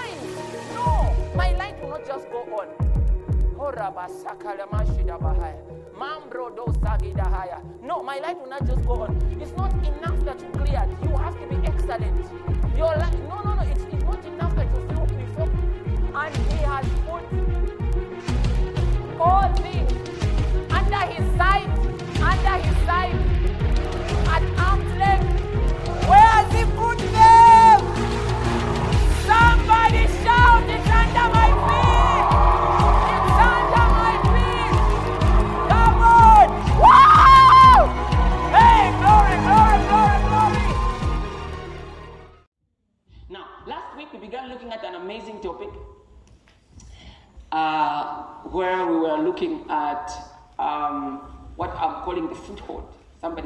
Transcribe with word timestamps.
Shines. 0.00 0.74
No, 0.74 1.14
my 1.34 1.52
light 1.56 1.80
will 1.82 1.90
not 1.90 2.06
just 2.06 2.30
go 2.30 2.38
on. 2.38 2.68
No, 7.82 8.02
my 8.02 8.18
light 8.18 8.38
will 8.40 8.48
not 8.48 8.66
just 8.66 8.84
go 8.86 9.02
on. 9.02 9.16
It's 9.40 9.52
not 9.52 9.72
enough 9.86 10.24
that 10.24 10.40
you 10.40 10.48
cleared. 10.50 10.90
You 11.02 11.16
have 11.16 11.38
to 11.40 11.46
be 11.46 11.56
excellent. 11.66 12.16
Your 12.76 12.94
light, 12.96 13.18
no, 13.28 13.40
no, 13.42 13.54
no. 13.54 13.62
It's, 13.62 13.82
it's 13.92 14.04
not 14.04 14.24
enough 14.24 14.54
that 14.56 14.66
you 14.70 14.88
feel 14.88 15.06
before. 15.06 15.50
And 16.14 16.36
He 16.36 16.58
has 16.64 16.86
put 17.06 17.24
all 19.20 19.52
things 19.56 19.92
under 20.70 21.02
His 21.12 21.36
sight, 21.36 21.68
under 22.20 22.56
His 22.64 22.76
sight, 22.86 23.14
at 24.28 24.42
arm's 24.58 24.92
length. 24.96 25.40
Where 26.08 26.20
has 26.20 26.52
He 26.54 26.64
put 26.76 26.98
them? 27.12 27.29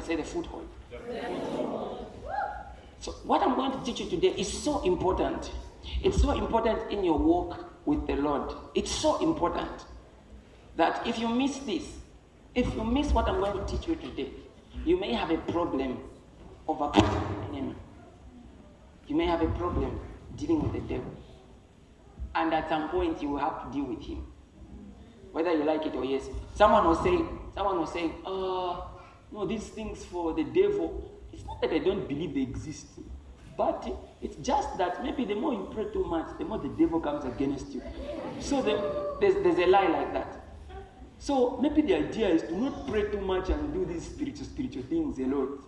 Say 0.05 0.17
the 0.17 0.23
foothold. 0.23 0.69
So, 3.01 3.13
what 3.25 3.43
I'm 3.43 3.55
going 3.55 3.73
to 3.73 3.85
teach 3.85 4.01
you 4.01 4.09
today 4.09 4.35
is 4.37 4.51
so 4.51 4.83
important. 4.83 5.51
It's 6.03 6.21
so 6.21 6.33
important 6.33 6.91
in 6.91 7.05
your 7.05 7.19
walk 7.19 7.73
with 7.87 8.07
the 8.07 8.17
Lord. 8.17 8.55
It's 8.75 8.91
so 8.91 9.23
important 9.23 9.85
that 10.77 11.07
if 11.07 11.19
you 11.19 11.29
miss 11.29 11.59
this, 11.59 11.85
if 12.55 12.73
you 12.75 12.85
miss 12.85 13.13
what 13.13 13.29
I'm 13.29 13.41
going 13.41 13.59
to 13.59 13.67
teach 13.67 13.89
you 13.89 13.97
today, 13.97 14.31
you 14.85 14.99
may 14.99 15.13
have 15.13 15.31
a 15.31 15.39
problem 15.53 15.99
overcoming 16.67 17.11
the 17.51 17.59
enemy. 17.59 17.75
You 19.07 19.17
may 19.17 19.27
have 19.27 19.43
a 19.43 19.49
problem 19.51 20.01
dealing 20.37 20.63
with 20.63 20.73
the 20.73 20.81
devil. 20.81 21.13
And 22.35 22.53
at 22.53 22.69
some 22.69 22.89
point, 22.89 23.23
you 23.23 23.31
will 23.31 23.39
have 23.39 23.65
to 23.65 23.73
deal 23.73 23.85
with 23.85 24.03
him. 24.03 24.27
Whether 25.33 25.53
you 25.53 25.65
like 25.65 25.85
it 25.87 25.95
or 25.95 26.05
yes. 26.05 26.29
Someone 26.55 26.85
was 26.85 27.03
saying, 27.03 27.29
someone 27.55 27.81
was 27.81 27.93
saying, 27.93 28.13
uh, 28.25 28.81
no, 29.33 29.47
these 29.47 29.69
things 29.69 30.05
for 30.05 30.33
the 30.33 30.45
devil, 30.45 31.21
it's 31.33 31.45
not 31.45 31.61
that 31.61 31.73
I 31.73 31.79
don't 31.79 32.09
believe 32.09 32.35
they 32.35 32.43
exist. 32.43 32.87
But 33.57 33.89
it's 34.21 34.37
just 34.37 34.77
that 34.79 35.03
maybe 35.03 35.25
the 35.25 35.35
more 35.35 35.53
you 35.53 35.69
pray 35.73 35.87
too 35.93 36.05
much, 36.05 36.37
the 36.39 36.45
more 36.45 36.59
the 36.59 36.69
devil 36.69 37.01
comes 37.01 37.25
against 37.25 37.73
you. 37.73 37.83
So 38.41 38.63
the, 38.63 39.17
there's, 39.21 39.35
there's 39.43 39.59
a 39.59 39.67
lie 39.67 39.87
like 39.87 40.13
that. 40.13 40.41
So 41.19 41.59
maybe 41.61 41.83
the 41.83 41.95
idea 41.95 42.29
is 42.29 42.43
to 42.43 42.57
not 42.57 42.87
pray 42.89 43.11
too 43.11 43.21
much 43.21 43.51
and 43.51 43.73
do 43.73 43.85
these 43.85 44.05
spiritual 44.05 44.47
spiritual 44.47 44.83
things 44.83 45.19
a 45.19 45.23
lot. 45.23 45.61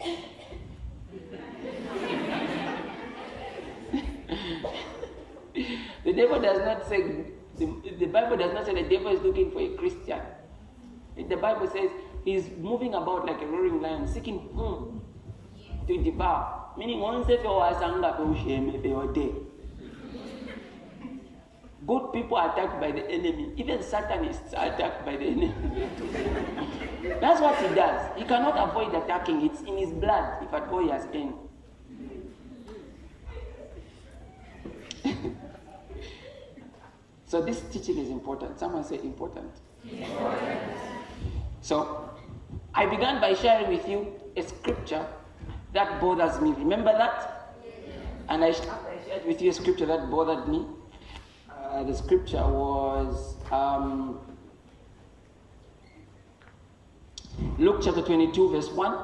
the 6.04 6.12
devil 6.12 6.40
does 6.40 6.58
not 6.60 6.88
say, 6.88 7.26
the, 7.58 7.66
the 7.98 8.06
Bible 8.06 8.38
does 8.38 8.54
not 8.54 8.64
say 8.64 8.74
the 8.74 8.88
devil 8.88 9.12
is 9.12 9.20
looking 9.20 9.50
for 9.50 9.60
a 9.60 9.68
Christian. 9.76 10.20
The 11.16 11.36
Bible 11.36 11.68
says 11.68 11.90
he's 12.24 12.48
moving 12.58 12.94
about 12.94 13.26
like 13.26 13.42
a 13.42 13.46
roaring 13.46 13.82
lion, 13.82 14.08
seeking 14.08 14.48
whom 14.54 15.02
to 15.86 16.02
devour. 16.02 16.62
Meaning, 16.76 17.00
once 17.00 17.28
if 17.28 17.42
you 17.42 17.48
are 17.50 17.74
sanga, 17.78 18.16
if 18.18 18.84
you 18.84 18.96
are 18.96 19.12
dead. 19.12 19.32
Good 21.86 22.12
people 22.12 22.36
are 22.36 22.52
attacked 22.52 22.80
by 22.80 22.92
the 22.92 23.04
enemy. 23.10 23.52
Even 23.56 23.82
Satanists 23.82 24.54
are 24.54 24.66
attacked 24.66 25.04
by 25.04 25.16
the 25.16 25.24
enemy. 25.24 25.54
That's 27.20 27.40
what 27.40 27.56
he 27.56 27.74
does. 27.74 28.16
He 28.16 28.24
cannot 28.24 28.56
avoid 28.68 28.94
attacking. 28.94 29.44
It's 29.44 29.60
in 29.62 29.76
his 29.78 29.90
blood, 29.90 30.44
if 30.44 30.52
at 30.52 30.68
all 30.68 30.82
he 30.82 30.90
has 30.90 31.08
any. 31.12 31.32
so 37.26 37.42
this 37.42 37.62
teaching 37.72 37.98
is 37.98 38.10
important. 38.10 38.60
Someone 38.60 38.84
say 38.84 39.00
important. 39.00 39.50
important. 39.84 40.70
So 41.62 42.10
I 42.74 42.86
began 42.86 43.20
by 43.20 43.34
sharing 43.34 43.68
with 43.68 43.88
you 43.88 44.14
a 44.36 44.42
scripture 44.42 45.04
that 45.72 46.00
bothers 46.00 46.40
me. 46.40 46.50
Remember 46.52 46.92
that? 46.92 47.54
And 48.28 48.44
I 48.44 48.52
shared 48.52 49.26
with 49.26 49.42
you 49.42 49.50
a 49.50 49.52
scripture 49.52 49.86
that 49.86 50.10
bothered 50.10 50.48
me. 50.48 50.66
Uh, 51.50 51.82
the 51.84 51.94
scripture 51.94 52.46
was 52.46 53.36
um, 53.50 54.20
Luke 57.58 57.80
chapter 57.82 58.02
22, 58.02 58.50
verse 58.50 58.70
1. 58.70 58.98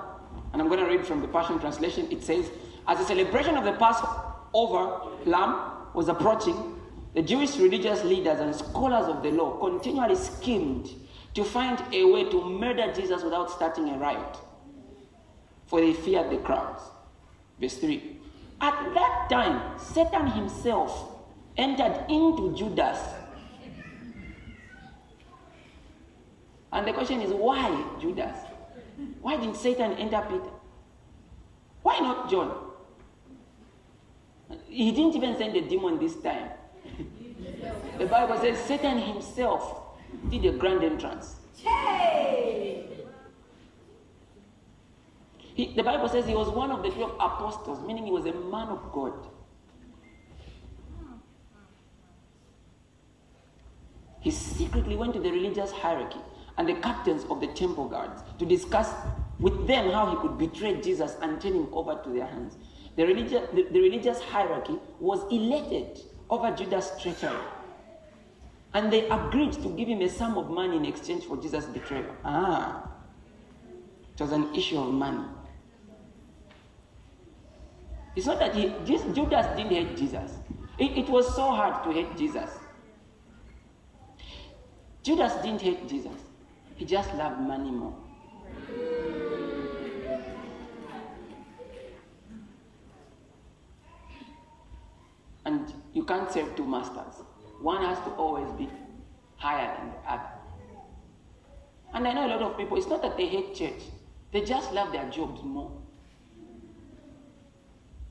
And 0.52 0.62
I'm 0.62 0.68
going 0.68 0.80
to 0.80 0.86
read 0.86 1.06
from 1.06 1.20
the 1.20 1.28
Passion 1.28 1.58
Translation. 1.58 2.08
It 2.10 2.22
says, 2.22 2.50
As 2.86 2.98
the 2.98 3.04
celebration 3.04 3.56
of 3.56 3.64
the 3.64 3.72
Passover 3.72 5.00
lamb 5.24 5.72
was 5.94 6.08
approaching, 6.08 6.74
the 7.14 7.22
Jewish 7.22 7.56
religious 7.56 8.04
leaders 8.04 8.40
and 8.40 8.54
scholars 8.54 9.08
of 9.08 9.22
the 9.22 9.30
law 9.30 9.58
continually 9.58 10.14
schemed 10.14 10.90
to 11.34 11.44
find 11.44 11.82
a 11.92 12.04
way 12.04 12.24
to 12.24 12.44
murder 12.44 12.92
Jesus 12.92 13.22
without 13.22 13.50
starting 13.50 13.88
a 13.90 13.98
riot, 13.98 14.36
for 15.68 15.80
they 15.80 15.92
feared 15.92 16.30
the 16.30 16.38
crowds. 16.38 16.82
Verse 17.60 17.76
3. 17.76 18.16
At 18.60 18.94
that 18.94 19.28
time, 19.30 19.78
Satan 19.78 20.26
himself 20.26 21.12
entered 21.56 22.06
into 22.08 22.54
Judas. 22.56 22.98
And 26.72 26.86
the 26.86 26.92
question 26.92 27.20
is, 27.20 27.30
why 27.32 27.84
Judas? 28.00 28.36
Why 29.20 29.36
didn't 29.36 29.56
Satan 29.56 29.92
enter 29.92 30.20
Peter? 30.22 30.50
Why 31.82 31.98
not 32.00 32.30
John? 32.30 32.52
He 34.68 34.90
didn't 34.92 35.14
even 35.16 35.36
send 35.36 35.56
a 35.56 35.60
demon 35.60 35.98
this 35.98 36.16
time. 36.16 36.50
the 37.98 38.06
Bible 38.06 38.38
says 38.38 38.58
Satan 38.58 38.98
himself 38.98 39.96
did 40.30 40.44
a 40.46 40.52
grand 40.52 40.82
entrance. 40.82 41.36
He, 45.58 45.66
the 45.74 45.82
Bible 45.82 46.08
says 46.08 46.24
he 46.24 46.36
was 46.36 46.48
one 46.48 46.70
of 46.70 46.84
the 46.84 46.91
12 46.91 47.14
apostles, 47.14 47.84
meaning 47.84 48.04
he 48.04 48.12
was 48.12 48.26
a 48.26 48.32
man 48.32 48.69
of 48.69 48.92
God. 48.92 49.12
He 54.20 54.30
secretly 54.30 54.94
went 54.94 55.14
to 55.14 55.19
the 55.19 55.32
religious 55.32 55.72
hierarchy 55.72 56.20
and 56.58 56.69
the 56.69 56.74
captains 56.74 57.24
of 57.28 57.41
the 57.41 57.48
temple 57.48 57.88
guards 57.88 58.22
to 58.38 58.46
discuss 58.46 58.88
with 59.41 59.66
them 59.66 59.91
how 59.91 60.08
he 60.10 60.16
could 60.19 60.38
betray 60.38 60.80
Jesus 60.80 61.16
and 61.22 61.41
turn 61.41 61.54
him 61.54 61.69
over 61.72 62.00
to 62.04 62.10
their 62.10 62.26
hands. 62.26 62.56
The, 62.94 63.04
religious, 63.04 63.48
the, 63.52 63.64
the 63.64 63.80
religious 63.80 64.20
hierarchy 64.22 64.78
was 65.00 65.25
elated 65.32 65.98
over 66.30 66.52
Judas' 66.52 66.93
treachery. 67.02 67.37
And 68.75 68.93
they 68.93 69.08
agreed 69.08 69.55
to 69.55 69.76
give 69.76 69.88
him 69.88 70.02
a 70.02 70.08
sum 70.08 70.38
of 70.38 70.50
money 70.50 70.76
in 70.76 70.84
exchange 70.84 71.25
for 71.25 71.37
Jesus' 71.37 71.64
betrayal. 71.64 72.14
Ah, 72.25 72.93
it 74.14 74.20
was 74.20 74.31
an 74.31 74.55
issue 74.55 74.78
of 74.78 74.94
money. 74.94 75.25
It's 78.19 78.26
not 78.26 78.41
that 78.41 78.53
he, 78.53 78.75
Judas 78.85 79.47
didn't 79.56 79.70
hate 79.70 79.97
Jesus. 79.97 80.32
It, 80.76 80.99
it 80.99 81.09
was 81.09 81.37
so 81.37 81.53
hard 81.53 81.85
to 81.85 81.93
hate 81.93 82.17
Jesus. 82.17 82.50
Judas 85.05 85.35
didn't 85.35 85.62
hate 85.62 85.88
Jesus. 85.88 86.19
He 86.75 86.85
just 86.85 87.15
loved 87.15 87.41
money 87.41 87.70
more. 87.70 87.94
And 95.44 95.73
you 95.93 96.03
can't 96.03 96.29
serve 96.29 96.56
two 96.56 96.67
masters. 96.67 97.23
One 97.61 97.85
has 97.85 97.99
to 97.99 98.11
always 98.15 98.50
be 98.55 98.69
higher 99.37 99.76
than 99.76 99.93
the 99.93 100.12
other. 100.12 100.29
And 101.94 102.09
I 102.09 102.12
know 102.15 102.26
a 102.26 102.31
lot 102.35 102.43
of 102.43 102.56
people, 102.56 102.79
it's 102.79 102.88
not 102.88 103.00
that 103.03 103.17
they 103.17 103.29
hate 103.29 103.55
church, 103.55 103.81
they 104.32 104.41
just 104.41 104.73
love 104.73 104.91
their 104.91 105.09
jobs 105.09 105.41
more. 105.44 105.70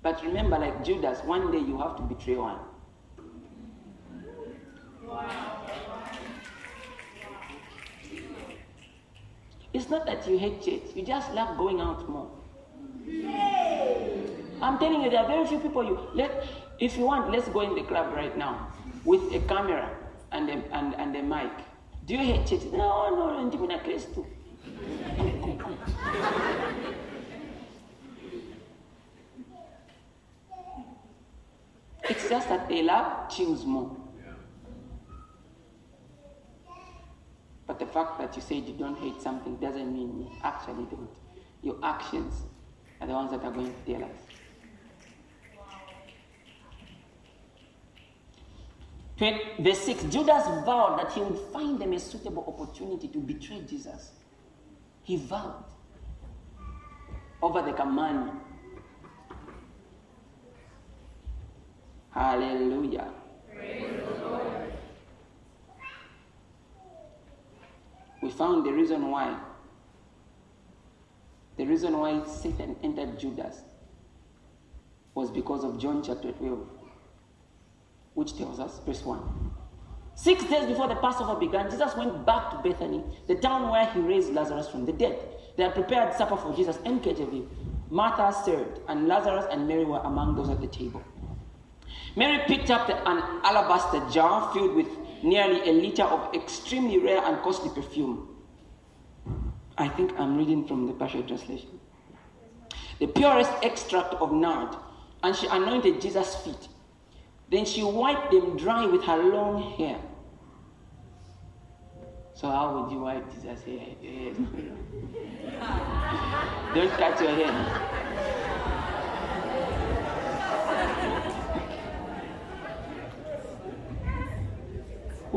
But 0.07 0.23
remember, 0.23 0.57
like 0.57 0.85
Judas, 0.85 1.19
one 1.25 1.51
day 1.51 1.57
you 1.57 1.77
have 1.79 1.97
to 1.97 2.01
betray 2.01 2.37
one. 2.37 2.59
It's 9.73 9.89
not 9.89 10.05
that 10.05 10.25
you 10.25 10.39
hate 10.39 10.63
church, 10.63 10.95
you 10.95 11.03
just 11.03 11.33
love 11.33 11.57
going 11.57 11.81
out 11.81 12.07
more. 12.07 12.31
I'm 14.61 14.79
telling 14.79 15.01
you, 15.01 15.09
there 15.09 15.19
are 15.19 15.27
very 15.27 15.45
few 15.45 15.59
people 15.59 15.83
you 15.83 15.99
let. 16.13 16.47
If 16.79 16.97
you 16.97 17.03
want, 17.03 17.29
let's 17.29 17.49
go 17.49 17.59
in 17.59 17.75
the 17.75 17.83
club 17.83 18.13
right 18.15 18.37
now 18.37 18.71
with 19.03 19.21
a 19.33 19.39
camera 19.41 19.93
and 20.31 20.49
a, 20.49 20.53
and, 20.73 20.95
and 20.95 21.17
a 21.17 21.21
mic. 21.21 21.51
Do 22.05 22.13
you 22.13 22.19
hate 22.19 22.47
church? 22.47 22.63
No, 22.71 23.09
no, 23.09 23.33
no, 23.33 23.43
ndivyo 23.43 23.67
just 32.29 32.49
that 32.49 32.67
they 32.69 32.81
love 32.83 33.29
tunes 33.29 33.65
more. 33.65 33.95
But 37.65 37.79
the 37.79 37.85
fact 37.85 38.17
that 38.19 38.35
you 38.35 38.41
said 38.41 38.63
you 38.67 38.73
don't 38.73 38.97
hate 38.97 39.21
something 39.21 39.57
doesn't 39.57 39.91
mean 39.93 40.21
you 40.21 40.31
actually 40.43 40.85
don't. 40.85 41.09
Your 41.61 41.77
actions 41.83 42.33
are 43.01 43.07
the 43.07 43.13
ones 43.13 43.31
that 43.31 43.43
are 43.43 43.51
going 43.51 43.73
to 43.73 43.91
tell 43.93 44.03
us. 44.05 44.11
Twen- 49.17 49.41
Verse 49.59 49.79
6 49.79 50.03
Judas 50.05 50.45
vowed 50.65 50.99
that 50.99 51.11
he 51.11 51.21
would 51.21 51.39
find 51.51 51.79
them 51.79 51.91
a 51.93 51.99
suitable 51.99 52.45
opportunity 52.47 53.07
to 53.09 53.17
betray 53.19 53.61
Jesus. 53.67 54.11
He 55.03 55.17
vowed 55.17 55.63
over 57.41 57.61
the 57.61 57.73
command. 57.73 58.31
Hallelujah. 62.11 63.11
We 68.21 68.29
found 68.31 68.65
the 68.65 68.73
reason 68.73 69.09
why. 69.09 69.39
The 71.57 71.65
reason 71.65 71.97
why 71.97 72.23
Satan 72.25 72.75
entered 72.83 73.19
Judas 73.19 73.61
was 75.15 75.31
because 75.31 75.63
of 75.63 75.79
John 75.79 76.03
chapter 76.03 76.31
12, 76.31 76.67
which 78.13 78.37
tells 78.37 78.59
us, 78.59 78.79
verse 78.85 79.03
1. 79.03 79.19
Six 80.13 80.43
days 80.45 80.67
before 80.67 80.87
the 80.87 80.95
Passover 80.95 81.39
began, 81.39 81.69
Jesus 81.69 81.95
went 81.95 82.25
back 82.25 82.51
to 82.51 82.57
Bethany, 82.57 83.03
the 83.27 83.35
town 83.35 83.69
where 83.71 83.85
he 83.87 83.99
raised 83.99 84.33
Lazarus 84.33 84.67
from 84.67 84.85
the 84.85 84.93
dead. 84.93 85.17
They 85.55 85.63
had 85.63 85.73
prepared 85.73 86.13
supper 86.13 86.37
for 86.37 86.55
Jesus 86.55 86.77
and 86.85 87.01
KJV. 87.01 87.47
Martha 87.89 88.35
served, 88.43 88.79
and 88.87 89.07
Lazarus 89.07 89.45
and 89.51 89.67
Mary 89.67 89.85
were 89.85 89.99
among 89.99 90.35
those 90.35 90.49
at 90.49 90.59
the 90.59 90.67
table. 90.67 91.03
Mary 92.17 92.39
picked 92.47 92.71
up 92.71 92.87
the, 92.87 92.95
an 93.07 93.21
alabaster 93.43 94.01
jar 94.09 94.51
filled 94.51 94.75
with 94.75 94.87
nearly 95.21 95.61
a 95.69 95.71
liter 95.71 96.01
of 96.01 96.33
extremely 96.33 96.97
rare 96.97 97.23
and 97.23 97.37
costly 97.43 97.69
perfume. 97.69 98.27
I 99.77 99.87
think 99.87 100.19
I'm 100.19 100.35
reading 100.35 100.65
from 100.67 100.87
the 100.87 100.93
Passion 100.93 101.27
Translation. 101.27 101.79
The 102.97 103.05
purest 103.05 103.51
extract 103.61 104.15
of 104.15 104.31
nard, 104.31 104.75
and 105.21 105.35
she 105.35 105.45
anointed 105.45 106.01
Jesus' 106.01 106.33
feet. 106.37 106.67
Then 107.51 107.65
she 107.65 107.83
wiped 107.83 108.31
them 108.31 108.57
dry 108.57 108.87
with 108.87 109.03
her 109.03 109.17
long 109.17 109.61
hair. 109.77 109.99
So 112.33 112.49
how 112.49 112.81
would 112.81 112.91
you 112.91 113.01
wipe 113.01 113.31
Jesus'? 113.35 113.61
Hair. 113.63 114.33
Don't 116.73 116.91
cut 116.97 117.21
your 117.21 117.29
hair. 117.29 117.87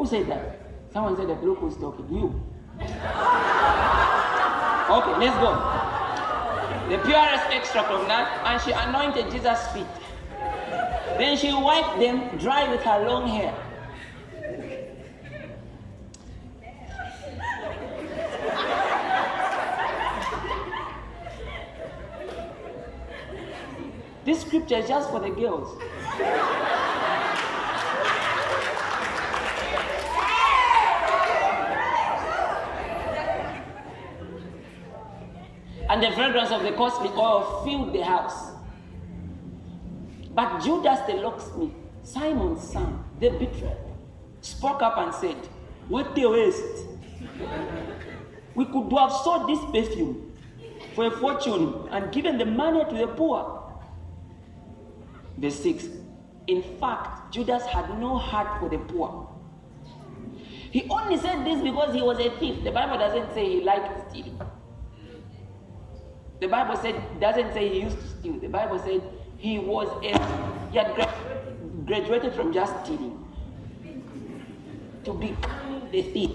Who 0.01 0.07
said 0.07 0.29
that? 0.29 0.57
Someone 0.95 1.15
said 1.15 1.29
that. 1.29 1.45
Look 1.45 1.59
who's 1.59 1.77
talking. 1.77 2.09
You. 2.09 2.33
Okay, 2.81 2.89
let's 5.21 5.37
go. 5.37 5.53
The 6.89 6.97
purest 7.05 7.45
extract 7.53 7.91
of 7.91 8.07
that, 8.09 8.41
and 8.47 8.59
she 8.63 8.73
anointed 8.73 9.31
Jesus' 9.31 9.67
feet. 9.75 9.85
Then 11.19 11.37
she 11.37 11.53
wiped 11.53 11.99
them 12.01 12.35
dry 12.39 12.67
with 12.71 12.81
her 12.81 13.07
long 13.07 13.29
hair. 13.29 13.55
This 24.25 24.41
scripture 24.41 24.77
is 24.77 24.89
just 24.89 25.11
for 25.11 25.21
the 25.21 25.29
girls. 25.29 25.79
And 36.01 36.13
the 36.13 36.17
fragrance 36.17 36.51
of 36.51 36.63
the 36.63 36.73
costly 36.73 37.11
oil 37.11 37.63
filled 37.63 37.93
the 37.93 38.01
house. 38.01 38.53
But 40.35 40.63
Judas 40.63 41.01
the 41.07 41.15
locksmith, 41.15 41.73
Simon's 42.03 42.63
son, 42.63 43.05
the 43.21 43.29
betrayer, 43.31 43.77
spoke 44.41 44.83
up 44.83 44.97
and 44.97 45.15
said, 45.15 45.37
What 45.89 46.15
the 46.15 46.27
waste? 46.27 46.87
We 48.55 48.65
could 48.65 48.91
have 48.93 49.13
sold 49.13 49.49
this 49.49 49.61
perfume 49.73 50.33
for 50.95 51.07
a 51.07 51.11
fortune 51.11 51.89
and 51.91 52.11
given 52.13 52.39
the 52.39 52.47
money 52.47 52.83
to 52.85 52.95
the 52.97 53.09
poor. 53.09 53.63
Verse 55.37 55.57
6 55.57 55.87
In 56.47 56.63
fact, 56.79 57.35
Judas 57.35 57.65
had 57.65 58.01
no 58.01 58.17
heart 58.17 58.59
for 58.59 58.71
the 58.71 58.79
poor. 58.79 59.29
He 60.71 60.89
only 60.89 61.19
said 61.19 61.45
this 61.45 61.61
because 61.63 61.95
he 61.95 62.01
was 62.01 62.19
a 62.19 62.31
thief. 62.39 62.65
The 62.65 62.71
Bible 62.71 62.97
doesn't 62.97 63.35
say 63.35 63.45
he 63.51 63.61
liked 63.63 64.11
stealing. 64.11 64.41
The 66.41 66.49
Bible 66.49 66.77
said 66.77 67.21
doesn't 67.21 67.53
say 67.53 67.69
he 67.69 67.81
used 67.83 67.99
to 67.99 68.07
steal. 68.07 68.41
The 68.41 68.49
Bible 68.49 68.79
said 68.79 69.03
he 69.37 69.59
was 69.59 69.89
a 70.03 70.19
he 70.71 70.79
had 70.79 70.95
gra- 70.95 71.15
graduated 71.85 72.33
from 72.35 72.53
just 72.53 72.85
stealing 72.85 73.23
to 75.05 75.13
become 75.13 75.89
the 75.93 76.03
thief. 76.03 76.31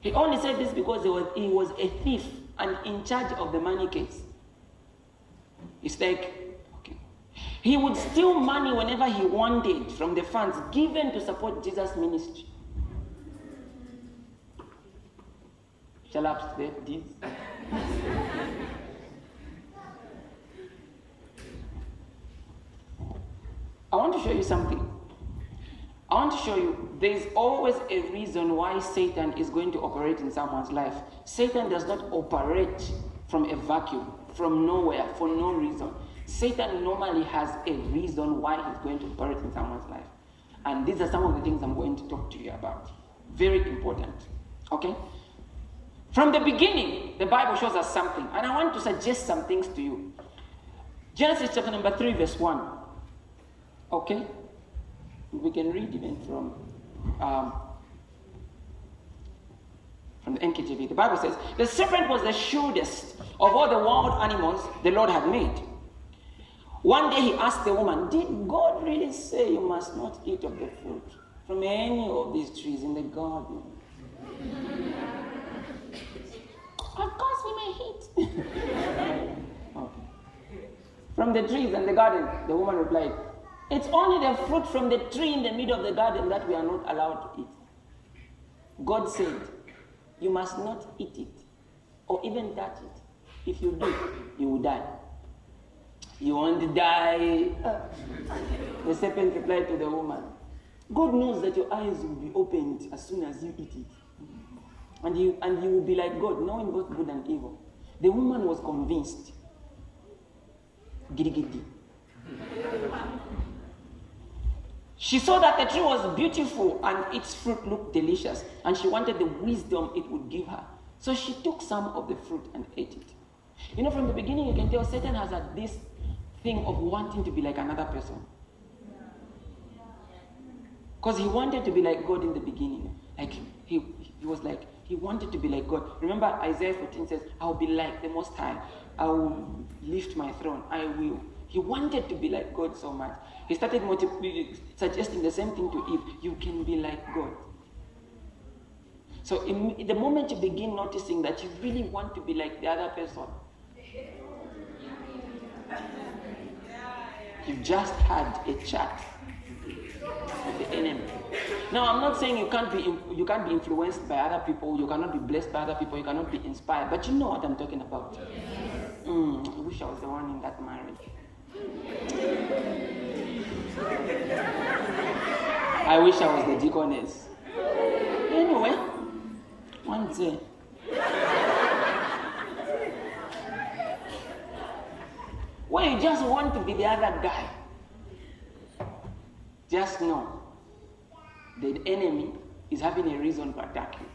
he 0.00 0.12
only 0.12 0.40
said 0.40 0.58
this 0.58 0.72
because 0.72 1.04
he 1.04 1.08
was, 1.08 1.26
he 1.36 1.48
was 1.48 1.70
a 1.78 1.88
thief 2.02 2.24
and 2.58 2.76
in 2.84 3.04
charge 3.04 3.32
of 3.34 3.52
the 3.52 3.60
money 3.60 3.86
case. 3.86 4.22
It's 5.82 6.00
like. 6.00 6.38
He 7.62 7.76
would 7.76 7.96
steal 7.96 8.40
money 8.40 8.72
whenever 8.72 9.06
he 9.08 9.24
wanted 9.24 9.92
from 9.92 10.16
the 10.16 10.22
funds 10.22 10.58
given 10.72 11.12
to 11.12 11.20
support 11.24 11.62
Jesus' 11.62 11.94
ministry. 11.94 12.46
Shall 16.12 16.26
I 16.26 16.54
this? 16.84 17.00
I 23.90 23.96
want 23.96 24.12
to 24.12 24.22
show 24.22 24.32
you 24.32 24.42
something. 24.42 24.90
I 26.10 26.14
want 26.14 26.32
to 26.32 26.38
show 26.44 26.56
you 26.56 26.96
there 27.00 27.12
is 27.12 27.26
always 27.34 27.76
a 27.88 28.00
reason 28.10 28.54
why 28.54 28.78
Satan 28.80 29.32
is 29.38 29.48
going 29.48 29.72
to 29.72 29.78
operate 29.80 30.18
in 30.20 30.30
someone's 30.30 30.70
life. 30.70 30.94
Satan 31.24 31.70
does 31.70 31.86
not 31.86 32.12
operate 32.12 32.92
from 33.28 33.48
a 33.48 33.56
vacuum, 33.56 34.12
from 34.34 34.66
nowhere, 34.66 35.06
for 35.16 35.28
no 35.28 35.54
reason. 35.54 35.94
Satan 36.26 36.84
normally 36.84 37.24
has 37.24 37.48
a 37.66 37.72
reason 37.72 38.42
why 38.42 38.56
he's 38.68 38.78
going 38.80 38.98
to 38.98 39.06
operate 39.06 39.38
in 39.38 39.50
someone's 39.52 39.88
life. 39.88 40.04
And 40.66 40.84
these 40.84 41.00
are 41.00 41.10
some 41.10 41.24
of 41.24 41.34
the 41.36 41.40
things 41.40 41.62
I'm 41.62 41.74
going 41.74 41.96
to 41.96 42.06
talk 42.08 42.30
to 42.32 42.38
you 42.38 42.50
about. 42.50 42.90
Very 43.34 43.62
important. 43.62 44.14
Okay? 44.70 44.94
From 46.12 46.30
the 46.30 46.40
beginning, 46.40 47.14
the 47.18 47.26
Bible 47.26 47.56
shows 47.56 47.74
us 47.74 47.92
something, 47.92 48.26
and 48.34 48.46
I 48.46 48.54
want 48.54 48.74
to 48.74 48.80
suggest 48.80 49.26
some 49.26 49.44
things 49.44 49.66
to 49.68 49.82
you. 49.82 50.12
Genesis 51.14 51.50
chapter 51.54 51.70
number 51.70 51.96
3, 51.96 52.12
verse 52.14 52.38
1. 52.38 52.60
Okay? 53.92 54.26
We 55.32 55.50
can 55.50 55.72
read 55.72 55.94
even 55.94 56.20
from 56.26 56.54
um, 57.20 57.52
from 60.22 60.34
the 60.34 60.40
NKJV. 60.40 60.88
The 60.88 60.94
Bible 60.94 61.16
says, 61.16 61.34
The 61.56 61.66
serpent 61.66 62.08
was 62.08 62.22
the 62.22 62.32
shrewdest 62.32 63.16
of 63.18 63.54
all 63.54 63.68
the 63.68 63.78
wild 63.78 64.22
animals 64.22 64.64
the 64.82 64.90
Lord 64.90 65.10
had 65.10 65.28
made. 65.28 65.60
One 66.82 67.10
day 67.10 67.20
he 67.20 67.34
asked 67.34 67.64
the 67.64 67.74
woman, 67.74 68.08
Did 68.10 68.48
God 68.48 68.84
really 68.84 69.12
say 69.12 69.52
you 69.52 69.60
must 69.60 69.96
not 69.96 70.20
eat 70.24 70.44
of 70.44 70.58
the 70.58 70.68
fruit 70.82 71.12
from 71.46 71.62
any 71.62 72.08
of 72.08 72.32
these 72.32 72.50
trees 72.60 72.82
in 72.82 72.94
the 72.94 73.02
garden? 73.02 73.62
Of 76.94 77.10
course 77.18 77.38
we 77.44 77.54
may 77.56 77.70
eat. 77.88 78.04
Okay. 78.38 79.42
From 81.16 81.32
the 81.32 81.42
trees 81.42 81.74
and 81.74 81.86
the 81.86 81.92
garden, 81.92 82.26
the 82.48 82.56
woman 82.56 82.76
replied, 82.76 83.12
It's 83.70 83.86
only 83.92 84.26
the 84.26 84.34
fruit 84.44 84.66
from 84.66 84.88
the 84.88 84.98
tree 85.10 85.34
in 85.34 85.42
the 85.42 85.52
middle 85.52 85.78
of 85.78 85.84
the 85.84 85.92
garden 85.92 86.28
that 86.30 86.48
we 86.48 86.54
are 86.54 86.62
not 86.62 86.90
allowed 86.90 87.34
to 87.34 87.42
eat. 87.42 87.48
God 88.84 89.08
said, 89.08 89.34
you 90.22 90.30
must 90.30 90.56
not 90.58 90.86
eat 90.98 91.18
it 91.18 91.44
or 92.06 92.20
even 92.24 92.54
touch 92.54 92.78
it. 92.78 93.50
If 93.50 93.60
you 93.60 93.72
do, 93.72 93.92
you 94.38 94.48
will 94.48 94.62
die. 94.62 94.86
You 96.20 96.36
won't 96.36 96.74
die. 96.74 97.48
The 98.86 98.94
serpent 98.94 99.34
replied 99.34 99.68
to 99.68 99.76
the 99.76 99.88
woman, 99.90 100.22
God 100.92 101.14
knows 101.14 101.42
that 101.42 101.56
your 101.56 101.72
eyes 101.72 101.96
will 101.96 102.14
be 102.14 102.30
opened 102.34 102.88
as 102.92 103.06
soon 103.06 103.24
as 103.24 103.42
you 103.42 103.54
eat 103.58 103.72
it. 103.76 103.86
And 105.04 105.18
you, 105.18 105.36
and 105.42 105.62
you 105.62 105.70
will 105.70 105.82
be 105.84 105.94
like 105.96 106.20
God, 106.20 106.40
knowing 106.42 106.70
both 106.70 106.90
good 106.96 107.08
and 107.08 107.26
evil. 107.28 107.60
The 108.02 108.10
woman 108.10 108.44
was 108.44 108.58
convinced. 108.60 109.32
Giddy. 111.14 111.46
She 114.96 115.18
saw 115.18 115.38
that 115.38 115.58
the 115.58 115.64
tree 115.66 115.82
was 115.82 116.16
beautiful 116.16 116.84
and 116.84 117.14
its 117.14 117.34
fruit 117.34 117.66
looked 117.66 117.92
delicious, 117.92 118.44
and 118.64 118.76
she 118.76 118.88
wanted 118.88 119.18
the 119.18 119.26
wisdom 119.26 119.90
it 119.96 120.10
would 120.10 120.28
give 120.28 120.46
her. 120.48 120.64
So 120.98 121.14
she 121.14 121.34
took 121.44 121.62
some 121.62 121.86
of 121.88 122.08
the 122.08 122.16
fruit 122.16 122.48
and 122.54 122.66
ate 122.76 122.92
it. 122.92 123.12
You 123.76 123.84
know, 123.84 123.90
from 123.90 124.08
the 124.08 124.12
beginning, 124.12 124.48
you 124.48 124.54
can 124.54 124.68
tell 124.70 124.84
Satan 124.84 125.14
has 125.14 125.30
had 125.30 125.54
this 125.54 125.76
thing 126.42 126.64
of 126.64 126.78
wanting 126.78 127.24
to 127.24 127.30
be 127.30 127.40
like 127.40 127.58
another 127.58 127.84
person. 127.84 128.24
Because 130.96 131.18
he 131.18 131.26
wanted 131.26 131.64
to 131.64 131.70
be 131.70 131.82
like 131.82 132.06
God 132.06 132.22
in 132.22 132.32
the 132.34 132.40
beginning. 132.40 132.98
Like, 133.18 133.32
he, 133.64 133.84
he 134.18 134.26
was 134.26 134.42
like, 134.42 134.62
he 134.84 134.96
wanted 134.96 135.32
to 135.32 135.38
be 135.38 135.48
like 135.48 135.68
God. 135.68 135.82
Remember, 136.00 136.26
Isaiah 136.26 136.74
14 136.74 137.08
says, 137.08 137.20
I'll 137.40 137.54
be 137.54 137.66
like 137.66 138.02
the 138.02 138.08
Most 138.08 138.34
High. 138.34 138.60
I 138.98 139.06
will 139.06 139.64
lift 139.82 140.16
my 140.16 140.32
throne. 140.32 140.62
I 140.70 140.84
will. 140.86 141.20
He 141.48 141.58
wanted 141.58 142.08
to 142.08 142.14
be 142.14 142.28
like 142.28 142.54
God 142.54 142.76
so 142.76 142.92
much. 142.92 143.12
He 143.48 143.54
started 143.54 143.82
suggesting 144.76 145.22
the 145.22 145.30
same 145.30 145.50
thing 145.50 145.70
to 145.70 145.84
Eve. 145.92 146.16
You 146.22 146.34
can 146.40 146.64
be 146.64 146.76
like 146.76 147.04
God. 147.14 147.30
So, 149.22 149.44
in, 149.46 149.86
the 149.86 149.94
moment 149.94 150.30
you 150.30 150.36
begin 150.36 150.74
noticing 150.74 151.22
that 151.22 151.42
you 151.42 151.50
really 151.62 151.84
want 151.84 152.14
to 152.14 152.20
be 152.22 152.34
like 152.34 152.60
the 152.60 152.68
other 152.68 152.88
person, 152.88 153.24
you 157.46 157.56
just 157.56 157.92
had 157.94 158.40
a 158.48 158.54
chat 158.64 159.11
enemy. 160.72 161.00
Now, 161.72 161.86
I'm 161.86 162.00
not 162.00 162.20
saying 162.20 162.36
you 162.36 162.48
can't 162.48 162.70
be 162.70 162.82
you 163.16 163.24
can't 163.24 163.46
be 163.46 163.52
influenced 163.52 164.06
by 164.08 164.16
other 164.16 164.44
people, 164.44 164.78
you 164.78 164.86
cannot 164.86 165.12
be 165.12 165.18
blessed 165.18 165.52
by 165.52 165.62
other 165.62 165.74
people, 165.74 165.96
you 165.96 166.04
cannot 166.04 166.30
be 166.30 166.40
inspired, 166.44 166.90
but 166.90 167.06
you 167.08 167.14
know 167.14 167.28
what 167.28 167.44
I'm 167.44 167.56
talking 167.56 167.80
about. 167.80 168.18
Mm, 169.06 169.58
I 169.58 169.60
wish 169.60 169.80
I 169.80 169.86
was 169.86 170.00
the 170.00 170.08
one 170.08 170.30
in 170.30 170.42
that 170.42 170.60
marriage. 170.62 170.98
I 175.86 175.98
wish 175.98 176.16
I 176.20 176.34
was 176.34 176.44
the 176.46 176.58
deaconess. 176.66 177.28
Anyway, 178.30 178.70
one 179.84 180.12
day. 180.12 180.38
When 185.68 185.92
you 185.92 186.02
just 186.02 186.22
want 186.26 186.52
to 186.52 186.60
be 186.60 186.74
the 186.74 186.84
other 186.84 187.18
guy, 187.22 187.48
just 189.70 190.00
know 190.02 190.41
the 191.60 191.80
enemy 191.86 192.32
is 192.70 192.80
having 192.80 193.10
a 193.14 193.18
reason 193.18 193.50
attack 193.58 193.96
you. 194.00 194.06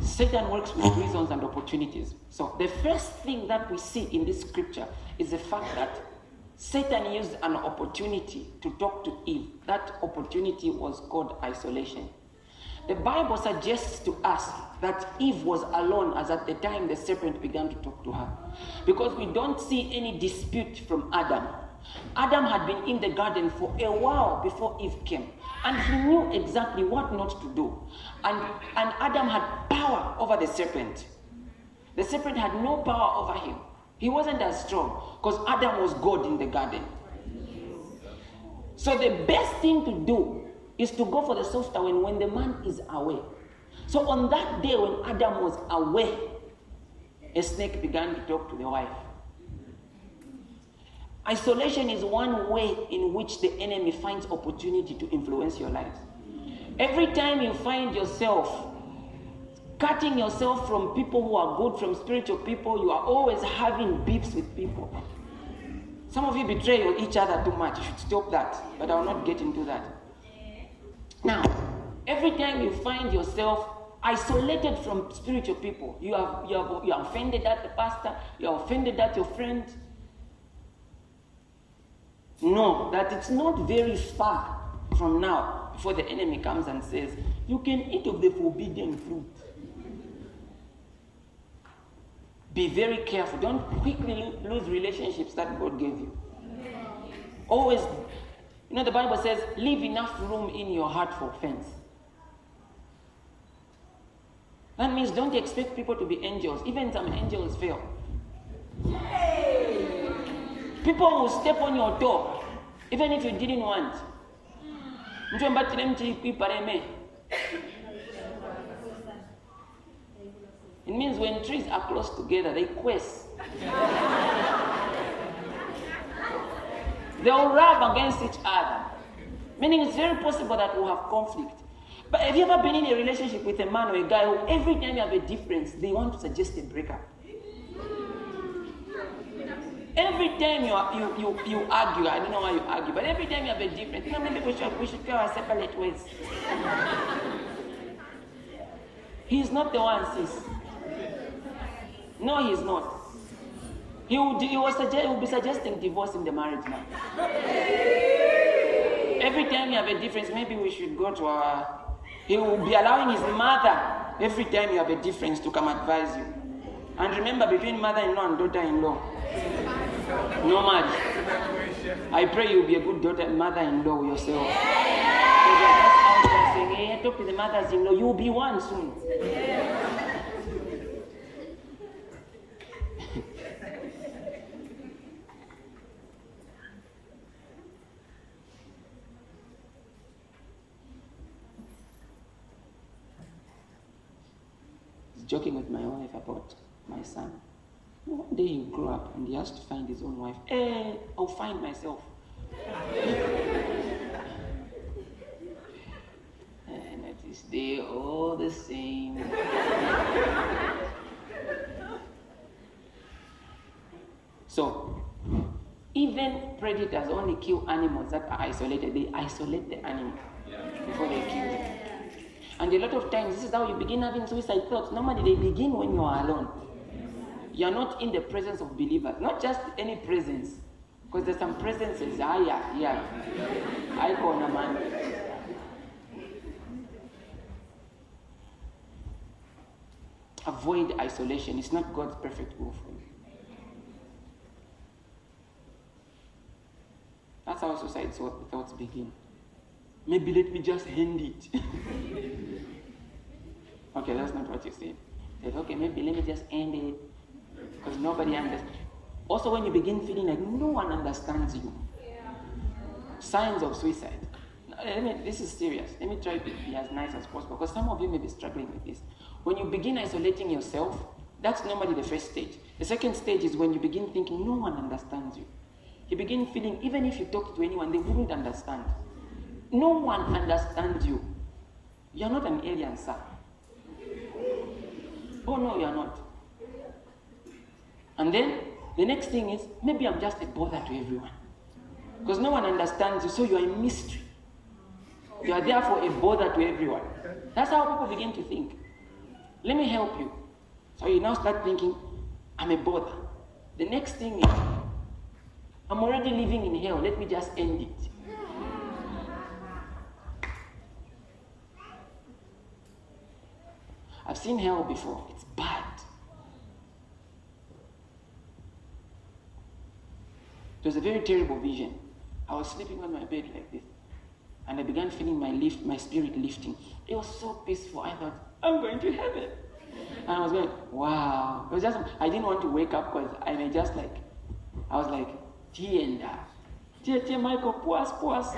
Satan 0.00 0.50
works 0.50 0.74
with 0.74 0.96
reasons 0.96 1.30
and 1.30 1.42
opportunities. 1.44 2.14
So, 2.30 2.56
the 2.58 2.66
first 2.82 3.12
thing 3.18 3.46
that 3.46 3.70
we 3.70 3.78
see 3.78 4.04
in 4.04 4.24
this 4.24 4.40
scripture 4.40 4.86
is 5.18 5.30
the 5.30 5.38
fact 5.38 5.72
that 5.76 6.00
Satan 6.56 7.12
used 7.12 7.36
an 7.42 7.54
opportunity 7.54 8.48
to 8.62 8.70
talk 8.78 9.04
to 9.04 9.16
Eve. 9.26 9.46
That 9.66 9.92
opportunity 10.02 10.70
was 10.70 11.00
called 11.08 11.36
isolation. 11.44 12.08
The 12.88 12.94
Bible 12.94 13.36
suggests 13.36 13.98
to 14.00 14.16
us 14.24 14.50
that 14.80 15.12
Eve 15.18 15.42
was 15.44 15.62
alone 15.74 16.16
as 16.16 16.30
at 16.30 16.46
the 16.46 16.54
time 16.54 16.88
the 16.88 16.96
serpent 16.96 17.42
began 17.42 17.68
to 17.68 17.74
talk 17.76 18.02
to 18.04 18.12
her. 18.12 18.28
Because 18.86 19.16
we 19.18 19.26
don't 19.26 19.60
see 19.60 19.94
any 19.94 20.18
dispute 20.18 20.78
from 20.88 21.10
Adam. 21.12 21.46
Adam 22.16 22.44
had 22.44 22.66
been 22.66 22.82
in 22.88 23.00
the 23.00 23.10
garden 23.10 23.50
for 23.50 23.76
a 23.78 23.90
while 23.92 24.42
before 24.42 24.78
Eve 24.80 24.96
came. 25.04 25.28
And 25.64 25.78
he 25.80 25.98
knew 26.08 26.32
exactly 26.32 26.82
what 26.84 27.12
not 27.12 27.40
to 27.42 27.54
do. 27.54 27.78
And, 28.24 28.38
and 28.76 28.94
Adam 29.00 29.28
had 29.28 29.42
power 29.68 30.16
over 30.18 30.36
the 30.38 30.50
serpent. 30.50 31.06
The 31.96 32.04
serpent 32.04 32.38
had 32.38 32.54
no 32.54 32.78
power 32.78 33.22
over 33.22 33.38
him. 33.38 33.56
He 33.98 34.08
wasn't 34.08 34.40
as 34.40 34.64
strong 34.64 35.18
because 35.20 35.44
Adam 35.46 35.82
was 35.82 35.92
God 35.94 36.24
in 36.24 36.38
the 36.38 36.46
garden. 36.46 36.84
So 38.76 38.96
the 38.96 39.24
best 39.26 39.52
thing 39.56 39.84
to 39.84 39.92
do 40.06 40.47
is 40.78 40.90
to 40.92 41.04
go 41.04 41.22
for 41.22 41.34
the 41.34 41.44
softer 41.44 41.82
when, 41.82 42.02
when 42.02 42.18
the 42.18 42.28
man 42.28 42.56
is 42.64 42.80
away. 42.90 43.18
So 43.86 44.08
on 44.08 44.30
that 44.30 44.62
day 44.62 44.76
when 44.76 45.04
Adam 45.04 45.42
was 45.42 45.58
away, 45.70 46.16
a 47.34 47.42
snake 47.42 47.82
began 47.82 48.14
to 48.14 48.20
talk 48.22 48.48
to 48.50 48.56
the 48.56 48.68
wife. 48.68 48.88
Isolation 51.28 51.90
is 51.90 52.04
one 52.04 52.48
way 52.50 52.74
in 52.90 53.12
which 53.12 53.40
the 53.42 53.52
enemy 53.60 53.92
finds 53.92 54.26
opportunity 54.26 54.94
to 54.94 55.08
influence 55.10 55.58
your 55.58 55.68
lives. 55.68 55.98
Every 56.78 57.08
time 57.08 57.42
you 57.42 57.52
find 57.52 57.94
yourself 57.94 58.68
cutting 59.78 60.18
yourself 60.18 60.66
from 60.66 60.94
people 60.94 61.22
who 61.22 61.36
are 61.36 61.56
good, 61.56 61.78
from 61.78 61.94
spiritual 61.94 62.38
people, 62.38 62.82
you 62.82 62.90
are 62.90 63.04
always 63.04 63.42
having 63.42 64.04
beefs 64.04 64.34
with 64.34 64.54
people. 64.56 64.90
Some 66.08 66.24
of 66.24 66.36
you 66.36 66.46
betray 66.46 66.96
each 66.98 67.16
other 67.16 67.42
too 67.44 67.56
much. 67.56 67.78
You 67.78 67.84
should 67.84 67.98
stop 67.98 68.30
that. 68.30 68.56
But 68.78 68.90
I 68.90 68.94
will 68.96 69.04
not 69.04 69.26
get 69.26 69.40
into 69.40 69.64
that. 69.66 69.84
Now, 71.24 71.42
every 72.06 72.30
time 72.32 72.62
you 72.62 72.72
find 72.72 73.12
yourself 73.12 73.68
isolated 74.02 74.78
from 74.78 75.12
spiritual 75.12 75.56
people, 75.56 75.98
you 76.00 76.14
are, 76.14 76.46
you 76.48 76.56
are, 76.56 76.84
you 76.84 76.92
are 76.92 77.02
offended 77.02 77.44
at 77.44 77.62
the 77.62 77.68
pastor, 77.70 78.14
you 78.38 78.48
are 78.48 78.62
offended 78.62 78.98
at 79.00 79.16
your 79.16 79.24
friend, 79.24 79.64
know 82.40 82.90
that 82.92 83.12
it's 83.12 83.30
not 83.30 83.66
very 83.66 83.96
far 83.96 84.58
from 84.96 85.20
now 85.20 85.70
before 85.72 85.94
the 85.94 86.06
enemy 86.08 86.38
comes 86.38 86.66
and 86.66 86.82
says, 86.82 87.10
You 87.46 87.58
can 87.58 87.82
eat 87.90 88.06
of 88.06 88.20
the 88.20 88.30
forbidden 88.30 88.96
fruit. 88.96 89.32
Be 92.54 92.68
very 92.68 92.98
careful. 92.98 93.38
Don't 93.38 93.62
quickly 93.82 94.34
lose 94.42 94.68
relationships 94.68 95.34
that 95.34 95.58
God 95.60 95.78
gave 95.78 95.98
you. 95.98 96.18
Always, 97.48 97.80
you 98.68 98.76
know, 98.76 98.84
the 98.84 98.90
Bible 98.90 99.16
says, 99.16 99.40
leave 99.56 99.82
enough 99.82 100.20
room 100.20 100.50
in 100.50 100.72
your 100.72 100.88
heart 100.88 101.12
for 101.14 101.30
offense. 101.30 101.66
That 104.76 104.92
means 104.92 105.10
don't 105.10 105.34
expect 105.34 105.74
people 105.74 105.96
to 105.96 106.04
be 106.06 106.22
angels. 106.24 106.62
Even 106.66 106.92
some 106.92 107.12
angels 107.12 107.56
fail. 107.56 107.80
People 110.84 111.20
will 111.20 111.40
step 111.40 111.60
on 111.60 111.74
your 111.74 111.98
toe, 111.98 112.44
even 112.90 113.12
if 113.12 113.24
you 113.24 113.32
didn't 113.32 113.60
want. 113.60 113.96
It 120.86 120.94
means 120.96 121.18
when 121.18 121.44
trees 121.44 121.66
are 121.68 121.86
close 121.86 122.08
together, 122.16 122.54
they 122.54 122.64
quest. 122.64 123.26
They'll 127.22 127.52
rub 127.52 127.92
against 127.92 128.22
each 128.22 128.40
other. 128.44 128.84
Meaning 129.60 129.82
it's 129.86 129.96
very 129.96 130.22
possible 130.22 130.56
that 130.56 130.74
we'll 130.76 130.94
have 130.94 131.08
conflict. 131.10 131.62
But 132.10 132.20
have 132.20 132.36
you 132.36 132.48
ever 132.48 132.62
been 132.62 132.74
in 132.74 132.86
a 132.86 132.94
relationship 132.94 133.44
with 133.44 133.60
a 133.60 133.66
man 133.70 133.88
or 133.88 134.04
a 134.04 134.08
guy 134.08 134.24
who 134.24 134.38
every 134.48 134.74
time 134.74 134.94
you 134.96 135.00
have 135.00 135.12
a 135.12 135.20
difference, 135.20 135.72
they 135.72 135.92
want 135.92 136.14
to 136.14 136.20
suggest 136.20 136.56
a 136.56 136.62
breakup? 136.62 137.00
Every 139.96 140.28
time 140.38 140.64
you, 140.64 140.74
you, 140.94 141.18
you, 141.18 141.38
you 141.44 141.66
argue, 141.68 142.06
I 142.06 142.20
don't 142.20 142.30
know 142.30 142.40
why 142.40 142.52
you 142.52 142.60
argue, 142.60 142.94
but 142.94 143.04
every 143.04 143.26
time 143.26 143.44
you 143.44 143.52
have 143.52 143.60
a 143.60 143.68
difference, 143.68 144.06
you 144.06 144.12
know, 144.12 144.20
maybe 144.20 144.38
we 144.40 144.56
should, 144.56 144.78
we 144.78 144.86
should 144.86 145.04
go 145.04 145.12
our 145.12 145.34
separate 145.34 145.76
ways. 145.76 146.04
He's 149.26 149.50
not 149.50 149.72
the 149.72 149.80
one, 149.80 150.06
sis. 150.14 150.40
No, 152.20 152.48
he's 152.48 152.60
not. 152.64 152.97
He 154.08 154.18
would, 154.18 154.40
he, 154.40 154.56
was 154.56 154.74
suggest, 154.74 155.04
he 155.04 155.06
would 155.06 155.20
be 155.20 155.26
suggesting 155.26 155.78
divorce 155.80 156.14
in 156.14 156.24
the 156.24 156.32
marriage 156.32 156.64
now. 156.64 156.82
Every 159.20 159.44
time 159.44 159.70
you 159.70 159.76
have 159.76 159.88
a 159.88 160.00
difference, 160.00 160.30
maybe 160.32 160.56
we 160.56 160.70
should 160.70 160.96
go 160.96 161.14
to 161.14 161.26
our. 161.26 161.84
He 162.26 162.38
will 162.38 162.56
be 162.64 162.72
allowing 162.72 163.10
his 163.10 163.20
mother 163.36 163.78
every 164.20 164.46
time 164.46 164.70
you 164.70 164.78
have 164.78 164.88
a 164.88 164.96
difference 165.02 165.40
to 165.40 165.50
come 165.50 165.68
advise 165.68 166.16
you. 166.16 166.24
And 166.98 167.16
remember, 167.18 167.46
between 167.46 167.80
mother-in-law 167.80 168.28
and 168.30 168.38
daughter-in-law, 168.38 168.98
no 170.44 170.62
marriage. 170.62 170.94
I 172.12 172.24
pray 172.26 172.50
you'll 172.50 172.66
be 172.66 172.76
a 172.76 172.80
good 172.80 173.02
daughter, 173.02 173.30
yourself. 173.30 174.48
Just 174.48 175.78
out 176.08 176.20
there 176.24 176.54
saying, 176.54 176.74
hey, 176.74 177.00
talk 177.02 177.16
to 177.18 177.24
the 177.24 177.32
mothers-in-law. 177.32 177.92
You'll 177.92 178.14
be 178.14 178.30
one 178.30 178.60
soon. 178.60 178.92
Joking 195.28 195.54
with 195.54 195.68
my 195.68 195.86
wife 195.86 196.14
about 196.14 196.54
my 196.88 197.02
son. 197.02 197.30
One 198.06 198.34
day 198.34 198.46
he'll 198.46 198.64
grow 198.64 198.88
up 198.88 199.14
and 199.14 199.28
he 199.28 199.34
has 199.34 199.50
to 199.50 199.60
find 199.68 199.86
his 199.86 200.02
own 200.02 200.16
wife. 200.16 200.36
Eh, 200.48 200.94
I'll 201.18 201.26
find 201.26 201.60
myself. 201.60 202.02
and 206.66 207.04
at 207.04 207.22
this 207.22 207.42
day, 207.42 207.80
all 207.80 208.36
the 208.38 208.50
same. 208.50 209.18
so, 214.46 215.04
even 215.92 216.56
predators 216.58 217.10
only 217.10 217.36
kill 217.36 217.68
animals 217.68 218.10
that 218.12 218.26
are 218.30 218.40
isolated. 218.40 218.94
They 218.94 219.10
isolate 219.12 219.68
the 219.68 219.84
animal 219.86 220.18
before 220.86 221.08
they 221.08 221.20
kill 221.28 221.50
them. 221.52 221.87
And 222.60 222.72
a 222.72 222.78
lot 222.78 222.90
of 222.92 223.10
times, 223.10 223.36
this 223.36 223.44
is 223.44 223.52
how 223.52 223.68
you 223.68 223.74
begin 223.76 224.02
having 224.02 224.26
suicide 224.26 224.68
thoughts. 224.68 224.92
Normally, 224.92 225.34
they 225.34 225.40
begin 225.40 225.72
when 225.72 225.92
you 225.92 226.02
are 226.02 226.24
alone. 226.24 226.48
You 227.52 227.66
are 227.66 227.70
not 227.70 228.02
in 228.02 228.12
the 228.12 228.20
presence 228.20 228.60
of 228.60 228.76
believers, 228.76 229.14
not 229.20 229.40
just 229.40 229.60
any 229.78 229.96
presence. 229.96 230.56
Because 231.04 231.24
there's 231.24 231.38
some 231.38 231.56
presences. 231.58 232.18
Ah, 232.20 232.38
yeah, 232.44 232.78
yeah. 232.78 233.02
I 233.98 234.14
call 234.16 234.42
a 234.42 234.48
man. 234.48 234.76
Avoid 240.46 240.98
isolation. 241.00 241.58
It's 241.58 241.72
not 241.72 241.94
God's 241.94 242.16
perfect 242.16 242.58
will 242.58 242.72
for 242.72 242.90
you. 242.90 243.02
That's 247.46 247.60
how 247.60 247.76
suicide 247.76 248.12
thoughts 248.14 248.72
begin. 248.72 249.12
Maybe 250.08 250.32
let 250.32 250.50
me 250.50 250.60
just 250.60 250.86
hand 250.86 251.20
it. 251.20 251.48
okay, 253.96 254.14
that's 254.14 254.32
not 254.32 254.48
what 254.48 254.64
you 254.64 254.72
said. 254.72 254.96
Said, 255.42 255.54
okay, 255.54 255.74
maybe 255.74 256.00
let 256.00 256.16
me 256.16 256.22
just 256.22 256.44
end 256.50 256.74
it. 256.74 256.94
Because 257.76 257.98
nobody 257.98 258.34
understands. 258.34 258.78
Also, 259.28 259.52
when 259.52 259.66
you 259.66 259.70
begin 259.70 260.00
feeling 260.06 260.26
like 260.28 260.40
no 260.40 260.68
one 260.68 260.90
understands 260.90 261.54
you, 261.54 261.70
signs 263.18 263.62
of 263.62 263.76
suicide. 263.76 264.26
This 265.24 265.40
is 265.42 265.50
serious. 265.50 265.90
Let 266.00 266.08
me 266.08 266.16
try 266.22 266.38
to 266.38 266.50
be 266.64 266.74
as 266.74 266.90
nice 266.90 267.14
as 267.14 267.26
possible 267.26 267.56
because 267.56 267.74
some 267.74 267.90
of 267.90 268.00
you 268.00 268.08
may 268.08 268.16
be 268.16 268.28
struggling 268.28 268.72
with 268.72 268.86
this. 268.86 269.00
When 269.44 269.58
you 269.58 269.64
begin 269.64 269.98
isolating 269.98 270.48
yourself, 270.48 271.04
that's 271.42 271.62
normally 271.66 271.92
the 271.94 272.02
first 272.02 272.30
stage. 272.30 272.56
The 272.78 272.86
second 272.86 273.14
stage 273.14 273.44
is 273.44 273.58
when 273.58 273.74
you 273.74 273.78
begin 273.80 274.10
thinking 274.14 274.46
no 274.46 274.54
one 274.54 274.72
understands 274.72 275.36
you. 275.36 275.44
You 276.08 276.16
begin 276.16 276.46
feeling 276.46 276.78
even 276.80 277.04
if 277.04 277.18
you 277.18 277.26
talk 277.26 277.54
to 277.56 277.62
anyone, 277.62 277.92
they 277.92 277.98
wouldn't 277.98 278.32
understand. 278.32 278.84
No 279.70 279.88
one 279.88 280.34
understands 280.34 281.06
you. 281.06 281.24
You're 282.14 282.30
not 282.30 282.46
an 282.46 282.60
alien, 282.64 282.96
sir. 282.96 283.14
Oh, 285.46 285.56
no, 285.56 285.78
you're 285.78 285.94
not. 285.94 286.20
And 288.18 288.34
then 288.34 288.60
the 288.96 289.04
next 289.04 289.28
thing 289.28 289.50
is 289.50 289.62
maybe 289.82 290.06
I'm 290.06 290.20
just 290.20 290.42
a 290.42 290.46
bother 290.46 290.82
to 290.86 290.98
everyone. 290.98 291.30
Because 292.20 292.38
no 292.38 292.50
one 292.50 292.64
understands 292.64 293.24
you, 293.24 293.30
so 293.30 293.44
you 293.44 293.56
are 293.56 293.64
a 293.64 293.76
mystery. 293.76 294.22
You 295.44 295.52
are 295.52 295.60
therefore 295.60 296.04
a 296.04 296.10
bother 296.10 296.52
to 296.52 296.68
everyone. 296.68 297.02
That's 297.54 297.70
how 297.70 297.84
people 297.84 298.06
begin 298.08 298.32
to 298.32 298.42
think. 298.42 298.76
Let 299.62 299.76
me 299.76 299.88
help 299.88 300.18
you. 300.18 300.32
So 300.96 301.06
you 301.06 301.20
now 301.20 301.34
start 301.34 301.62
thinking, 301.62 301.94
I'm 302.58 302.70
a 302.72 302.76
bother. 302.76 303.14
The 303.76 303.84
next 303.84 304.16
thing 304.16 304.38
is, 304.40 304.50
I'm 305.88 306.02
already 306.02 306.30
living 306.30 306.66
in 306.66 306.74
hell. 306.82 306.96
Let 306.96 307.18
me 307.18 307.26
just 307.26 307.50
end 307.56 307.82
it. 307.82 308.07
I've 314.28 314.36
seen 314.36 314.58
hell 314.58 314.84
before. 314.84 315.26
It's 315.34 315.44
bad. 315.56 315.84
It 320.82 320.86
was 320.86 320.96
a 320.96 321.00
very 321.00 321.20
terrible 321.20 321.58
vision. 321.58 321.94
I 322.46 322.54
was 322.54 322.70
sleeping 322.70 323.02
on 323.02 323.12
my 323.12 323.24
bed 323.24 323.44
like 323.54 323.72
this. 323.72 323.82
And 324.68 324.78
I 324.78 324.82
began 324.82 325.10
feeling 325.10 325.38
my 325.38 325.50
lift, 325.50 325.84
my 325.84 325.96
spirit 325.96 326.36
lifting. 326.36 326.76
It 327.06 327.16
was 327.16 327.40
so 327.40 327.54
peaceful. 327.66 328.02
I 328.02 328.14
thought, 328.16 328.34
I'm 328.62 328.82
going 328.82 329.00
to 329.00 329.12
heaven. 329.12 329.48
And 330.26 330.30
I 330.30 330.40
was 330.40 330.52
going, 330.52 330.68
wow. 330.92 331.66
It 331.70 331.74
was 331.74 331.82
just 331.82 331.98
I 332.20 332.28
didn't 332.28 332.44
want 332.44 332.60
to 332.60 332.68
wake 332.68 332.92
up 332.92 333.14
because 333.14 333.34
I 333.46 333.54
may 333.54 333.70
just 333.70 333.96
like 333.96 334.14
I 334.90 334.96
was 334.96 335.08
like, 335.08 335.28
tienda. 335.72 336.38
Tia 337.02 337.20
tia 337.20 337.38
Michael, 337.38 337.72
puas 337.72 338.12
puas. 338.20 338.54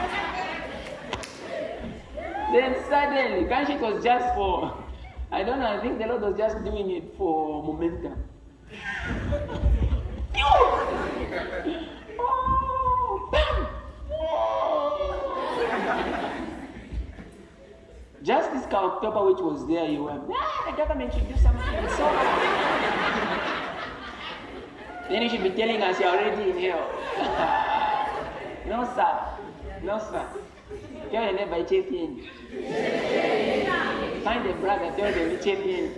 then 2.54 2.76
suddenly, 2.88 3.46
it 3.50 3.80
was 3.80 4.02
just 4.04 4.34
for 4.34 4.84
I 5.34 5.42
don't 5.42 5.58
know, 5.58 5.66
I 5.66 5.80
think 5.80 5.98
the 5.98 6.06
Lord 6.06 6.22
was 6.22 6.36
just 6.38 6.62
doing 6.64 6.90
it 6.92 7.16
for 7.18 7.60
momentum. 7.64 8.14
oh! 10.36 10.84
Just 18.22 18.52
this 18.52 18.62
October, 18.72 19.24
which 19.26 19.40
was 19.40 19.66
there, 19.66 19.86
you 19.86 20.04
were, 20.04 20.20
ah, 20.30 20.70
the 20.70 20.76
government 20.76 21.12
should 21.12 21.28
do 21.28 21.36
something. 21.42 21.88
So 21.98 22.04
then 25.08 25.22
you 25.22 25.28
should 25.28 25.42
be 25.42 25.50
telling 25.50 25.82
us 25.82 25.98
you're 25.98 26.10
already 26.10 26.50
in 26.50 26.58
hell. 26.58 26.88
no, 28.68 28.84
sir. 28.94 29.18
No, 29.82 29.98
sir. 29.98 30.43
Tell 31.14 31.22
your 31.22 31.32
neighbor, 31.32 31.62
champion. 31.62 32.22
Find 34.24 34.50
a 34.50 34.54
brother, 34.54 34.92
tell 34.96 35.12
them, 35.12 35.38
champion. 35.44 35.94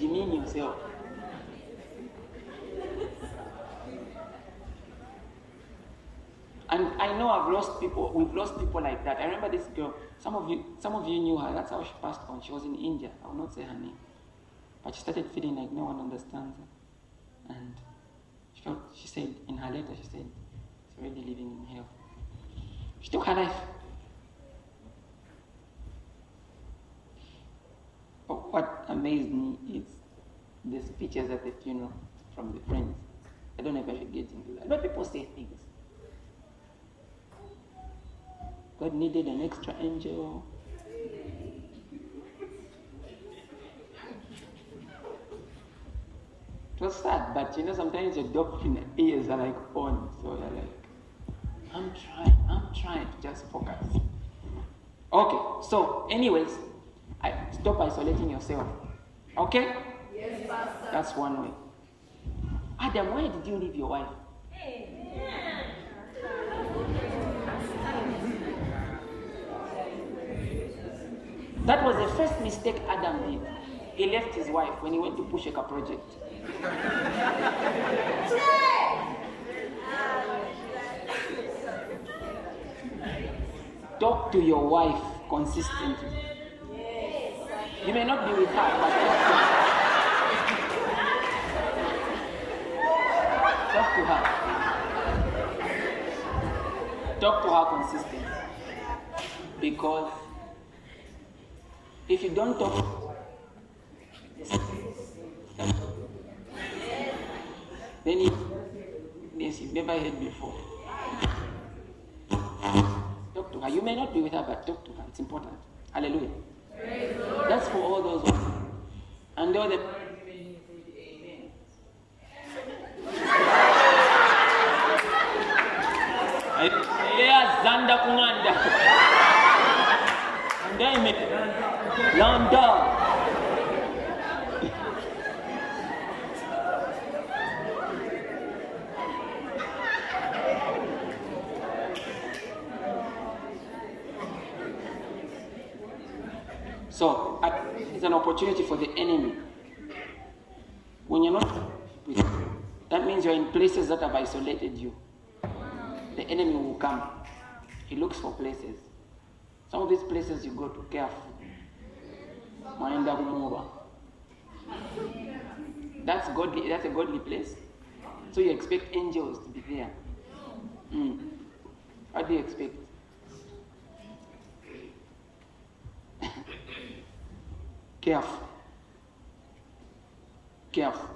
Demean 0.00 0.32
yourself. 0.32 0.76
And 6.70 7.00
I 7.00 7.16
know 7.16 7.28
I've 7.28 7.52
lost 7.52 7.78
people, 7.78 8.10
we've 8.12 8.34
lost 8.34 8.58
people 8.58 8.82
like 8.82 9.04
that. 9.04 9.18
I 9.18 9.26
remember 9.26 9.56
this 9.56 9.68
girl, 9.68 9.94
some 10.18 10.34
of 10.34 10.50
you, 10.50 10.64
some 10.80 10.96
of 10.96 11.06
you 11.06 11.20
knew 11.20 11.36
her, 11.36 11.54
that's 11.54 11.70
how 11.70 11.84
she 11.84 11.92
passed 12.02 12.22
on. 12.28 12.42
She 12.42 12.50
was 12.50 12.64
in 12.64 12.74
India. 12.74 13.12
I 13.24 13.28
will 13.28 13.34
not 13.34 13.54
say 13.54 13.62
her 13.62 13.74
name. 13.74 13.96
But 14.82 14.96
she 14.96 15.02
started 15.02 15.26
feeling 15.32 15.54
like 15.54 15.70
no 15.70 15.84
one 15.84 16.00
understands 16.00 16.56
her. 16.56 17.54
And 17.54 17.74
she 18.58 18.64
felt, 18.64 18.78
she 18.94 19.06
said, 19.06 19.34
in 19.48 19.56
her 19.56 19.72
letter, 19.72 19.94
she 19.96 20.02
said, 20.02 20.24
she's 20.24 21.04
already 21.04 21.20
living 21.20 21.66
in 21.68 21.76
hell. 21.76 21.88
She 23.00 23.10
took 23.10 23.24
her 23.24 23.34
life. 23.34 23.54
But 28.26 28.52
what 28.52 28.84
amazed 28.88 29.30
me 29.30 29.58
is 29.72 29.84
the 30.64 30.82
speeches 30.82 31.30
at 31.30 31.44
the 31.44 31.52
funeral 31.62 31.92
from 32.34 32.52
the 32.52 32.60
friends. 32.68 32.96
I 33.58 33.62
don't 33.62 33.74
know 33.74 33.80
if 33.80 33.88
I 33.88 33.98
should 33.98 34.12
get 34.12 34.30
into 34.30 34.52
that. 34.58 34.68
But 34.68 34.82
people 34.82 35.04
say 35.04 35.26
things. 35.34 35.60
God 38.80 38.94
needed 38.94 39.26
an 39.26 39.42
extra 39.42 39.74
angel. 39.80 40.44
It 46.80 46.84
was 46.84 46.94
sad, 46.94 47.34
but 47.34 47.58
you 47.58 47.64
know, 47.64 47.74
sometimes 47.74 48.16
your 48.16 48.28
doctrine 48.28 48.78
ears 48.96 49.28
are 49.28 49.36
like 49.36 49.56
on, 49.74 50.08
so 50.22 50.38
you're 50.38 50.62
like, 50.62 51.74
I'm 51.74 51.90
trying, 51.90 52.36
I'm 52.48 52.72
trying 52.72 53.04
to 53.04 53.20
just 53.20 53.46
focus. 53.46 53.84
Okay, 55.12 55.68
so, 55.68 56.06
anyways, 56.08 56.50
I, 57.20 57.34
stop 57.50 57.80
isolating 57.80 58.30
yourself. 58.30 58.64
Okay? 59.36 59.74
Yes, 60.14 60.46
Pastor. 60.46 60.88
That's 60.92 61.16
one 61.16 61.42
way. 61.42 61.50
Adam, 62.78 63.10
why 63.10 63.26
did 63.26 63.44
you 63.44 63.56
leave 63.56 63.74
your 63.74 63.88
wife? 63.88 64.06
That 71.66 71.84
was 71.84 71.96
the 71.96 72.16
first 72.16 72.40
mistake 72.40 72.76
Adam 72.88 73.28
did. 73.28 73.40
He 73.96 74.06
left 74.12 74.32
his 74.32 74.46
wife 74.48 74.80
when 74.80 74.92
he 74.92 75.00
went 75.00 75.16
to 75.16 75.24
Pusheka 75.24 75.66
project. 75.66 76.08
Talk 84.00 84.30
to 84.32 84.38
your 84.40 84.68
wife 84.68 85.02
consistently. 85.28 86.08
You 87.86 87.92
may 87.94 88.04
not 88.04 88.26
be 88.26 88.32
with 88.40 88.50
her, 88.50 88.70
but 88.80 88.90
talk 93.72 93.94
to 93.96 94.04
her. 94.04 94.22
Talk 97.20 97.42
to 97.42 97.48
her. 97.50 97.64
Consistently. 97.76 98.18
Because 99.60 100.12
if 102.08 102.22
you 102.22 102.30
don't 102.30 102.58
talk, 102.58 103.16
then 108.04 108.18
it, 108.18 108.32
yes, 109.36 109.60
you've 109.60 109.72
never 109.72 109.92
heard 109.98 110.18
before. 110.20 110.54
Talk 113.34 113.52
to 113.52 113.60
her. 113.60 113.68
You 113.68 113.82
may 113.82 113.94
not 113.96 114.12
be 114.14 114.20
with 114.22 114.32
her, 114.32 114.44
but 114.46 114.66
talk 114.66 114.84
to 114.84 114.92
her. 114.92 115.04
It's 115.08 115.18
important. 115.18 115.52
Hallelujah. 115.92 116.30
That's 117.48 117.68
for 117.68 117.78
all 117.78 118.02
those 118.02 118.22
ones. 118.30 118.44
And 119.36 119.56
all 119.56 119.68
the 119.68 119.78
zanda 127.62 127.96
kumanda. 128.04 128.52
Ndeme. 130.74 131.12
Landa. 132.18 132.64
So 146.90 147.38
I- 147.42 147.52
it's 147.94 147.97
an 148.08 148.14
opportunity 148.14 148.62
for 148.62 148.76
the 148.78 148.88
enemy. 148.96 149.34
When 151.06 151.22
you're 151.22 151.34
not 151.34 152.06
with 152.06 152.24
that 152.90 153.06
means 153.06 153.24
you're 153.24 153.34
in 153.34 153.52
places 153.52 153.88
that 153.88 154.00
have 154.00 154.14
isolated 154.14 154.78
you. 154.78 154.96
The 156.16 156.22
enemy 156.22 156.54
will 156.54 156.76
come. 156.76 157.02
He 157.86 157.96
looks 157.96 158.18
for 158.18 158.32
places. 158.32 158.76
Some 159.70 159.82
of 159.82 159.90
these 159.90 160.02
places 160.04 160.42
you 160.44 160.52
go 160.52 160.68
to 160.68 160.86
careful. 160.90 161.34
Kumuva. 162.78 163.66
That's 166.06 166.28
godly. 166.30 166.68
That's 166.68 166.86
a 166.86 166.88
godly 166.88 167.18
place. 167.18 167.54
So 168.32 168.40
you 168.40 168.50
expect 168.50 168.96
angels 168.96 169.44
to 169.44 169.50
be 169.50 169.60
there. 169.74 169.90
Mm. 170.94 171.18
What 172.12 172.26
do 172.26 172.34
you 172.34 172.40
expect? 172.40 172.74
Careful. 178.08 178.48
Careful. 180.72 181.10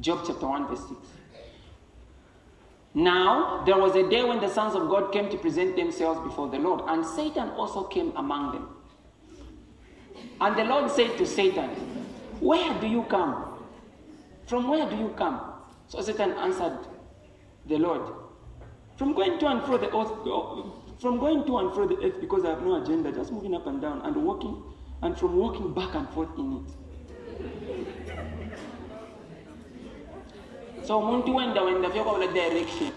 Job 0.00 0.24
chapter 0.26 0.46
1, 0.46 0.66
verse 0.66 0.80
6. 0.80 0.94
Now, 2.94 3.64
there 3.66 3.76
was 3.76 3.94
a 3.96 4.08
day 4.08 4.24
when 4.24 4.40
the 4.40 4.48
sons 4.48 4.74
of 4.74 4.88
God 4.88 5.12
came 5.12 5.28
to 5.28 5.36
present 5.36 5.76
themselves 5.76 6.26
before 6.26 6.48
the 6.48 6.58
Lord, 6.58 6.84
and 6.86 7.04
Satan 7.04 7.50
also 7.50 7.82
came 7.82 8.16
among 8.16 8.52
them. 8.52 8.68
And 10.40 10.56
the 10.56 10.64
Lord 10.64 10.90
said 10.90 11.18
to 11.18 11.26
Satan, 11.26 11.68
Where 12.40 12.80
do 12.80 12.86
you 12.86 13.02
come? 13.10 13.58
From 14.46 14.68
where 14.68 14.88
do 14.88 14.96
you 14.96 15.10
come? 15.18 15.52
So 15.88 16.00
Satan 16.00 16.30
answered 16.32 16.78
the 17.66 17.76
Lord, 17.76 18.10
From 18.96 19.12
going 19.12 19.38
to 19.38 19.48
and 19.48 19.62
fro 19.64 19.76
the 19.76 19.94
earth, 19.94 20.98
from 20.98 21.18
going 21.18 21.44
to 21.44 21.58
and 21.58 21.74
fro 21.74 21.86
the 21.86 21.96
earth 22.04 22.20
because 22.20 22.44
I 22.44 22.50
have 22.50 22.62
no 22.62 22.82
agenda, 22.82 23.12
just 23.12 23.30
moving 23.30 23.54
up 23.54 23.66
and 23.66 23.80
down 23.80 24.00
and 24.02 24.16
walking, 24.16 24.62
and 25.02 25.16
from 25.18 25.36
walking 25.36 25.72
back 25.74 25.94
and 25.94 26.08
forth 26.10 26.38
in 26.38 26.56
it. 26.56 26.72
So 30.86 30.98
umuntu 31.00 31.34
wenda 31.34 31.62
wenda 31.62 31.90
fika 31.90 32.04
kwabula 32.04 32.32
direction 32.32 32.92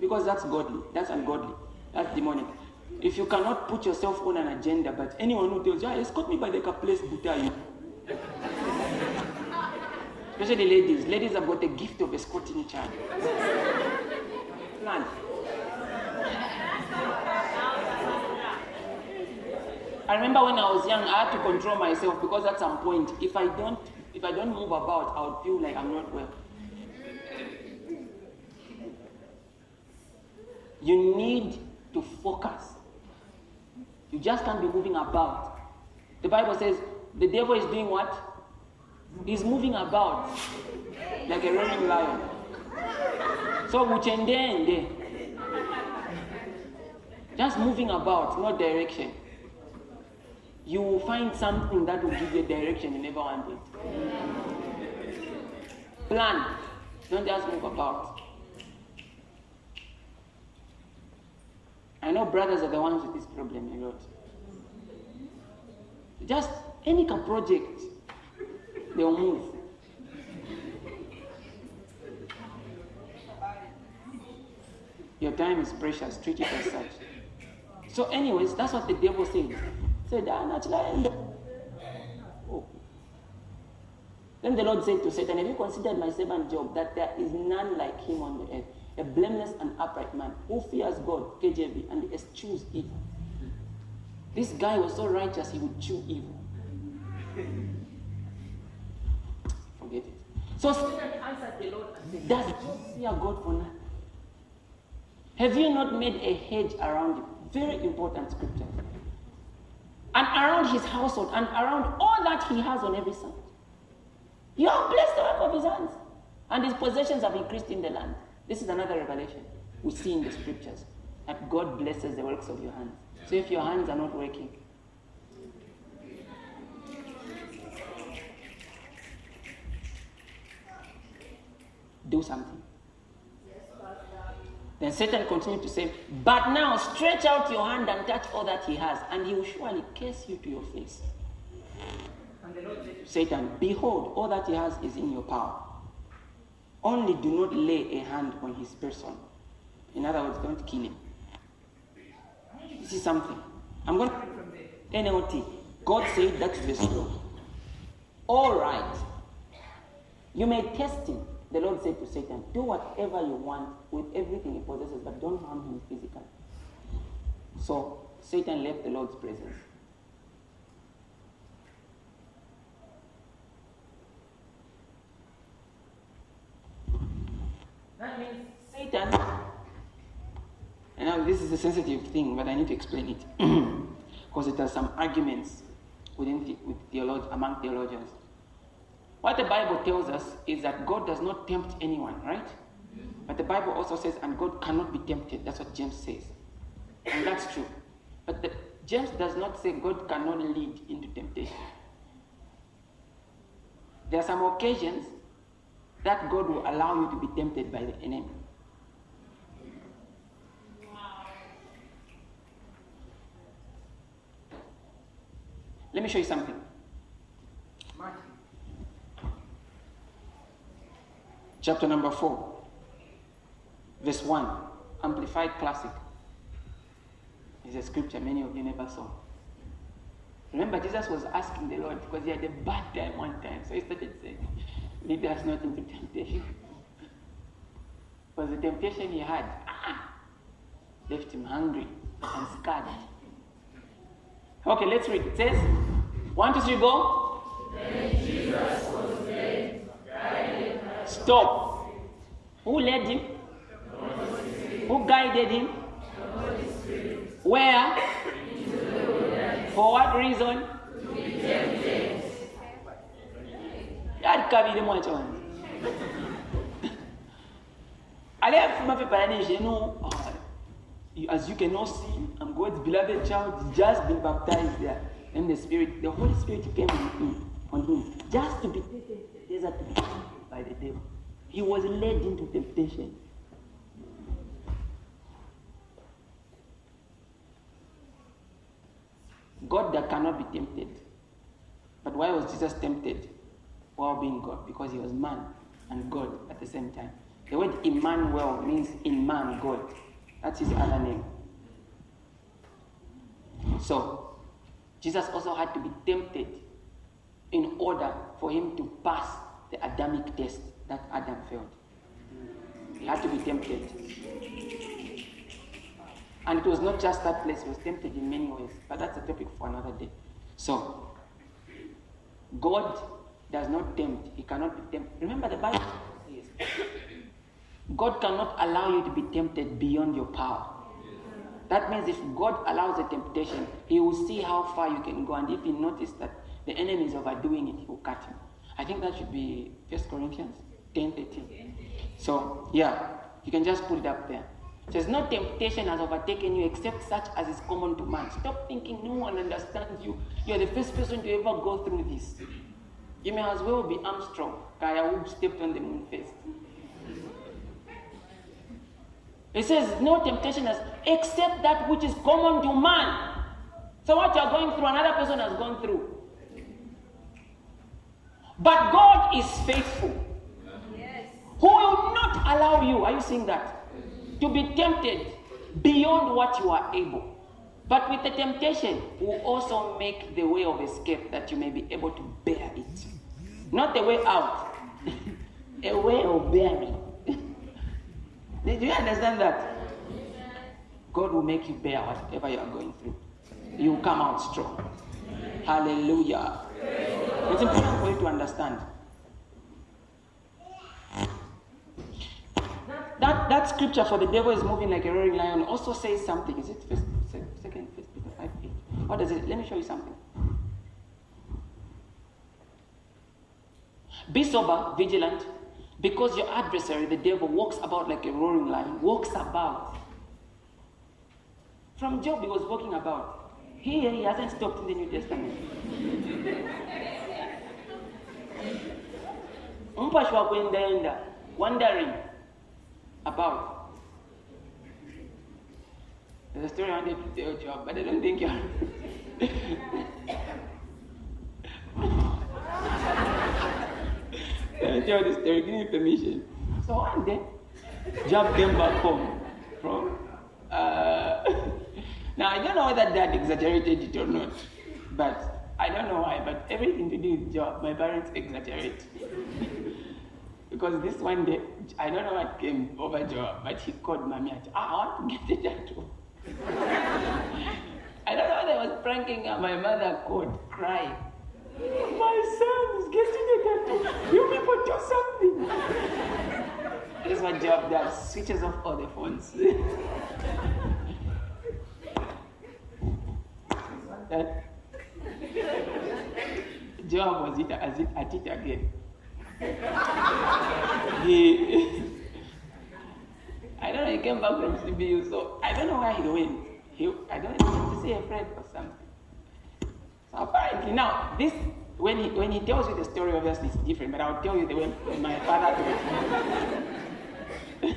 because 0.00 0.24
that's 0.24 0.44
godly, 0.44 0.80
that's 0.94 1.10
ungodly, 1.10 1.54
that's 1.92 2.14
demonic. 2.14 2.46
If 3.00 3.16
you 3.18 3.26
cannot 3.26 3.68
put 3.68 3.86
yourself 3.86 4.20
on 4.26 4.36
an 4.36 4.48
agenda, 4.48 4.92
but 4.92 5.14
anyone 5.20 5.50
who 5.50 5.62
tells 5.62 5.82
you, 5.82 5.88
ah, 5.88 5.94
escort 5.94 6.28
me 6.28 6.36
by 6.36 6.50
the 6.50 6.60
place 6.60 7.00
Butayu. 7.00 7.52
Especially 10.40 10.68
ladies. 10.68 11.06
Ladies 11.06 11.32
have 11.32 11.46
got 11.46 11.60
the 11.60 11.68
gift 11.68 12.00
of 12.00 12.14
escorting 12.14 12.60
each 12.60 12.74
other. 12.74 12.92
Plan. 14.82 15.04
I 20.08 20.14
remember 20.14 20.42
when 20.44 20.58
I 20.58 20.72
was 20.72 20.86
young, 20.88 21.02
I 21.04 21.24
had 21.24 21.32
to 21.32 21.38
control 21.42 21.76
myself 21.76 22.20
because 22.22 22.46
at 22.46 22.58
some 22.58 22.78
point, 22.78 23.10
if 23.20 23.36
I 23.36 23.46
don't, 23.46 23.78
if 24.14 24.24
I 24.24 24.32
don't 24.32 24.54
move 24.54 24.72
about, 24.72 25.14
I 25.14 25.26
would 25.26 25.44
feel 25.44 25.60
like 25.60 25.76
I'm 25.76 25.92
not 25.92 26.14
well. 26.14 26.30
You 30.80 31.14
need 31.14 31.58
to 31.92 32.00
focus. 32.00 32.62
You 34.10 34.18
just 34.18 34.44
can't 34.44 34.62
be 34.62 34.68
moving 34.68 34.96
about. 34.96 35.60
The 36.22 36.28
Bible 36.28 36.54
says 36.54 36.76
the 37.18 37.26
devil 37.26 37.54
is 37.54 37.64
doing 37.66 37.90
what? 37.90 38.10
He's 39.26 39.44
moving 39.44 39.74
about 39.74 40.30
like 41.28 41.44
a 41.44 41.52
roaring 41.52 41.86
lion. 41.86 42.20
So 43.70 43.84
uchendende. 43.84 44.86
Just 47.36 47.58
moving 47.58 47.90
about, 47.90 48.40
no 48.40 48.56
direction. 48.56 49.12
You 50.68 50.82
will 50.82 51.00
find 51.00 51.34
something 51.34 51.86
that 51.86 52.04
will 52.04 52.10
give 52.10 52.34
you 52.34 52.40
a 52.40 52.46
direction 52.46 52.92
you 52.92 52.98
never 52.98 53.20
wanted. 53.20 53.56
Plan. 56.08 56.44
Don't 57.08 57.26
just 57.26 57.48
move 57.48 57.64
about. 57.64 58.20
I 62.02 62.10
know 62.10 62.26
brothers 62.26 62.60
are 62.60 62.70
the 62.70 62.82
ones 62.82 63.02
with 63.02 63.14
this 63.14 63.24
problem 63.34 63.72
a 63.72 63.86
lot. 63.86 64.02
Just 66.26 66.50
any 66.84 67.06
project, 67.06 67.80
they'll 68.94 69.16
move. 69.16 69.54
Your 75.18 75.32
time 75.32 75.60
is 75.62 75.72
precious, 75.72 76.18
treat 76.18 76.40
it 76.40 76.52
as 76.52 76.64
such. 76.66 76.90
So, 77.90 78.04
anyways, 78.10 78.54
that's 78.54 78.74
what 78.74 78.86
the 78.86 78.92
devil 78.92 79.24
said. 79.24 79.56
Said, 80.08 80.26
ah, 80.28 80.46
naturally, 80.46 81.06
oh. 82.50 82.64
Then 84.40 84.56
the 84.56 84.62
Lord 84.62 84.84
said 84.84 85.02
to 85.02 85.10
Satan, 85.10 85.36
Have 85.36 85.46
you 85.46 85.54
considered 85.54 85.98
my 85.98 86.10
servant 86.10 86.50
Job, 86.50 86.74
that 86.74 86.94
there 86.94 87.12
is 87.18 87.30
none 87.32 87.76
like 87.76 88.00
him 88.06 88.22
on 88.22 88.38
the 88.38 88.56
earth, 88.56 88.64
a 88.96 89.04
blameless 89.04 89.50
and 89.60 89.72
upright 89.78 90.14
man 90.14 90.32
who 90.48 90.62
fears 90.62 90.98
God, 91.00 91.40
KJV, 91.42 91.90
and 91.90 92.12
eschews 92.12 92.64
evil? 92.72 92.98
This 94.34 94.52
guy 94.52 94.78
was 94.78 94.94
so 94.94 95.06
righteous, 95.06 95.50
he 95.50 95.58
would 95.58 95.78
chew 95.80 96.02
evil. 96.08 96.40
Forget 99.78 100.04
it. 100.04 100.12
So 100.56 100.72
Satan 100.72 101.20
answered 101.22 101.54
the 101.60 101.70
Lord 101.70 101.86
and 102.02 102.12
said, 102.12 102.28
Does 102.28 102.46
Job 102.46 102.78
fear 102.96 103.12
God 103.12 103.42
for 103.44 103.52
nothing? 103.52 103.72
Have 105.36 105.56
you 105.56 105.68
not 105.68 105.94
made 105.94 106.16
a 106.16 106.34
hedge 106.34 106.74
around 106.80 107.18
him? 107.18 107.24
Very 107.52 107.84
important 107.84 108.30
scripture. 108.30 108.66
And 110.18 110.26
around 110.26 110.72
his 110.72 110.84
household 110.84 111.30
and 111.32 111.46
around 111.46 111.94
all 112.00 112.24
that 112.24 112.42
he 112.48 112.60
has 112.60 112.82
on 112.82 112.96
every 112.96 113.12
side. 113.12 113.40
You 114.56 114.68
have 114.68 114.90
blessed 114.90 115.14
the 115.14 115.22
work 115.22 115.40
of 115.42 115.54
his 115.54 115.62
hands, 115.62 115.92
and 116.50 116.64
his 116.64 116.74
possessions 116.74 117.22
have 117.22 117.36
increased 117.36 117.70
in 117.70 117.82
the 117.82 117.90
land. 117.90 118.16
This 118.48 118.60
is 118.60 118.68
another 118.68 118.96
revelation 118.96 119.44
we 119.84 119.92
see 119.92 120.14
in 120.14 120.24
the 120.24 120.32
scriptures 120.32 120.86
that 121.28 121.48
God 121.48 121.78
blesses 121.78 122.16
the 122.16 122.22
works 122.22 122.48
of 122.48 122.60
your 122.60 122.72
hands. 122.72 122.96
So 123.26 123.36
if 123.36 123.48
your 123.48 123.60
hands 123.60 123.88
are 123.88 123.96
not 123.96 124.12
working, 124.12 124.48
do 132.08 132.24
something. 132.24 132.60
Then 134.80 134.92
Satan 134.92 135.26
continued 135.26 135.62
to 135.62 135.68
say, 135.68 135.90
But 136.24 136.52
now 136.52 136.76
stretch 136.76 137.24
out 137.24 137.50
your 137.50 137.66
hand 137.66 137.88
and 137.88 138.06
touch 138.06 138.26
all 138.32 138.44
that 138.44 138.64
he 138.64 138.76
has, 138.76 138.98
and 139.10 139.26
he 139.26 139.34
will 139.34 139.44
surely 139.44 139.84
curse 139.98 140.24
you 140.28 140.36
to 140.36 140.48
your 140.48 140.62
face. 140.74 141.00
Satan, 143.04 143.50
behold, 143.58 144.12
all 144.14 144.28
that 144.28 144.46
he 144.46 144.54
has 144.54 144.72
is 144.82 144.96
in 144.96 145.12
your 145.12 145.22
power. 145.22 145.62
Only 146.84 147.14
do 147.14 147.40
not 147.40 147.54
lay 147.54 148.00
a 148.00 148.04
hand 148.04 148.34
on 148.42 148.54
his 148.54 148.68
person. 148.68 149.14
In 149.94 150.06
other 150.06 150.22
words, 150.22 150.38
don't 150.38 150.66
kill 150.66 150.82
him. 150.82 150.96
This 152.80 152.92
is 152.92 153.02
something. 153.02 153.36
I'm 153.86 153.96
going 153.96 154.10
to 154.10 154.16
NLT. 154.96 155.44
God 155.84 156.06
said 156.14 156.38
that's 156.38 156.58
the 156.60 156.74
truth. 156.74 157.10
All 158.26 158.58
right. 158.60 158.94
You 160.34 160.46
may 160.46 160.62
test 160.76 161.08
him. 161.08 161.26
The 161.50 161.60
Lord 161.60 161.82
said 161.82 161.98
to 161.98 162.06
Satan, 162.06 162.44
Do 162.52 162.62
whatever 162.62 163.20
you 163.22 163.34
want 163.34 163.70
with 163.90 164.06
everything 164.14 164.54
he 164.54 164.60
possesses, 164.60 165.00
but 165.04 165.20
don't 165.20 165.42
harm 165.44 165.60
him 165.68 165.80
physically. 165.88 166.22
So 167.60 168.08
Satan 168.20 168.62
left 168.62 168.84
the 168.84 168.90
Lord's 168.90 169.16
presence. 169.16 169.56
That 177.98 178.18
means 178.20 178.46
Satan, 178.72 179.08
and 180.96 181.08
now 181.08 181.24
this 181.24 181.40
is 181.40 181.50
a 181.50 181.56
sensitive 181.56 182.06
thing, 182.08 182.36
but 182.36 182.46
I 182.46 182.54
need 182.54 182.68
to 182.68 182.74
explain 182.74 183.08
it 183.08 183.38
because 184.28 184.46
it 184.46 184.56
has 184.56 184.72
some 184.72 184.92
arguments 184.96 185.62
within 186.16 186.44
the, 186.44 186.56
with 186.64 186.76
theolog- 186.92 187.32
among 187.32 187.60
theologians. 187.60 188.10
What 189.20 189.36
the 189.36 189.44
Bible 189.44 189.78
tells 189.84 190.08
us 190.08 190.22
is 190.46 190.62
that 190.62 190.86
God 190.86 191.06
does 191.06 191.20
not 191.20 191.48
tempt 191.48 191.74
anyone, 191.80 192.20
right? 192.24 192.48
But 193.28 193.36
the 193.36 193.44
Bible 193.44 193.72
also 193.72 193.94
says, 193.94 194.14
and 194.22 194.36
God 194.38 194.60
cannot 194.62 194.90
be 194.92 194.98
tempted. 195.00 195.44
That's 195.44 195.58
what 195.58 195.74
James 195.74 195.94
says. 195.94 196.24
And 197.04 197.26
that's 197.26 197.52
true. 197.52 197.66
But 198.26 198.42
the, 198.42 198.50
James 198.86 199.10
does 199.10 199.36
not 199.36 199.62
say 199.62 199.72
God 199.72 200.08
cannot 200.08 200.40
lead 200.40 200.80
into 200.88 201.08
temptation. 201.08 201.56
There 204.10 204.18
are 204.18 204.26
some 204.26 204.42
occasions 204.42 205.06
that 206.04 206.30
God 206.30 206.48
will 206.48 206.62
allow 206.62 206.94
you 206.94 207.10
to 207.10 207.26
be 207.26 207.40
tempted 207.40 207.70
by 207.70 207.84
the 207.84 207.94
enemy. 208.02 208.24
Let 215.92 216.02
me 216.02 216.08
show 216.08 216.18
you 216.18 216.24
something. 216.24 216.54
Chapter 221.60 221.86
number 221.86 222.10
4, 222.10 222.57
verse 224.02 224.22
1, 224.22 224.46
Amplified 225.04 225.50
Classic. 225.58 225.90
Is 227.68 227.74
a 227.74 227.82
scripture 227.82 228.18
many 228.18 228.40
of 228.42 228.56
you 228.56 228.62
never 228.62 228.88
saw. 228.88 229.06
Remember, 230.52 230.80
Jesus 230.80 231.06
was 231.10 231.24
asking 231.24 231.68
the 231.68 231.76
Lord 231.76 232.00
because 232.00 232.24
he 232.24 232.30
had 232.30 232.42
a 232.42 232.48
bad 232.48 232.94
time 232.94 233.18
one 233.18 233.38
time. 233.42 233.60
So 233.68 233.74
he 233.74 233.80
started 233.82 234.14
saying, 234.22 234.38
Lead 235.04 235.26
us 235.26 235.44
not 235.44 235.62
into 235.62 235.82
temptation. 235.82 236.42
Because 238.34 238.50
the 238.50 238.56
temptation 238.56 239.10
he 239.10 239.18
had 239.18 239.44
ah, 239.66 240.14
left 241.10 241.32
him 241.32 241.44
hungry 241.44 241.88
and 242.22 242.46
scared. 242.60 242.84
Okay, 244.64 244.86
let's 244.86 245.08
read. 245.08 245.22
It 245.22 245.36
says, 245.36 245.56
one, 246.36 246.54
two, 246.54 246.60
three, 246.60 246.76
go. 246.76 247.42
Stop. 251.04 251.90
Who 252.64 252.80
led 252.80 253.08
him? 253.08 253.37
Who 254.88 255.06
guided 255.06 255.48
him? 255.50 255.66
Where? 257.42 257.96
For 259.74 259.92
what 259.92 260.16
reason? 260.16 260.64
yakabire 264.22 264.82
mwacho 264.82 265.12
wange 265.12 265.38
aliyafuma 268.40 268.96
pepayanishe 268.96 269.58
no 269.58 269.74
oh, 270.02 270.10
you- 271.14 271.26
know, 271.26 271.34
as 271.34 271.48
you 271.48 271.54
cannot 271.56 271.88
see 271.88 272.20
i'm 272.40 272.54
god's 272.54 272.80
beloved 272.80 273.28
child 273.28 273.54
just 273.76 274.02
been 274.06 274.20
baptized 274.20 274.78
there 274.80 275.00
and 275.34 275.48
the 275.50 275.56
spirit 275.56 276.02
the 276.02 276.10
holy 276.10 276.34
spirit 276.34 276.74
came 276.74 276.90
on 276.90 276.98
him, 277.18 277.34
on 277.72 277.82
him 277.86 278.02
just 278.32 278.62
to 278.62 278.68
be 278.68 278.80
taken 278.80 279.16
to 279.16 279.28
the 279.48 279.54
desert 279.54 279.74
by 280.50 280.62
the 280.62 280.74
devil 280.74 281.00
he 281.48 281.62
was 281.62 281.84
led 281.84 282.22
into 282.22 282.46
temptation 282.52 283.14
God 289.68 289.94
that 289.94 290.08
cannot 290.08 290.38
be 290.38 290.58
tempted. 290.58 290.88
But 292.04 292.16
why 292.16 292.30
was 292.30 292.50
Jesus 292.52 292.72
tempted 292.74 293.28
while 293.96 294.20
being 294.20 294.40
God? 294.40 294.66
Because 294.66 294.92
he 294.92 294.98
was 294.98 295.12
man 295.12 295.46
and 295.90 296.10
God 296.10 296.50
at 296.50 296.60
the 296.60 296.66
same 296.66 296.92
time. 296.92 297.10
The 297.50 297.58
word 297.58 297.74
Emmanuel 297.84 298.62
means 298.62 298.88
in 299.04 299.26
man, 299.26 299.58
God. 299.60 299.92
That's 300.42 300.60
his 300.60 300.72
other 300.72 300.98
name. 300.98 301.24
So, 303.80 304.36
Jesus 305.00 305.26
also 305.32 305.54
had 305.54 305.72
to 305.74 305.80
be 305.80 305.90
tempted 306.06 306.46
in 307.52 307.76
order 307.78 308.12
for 308.38 308.50
him 308.50 308.76
to 308.76 308.98
pass 309.02 309.28
the 309.70 309.84
Adamic 309.84 310.36
test 310.36 310.60
that 310.88 311.02
Adam 311.12 311.36
failed. 311.48 311.68
He 312.98 313.06
had 313.06 313.22
to 313.22 313.28
be 313.28 313.38
tempted. 313.38 313.88
And 316.48 316.58
it 316.60 316.64
was 316.64 316.80
not 316.80 316.98
just 316.98 317.22
that 317.24 317.44
place, 317.44 317.62
he 317.62 317.68
was 317.68 317.76
tempted 317.78 318.16
in 318.16 318.30
many 318.30 318.46
ways. 318.46 318.70
But 318.88 319.00
that's 319.00 319.18
a 319.18 319.20
topic 319.20 319.48
for 319.58 319.68
another 319.68 319.92
day. 319.92 320.08
So, 320.56 321.10
God 322.58 323.02
does 323.52 323.68
not 323.68 323.98
tempt. 323.98 324.30
He 324.34 324.44
cannot 324.44 324.74
be 324.74 324.98
tempted. 324.98 325.20
Remember 325.20 325.50
the 325.50 325.58
Bible 325.58 325.82
says, 326.26 326.66
God 327.94 328.22
cannot 328.22 328.56
allow 328.60 328.96
you 328.96 329.04
to 329.04 329.10
be 329.10 329.22
tempted 329.34 329.78
beyond 329.78 330.16
your 330.16 330.24
power. 330.24 330.74
That 331.68 331.90
means 331.90 332.08
if 332.08 332.16
God 332.34 332.64
allows 332.66 332.98
a 332.98 333.06
temptation, 333.10 333.66
He 333.86 334.00
will 334.00 334.26
see 334.26 334.40
how 334.40 334.62
far 334.74 334.88
you 334.88 335.02
can 335.02 335.26
go. 335.26 335.34
And 335.34 335.50
if 335.50 335.62
He 335.62 335.72
notices 335.72 336.14
that 336.18 336.30
the 336.64 336.72
enemy 336.72 337.04
is 337.04 337.14
overdoing 337.14 337.68
it, 337.68 337.74
He 337.80 337.84
will 337.84 337.98
cut 337.98 338.24
you. 338.26 338.34
I 338.78 338.86
think 338.86 339.02
that 339.02 339.18
should 339.18 339.30
be 339.30 339.72
1 339.90 340.00
Corinthians 340.08 340.56
10 340.94 341.12
13. 341.12 341.74
So, 342.16 342.70
yeah, 342.72 343.06
you 343.44 343.52
can 343.52 343.64
just 343.64 343.82
put 343.84 343.98
it 343.98 344.06
up 344.06 344.28
there. 344.28 344.44
Says, 344.90 345.06
No 345.08 345.26
temptation 345.26 345.86
has 345.86 346.00
overtaken 346.00 346.56
you 346.56 346.66
except 346.66 347.02
such 347.08 347.26
as 347.36 347.48
is 347.48 347.60
common 347.68 347.96
to 347.96 348.06
man. 348.06 348.30
Stop 348.40 348.68
thinking 348.68 349.00
no 349.04 349.12
one 349.12 349.38
understands 349.38 350.04
you. 350.04 350.18
You're 350.46 350.58
the 350.58 350.66
first 350.68 350.94
person 350.94 351.22
to 351.22 351.30
ever 351.32 351.44
go 351.44 351.84
through 351.84 352.06
this. 352.10 352.34
You 353.22 353.32
may 353.34 353.42
as 353.42 353.60
well 353.60 353.82
be 353.82 353.98
Armstrong, 354.04 354.62
guy 354.80 355.06
who 355.06 355.28
stepped 355.28 355.60
on 355.60 355.74
the 355.74 355.80
moon 355.80 356.06
first. 356.10 356.32
It 359.54 359.64
says, 359.64 360.00
No 360.00 360.24
temptation 360.24 360.66
has 360.66 360.78
except 361.06 361.62
that 361.62 361.88
which 361.88 362.04
is 362.04 362.14
common 362.24 362.62
to 362.62 362.80
man. 362.80 363.44
So, 364.04 364.16
what 364.16 364.34
you're 364.34 364.50
going 364.50 364.74
through, 364.76 364.86
another 364.86 365.14
person 365.14 365.38
has 365.38 365.52
gone 365.54 365.82
through. 365.82 366.14
But 368.58 368.90
God 368.90 369.36
is 369.36 369.46
faithful 369.66 370.24
who 371.60 371.66
will 371.66 372.14
not 372.14 372.36
allow 372.46 372.82
you, 372.82 373.04
are 373.04 373.12
you 373.12 373.20
seeing 373.20 373.46
that? 373.46 373.77
To 374.40 374.48
be 374.48 374.74
tempted 374.76 375.26
beyond 375.82 376.34
what 376.34 376.58
you 376.60 376.70
are 376.70 376.94
able. 376.94 377.36
But 377.88 378.10
with 378.10 378.22
the 378.22 378.30
temptation, 378.30 379.00
will 379.18 379.40
also 379.40 379.98
make 379.98 380.36
the 380.36 380.44
way 380.44 380.64
of 380.64 380.80
escape 380.80 381.30
that 381.30 381.50
you 381.50 381.56
may 381.56 381.70
be 381.70 381.86
able 381.90 382.10
to 382.10 382.36
bear 382.44 382.70
it. 382.76 383.06
Not 383.72 383.94
the 383.94 384.02
way 384.02 384.18
out, 384.26 384.74
a 385.82 385.96
way 385.96 386.22
of 386.22 386.52
bearing. 386.52 386.96
Do 388.64 388.86
you 388.86 388.92
understand 388.92 389.40
that? 389.40 389.74
God 391.12 391.32
will 391.32 391.42
make 391.42 391.68
you 391.68 391.74
bear 391.74 392.00
whatever 392.00 392.48
you 392.48 392.58
are 392.58 392.66
going 392.66 392.92
through. 393.00 393.16
You 393.78 393.92
will 393.92 394.02
come 394.02 394.20
out 394.20 394.38
strong. 394.38 394.78
Hallelujah. 395.64 396.60
It's 396.82 397.62
important 397.62 398.00
for 398.00 398.10
you 398.10 398.18
to 398.18 398.26
understand. 398.26 398.78
That, 403.20 403.48
that 403.48 403.68
scripture 403.68 404.04
for 404.04 404.18
the 404.18 404.26
devil 404.26 404.50
is 404.50 404.62
moving 404.62 404.90
like 404.90 405.04
a 405.04 405.12
roaring 405.12 405.34
lion 405.34 405.62
also 405.62 405.92
says 405.92 406.24
something. 406.24 406.58
Is 406.58 406.68
it 406.68 406.82
first, 406.88 407.02
second, 407.60 407.88
first 407.96 408.14
Peter 408.14 408.30
5 408.38 408.50
8? 408.64 408.70
What 409.08 409.18
does 409.18 409.30
it? 409.30 409.48
Let 409.48 409.58
me 409.58 409.66
show 409.68 409.76
you 409.76 409.82
something. 409.82 410.14
Be 414.32 414.44
sober, 414.44 414.94
vigilant, 414.96 415.46
because 416.00 416.36
your 416.36 416.48
adversary, 416.52 417.06
the 417.06 417.16
devil, 417.16 417.48
walks 417.48 417.78
about 417.82 418.08
like 418.08 418.24
a 418.26 418.30
roaring 418.30 418.68
lion, 418.68 419.00
walks 419.00 419.30
about. 419.30 419.96
From 421.96 422.22
Job, 422.22 422.42
he 422.42 422.46
was 422.46 422.62
walking 422.62 422.94
about. 422.94 423.56
Here, 423.78 424.10
he 424.10 424.22
hasn't 424.22 424.52
stopped 424.52 424.78
in 424.80 424.86
the 424.86 424.94
New 424.94 425.10
Testament. 425.10 425.54
mpashwa 429.98 430.50
wandering 431.58 432.12
about 433.26 433.78
there's 436.54 436.70
a 436.70 436.74
story 436.74 436.90
I 436.90 436.98
wanted 436.98 437.16
to 437.36 437.42
tell 437.42 437.56
Job, 437.56 437.86
but 437.86 437.96
I 437.96 438.02
don't 438.02 438.20
think 438.20 438.40
you're 438.40 438.50
me 445.00 445.06
tell 445.06 445.22
this 445.24 445.34
story, 445.36 445.62
give 445.62 445.74
me 445.74 445.84
permission. 445.84 446.44
So 446.86 446.94
one 446.94 447.24
day, 447.24 447.40
Job 448.28 448.56
came 448.56 448.76
back 448.76 449.00
home 449.02 449.40
from 449.80 450.18
uh, 450.70 451.44
now 452.36 452.48
I 452.48 452.58
don't 452.62 452.74
know 452.74 452.86
whether 452.86 453.10
dad 453.14 453.34
exaggerated 453.34 454.02
it 454.04 454.16
or 454.16 454.26
not, 454.26 454.52
but 455.12 455.72
I 455.78 455.88
don't 455.88 456.08
know 456.08 456.20
why, 456.22 456.42
but 456.44 456.66
everything 456.70 457.10
to 457.10 457.16
do 457.16 457.30
with 457.36 457.52
Job, 457.52 457.82
my 457.82 457.94
parents 457.94 458.30
exaggerate. 458.34 459.04
because 460.70 461.02
this 461.02 461.16
one 461.16 461.44
day, 461.44 461.60
I 461.98 462.10
don't 462.10 462.24
know 462.24 462.34
what 462.34 462.58
came 462.58 462.96
over 462.98 463.24
Job, 463.24 463.64
but 463.64 463.80
he 463.80 463.92
called 463.92 464.28
mommy 464.28 464.50
and 464.50 464.64
said, 464.64 464.72
ah, 464.74 464.88
I 464.88 464.92
want 465.18 465.30
to 465.30 465.56
get 465.56 465.58
a 465.58 465.62
tattoo. 465.76 466.04
I 468.26 468.34
don't 468.34 468.48
know 468.48 468.56
whether 468.56 468.72
I 468.72 468.86
was 468.86 468.98
pranking 469.02 469.44
her. 469.44 469.58
My 469.58 469.76
mother 469.76 470.18
called, 470.26 470.58
crying. 470.70 471.16
My 471.78 472.36
son 472.58 472.86
is 472.98 473.08
getting 473.14 473.46
a 473.54 473.58
tattoo. 473.64 474.00
You 474.34 474.42
people 474.52 474.78
do 474.84 474.96
something. 475.12 475.56
This 477.24 477.38
is 477.38 477.42
what 477.42 477.60
Job 477.60 477.90
does. 477.90 478.32
Switches 478.32 478.62
off 478.62 478.76
all 478.84 478.96
the 478.96 479.08
phones. 479.08 479.50
that 484.30 484.64
Job 487.08 487.48
was 487.48 487.58
it, 487.58 487.70
as 487.70 487.98
it, 487.98 488.08
at 488.16 488.32
it 488.32 488.46
again. 488.46 488.88
He, 489.60 489.66
I 493.80 493.92
don't 493.92 494.04
know, 494.04 494.10
he 494.10 494.18
came 494.18 494.40
back 494.40 494.52
from 494.52 494.76
CBU, 494.78 495.28
so 495.28 495.60
I 495.62 495.72
don't 495.72 495.86
know 495.88 495.98
where 496.00 496.12
he 496.12 496.22
went. 496.22 496.58
He, 496.92 497.12
I 497.30 497.38
don't 497.38 497.60
know 497.60 497.94
to 497.94 498.00
see 498.02 498.12
a 498.12 498.22
friend 498.22 498.46
or 498.56 498.64
something. 498.72 498.94
So 500.30 500.38
apparently 500.38 500.92
now 500.92 501.34
this 501.38 501.52
when 501.96 502.18
he 502.18 502.30
when 502.30 502.52
he 502.52 502.60
tells 502.60 502.88
you 502.88 502.94
the 502.96 503.04
story, 503.04 503.32
obviously 503.32 503.68
it's 503.68 503.76
different, 503.78 504.12
but 504.12 504.20
I'll 504.20 504.40
tell 504.42 504.56
you 504.56 504.66
the 504.68 504.76
way 504.76 504.92
my 505.18 505.38
father 505.40 505.82
told 505.82 505.98
it. 507.82 507.96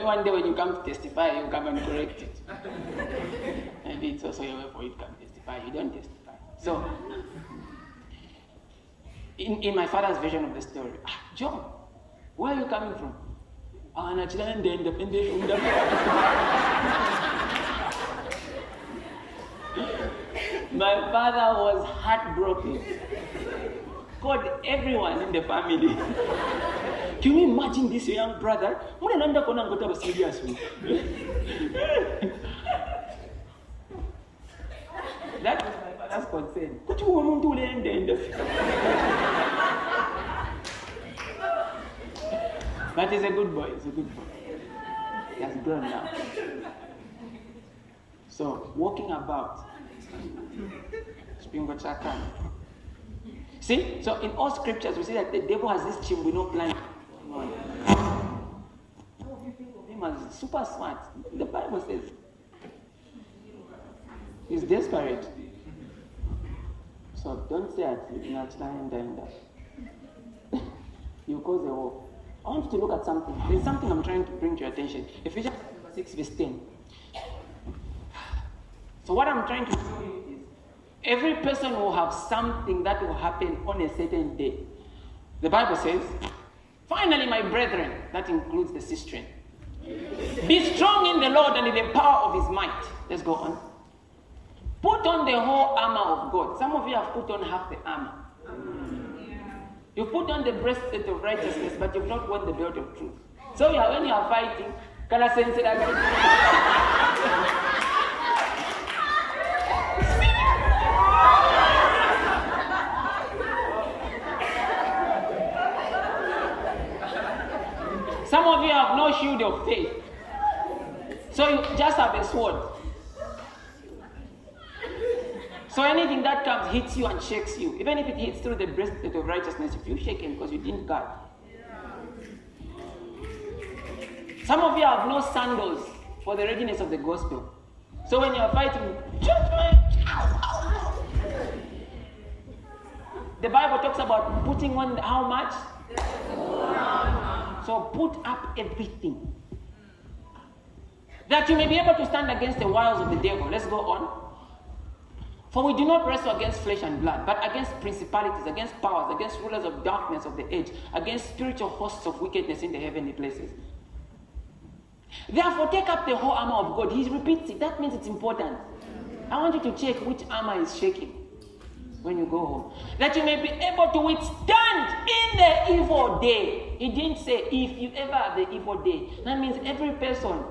One 0.02 0.24
day 0.24 0.30
when 0.30 0.46
you 0.46 0.54
come 0.54 0.76
to 0.76 0.82
testify, 0.82 1.40
you 1.40 1.48
come 1.48 1.66
and 1.66 1.80
correct 1.84 2.22
it. 2.22 2.40
Maybe 3.84 4.10
it's 4.10 4.24
also 4.24 4.42
a 4.42 4.54
way 4.54 4.64
for 4.72 4.82
you 4.82 4.90
to 4.90 4.96
come 4.96 5.14
testify. 5.20 5.62
You 5.64 5.72
don't 5.72 5.92
testify. 5.92 6.32
So 6.58 6.84
in, 9.40 9.62
in 9.62 9.74
my 9.74 9.86
father's 9.86 10.18
version 10.18 10.44
of 10.44 10.54
the 10.54 10.60
story, 10.60 10.92
ah, 11.06 11.18
John, 11.34 11.64
where 12.36 12.52
are 12.54 12.60
you 12.60 12.66
coming 12.66 12.94
from? 12.98 13.14
Ah. 13.96 14.14
My 20.72 20.94
father 21.12 21.60
was 21.60 21.84
heartbroken. 21.84 22.80
Called 24.20 24.44
everyone 24.64 25.20
in 25.22 25.32
the 25.32 25.42
family. 25.42 25.88
Can 27.20 27.36
you 27.36 27.44
imagine 27.50 27.90
this 27.90 28.06
young 28.08 28.38
brother? 28.40 28.78
Muna 29.00 29.18
nanda 29.18 29.42
kona 29.44 29.64
ngota 29.64 29.88
ba 29.88 29.96
serious. 29.96 30.40
That 35.42 35.64
was 35.64 35.89
my 36.10 36.16
father's 36.16 36.30
concern. 36.30 36.80
Kuti 36.86 37.04
umuntu 37.04 37.48
ulende 37.48 37.90
ende. 37.90 38.18
But 42.96 43.12
he's 43.12 43.22
a 43.22 43.30
good 43.30 43.54
boy. 43.54 43.70
He's 43.74 43.86
a 43.86 43.90
good 43.90 44.16
boy. 44.16 44.22
He 45.36 45.42
has 45.42 45.56
grown 45.64 45.82
now. 45.82 46.08
So 48.28 48.72
walking 48.76 49.10
about 49.10 49.66
Spingo 51.42 51.80
Chakan. 51.80 52.20
See, 53.60 54.02
so 54.02 54.20
in 54.20 54.30
all 54.32 54.50
scriptures, 54.54 54.96
we 54.96 55.04
see 55.04 55.14
that 55.14 55.32
the 55.32 55.40
devil 55.40 55.68
has 55.68 55.84
this 55.84 55.96
chimbino 56.08 56.50
plan. 56.50 56.74
Him 59.88 60.02
as 60.02 60.34
super 60.34 60.64
smart. 60.64 60.98
The 61.34 61.44
Bible 61.44 61.80
says 61.86 62.10
he's 64.48 64.64
desperate. 64.64 65.26
So 67.22 67.46
don't 67.50 67.70
say 67.74 67.82
you're 67.82 68.32
not 68.32 68.58
lying 68.58 68.88
down 68.88 69.28
You 71.26 71.40
cause 71.40 71.66
a 71.66 71.72
war. 71.72 72.04
I 72.44 72.48
want 72.48 72.64
you 72.72 72.78
to 72.78 72.86
look 72.86 72.98
at 72.98 73.04
something. 73.04 73.34
There's 73.50 73.62
something 73.62 73.90
I'm 73.92 74.02
trying 74.02 74.24
to 74.24 74.30
bring 74.32 74.56
to 74.56 74.60
your 74.62 74.72
attention. 74.72 75.06
Ephesians 75.24 75.54
6, 75.94 76.14
verse 76.14 76.30
10. 76.30 76.60
So 79.04 79.12
what 79.12 79.28
I'm 79.28 79.46
trying 79.46 79.66
to 79.66 79.72
you 79.72 80.36
is 80.36 80.40
every 81.04 81.34
person 81.36 81.72
will 81.72 81.92
have 81.92 82.14
something 82.14 82.82
that 82.84 83.02
will 83.02 83.14
happen 83.14 83.58
on 83.66 83.82
a 83.82 83.88
certain 83.96 84.36
day. 84.38 84.54
The 85.42 85.50
Bible 85.50 85.76
says, 85.76 86.00
finally, 86.88 87.26
my 87.26 87.42
brethren, 87.42 87.92
that 88.12 88.30
includes 88.30 88.72
the 88.72 88.80
sister, 88.80 89.18
be 90.46 90.74
strong 90.74 91.14
in 91.14 91.20
the 91.20 91.28
Lord 91.28 91.56
and 91.56 91.66
in 91.66 91.74
the 91.74 91.92
power 91.92 92.24
of 92.26 92.40
his 92.40 92.50
might. 92.50 92.84
Let's 93.10 93.22
go 93.22 93.34
on. 93.34 93.69
Put 94.82 95.06
on 95.06 95.26
the 95.26 95.38
whole 95.38 95.76
armor 95.76 96.00
of 96.00 96.32
God. 96.32 96.58
Some 96.58 96.72
of 96.74 96.88
you 96.88 96.94
have 96.94 97.12
put 97.12 97.30
on 97.30 97.42
half 97.42 97.68
the 97.68 97.76
armor. 97.84 98.12
You 99.94 100.06
put 100.06 100.30
on 100.30 100.44
the 100.44 100.52
breastplate 100.52 101.06
of 101.06 101.22
righteousness, 101.22 101.74
but 101.78 101.94
you've 101.94 102.06
not 102.06 102.28
worn 102.30 102.46
the 102.46 102.52
belt 102.52 102.78
of 102.78 102.96
truth. 102.96 103.12
So 103.56 103.70
yeah, 103.72 103.90
when 103.90 104.06
you 104.06 104.14
are 104.14 104.28
fighting, 104.30 104.72
can 105.10 105.22
I 105.22 105.34
sense 105.34 105.56
it? 105.58 105.64
Some 118.30 118.46
of 118.46 118.64
you 118.64 118.70
have 118.70 118.96
no 118.96 119.12
shield 119.20 119.42
of 119.42 119.66
faith. 119.66 119.92
So 121.32 121.48
you 121.48 121.76
just 121.76 121.98
have 121.98 122.14
a 122.14 122.24
sword. 122.24 122.79
So 125.72 125.84
anything 125.84 126.22
that 126.24 126.44
comes 126.44 126.72
hits 126.72 126.96
you 126.96 127.06
and 127.06 127.22
shakes 127.22 127.56
you. 127.56 127.78
Even 127.78 127.98
if 127.98 128.08
it 128.08 128.16
hits 128.16 128.40
through 128.40 128.56
the 128.56 128.66
breastplate 128.66 129.14
of 129.14 129.24
righteousness, 129.24 129.74
if 129.74 129.86
you 129.86 129.94
feel 129.94 130.04
shaken 130.04 130.34
because 130.34 130.50
you 130.50 130.58
didn't 130.58 130.86
guard. 130.86 131.08
Some 134.44 134.60
of 134.62 134.76
you 134.76 134.84
have 134.84 135.06
no 135.06 135.20
sandals 135.32 135.88
for 136.24 136.34
the 136.34 136.42
readiness 136.42 136.80
of 136.80 136.90
the 136.90 136.96
gospel. 136.96 137.54
So 138.08 138.18
when 138.18 138.34
you're 138.34 138.48
fighting, 138.48 138.96
the 143.40 143.48
Bible 143.48 143.78
talks 143.78 143.98
about 144.00 144.44
putting 144.44 144.76
on 144.76 144.96
how 144.96 145.28
much? 145.28 145.54
So 147.64 147.90
put 147.94 148.16
up 148.26 148.54
everything. 148.58 149.32
That 151.28 151.48
you 151.48 151.56
may 151.56 151.68
be 151.68 151.78
able 151.78 151.94
to 151.94 152.06
stand 152.06 152.28
against 152.28 152.58
the 152.58 152.66
wiles 152.66 153.00
of 153.00 153.10
the 153.10 153.22
devil. 153.22 153.48
Let's 153.48 153.66
go 153.66 153.80
on. 153.80 154.29
For 155.50 155.64
we 155.64 155.74
do 155.74 155.84
not 155.84 156.06
wrestle 156.06 156.36
against 156.36 156.60
flesh 156.60 156.82
and 156.82 157.00
blood, 157.00 157.26
but 157.26 157.38
against 157.50 157.78
principalities, 157.80 158.46
against 158.46 158.80
powers, 158.80 159.14
against 159.14 159.40
rulers 159.40 159.64
of 159.64 159.82
darkness 159.82 160.24
of 160.24 160.36
the 160.36 160.52
age, 160.54 160.70
against 160.94 161.28
spiritual 161.30 161.68
hosts 161.68 162.06
of 162.06 162.20
wickedness 162.20 162.62
in 162.62 162.70
the 162.70 162.78
heavenly 162.78 163.12
places. 163.12 163.50
Therefore, 165.28 165.66
take 165.68 165.88
up 165.88 166.06
the 166.06 166.14
whole 166.14 166.30
armor 166.30 166.68
of 166.68 166.76
God. 166.76 166.92
He 166.92 167.08
repeats 167.08 167.50
it. 167.50 167.58
That 167.58 167.80
means 167.80 167.94
it's 167.94 168.06
important. 168.06 168.56
I 169.28 169.42
want 169.42 169.54
you 169.56 169.72
to 169.72 169.76
check 169.76 170.00
which 170.06 170.22
armor 170.30 170.60
is 170.62 170.76
shaking 170.76 171.12
when 172.02 172.16
you 172.16 172.26
go 172.26 172.46
home. 172.46 172.72
That 172.98 173.16
you 173.16 173.24
may 173.24 173.42
be 173.42 173.48
able 173.48 173.90
to 173.90 174.00
withstand 174.00 175.08
in 175.08 175.36
the 175.36 175.82
evil 175.82 176.20
day. 176.20 176.76
He 176.78 176.90
didn't 176.90 177.18
say 177.18 177.42
if 177.50 177.76
you 177.76 177.90
ever 177.96 178.12
have 178.14 178.36
the 178.36 178.48
evil 178.54 178.78
day. 178.82 179.08
That 179.24 179.40
means 179.40 179.56
every 179.64 179.90
person 179.92 180.44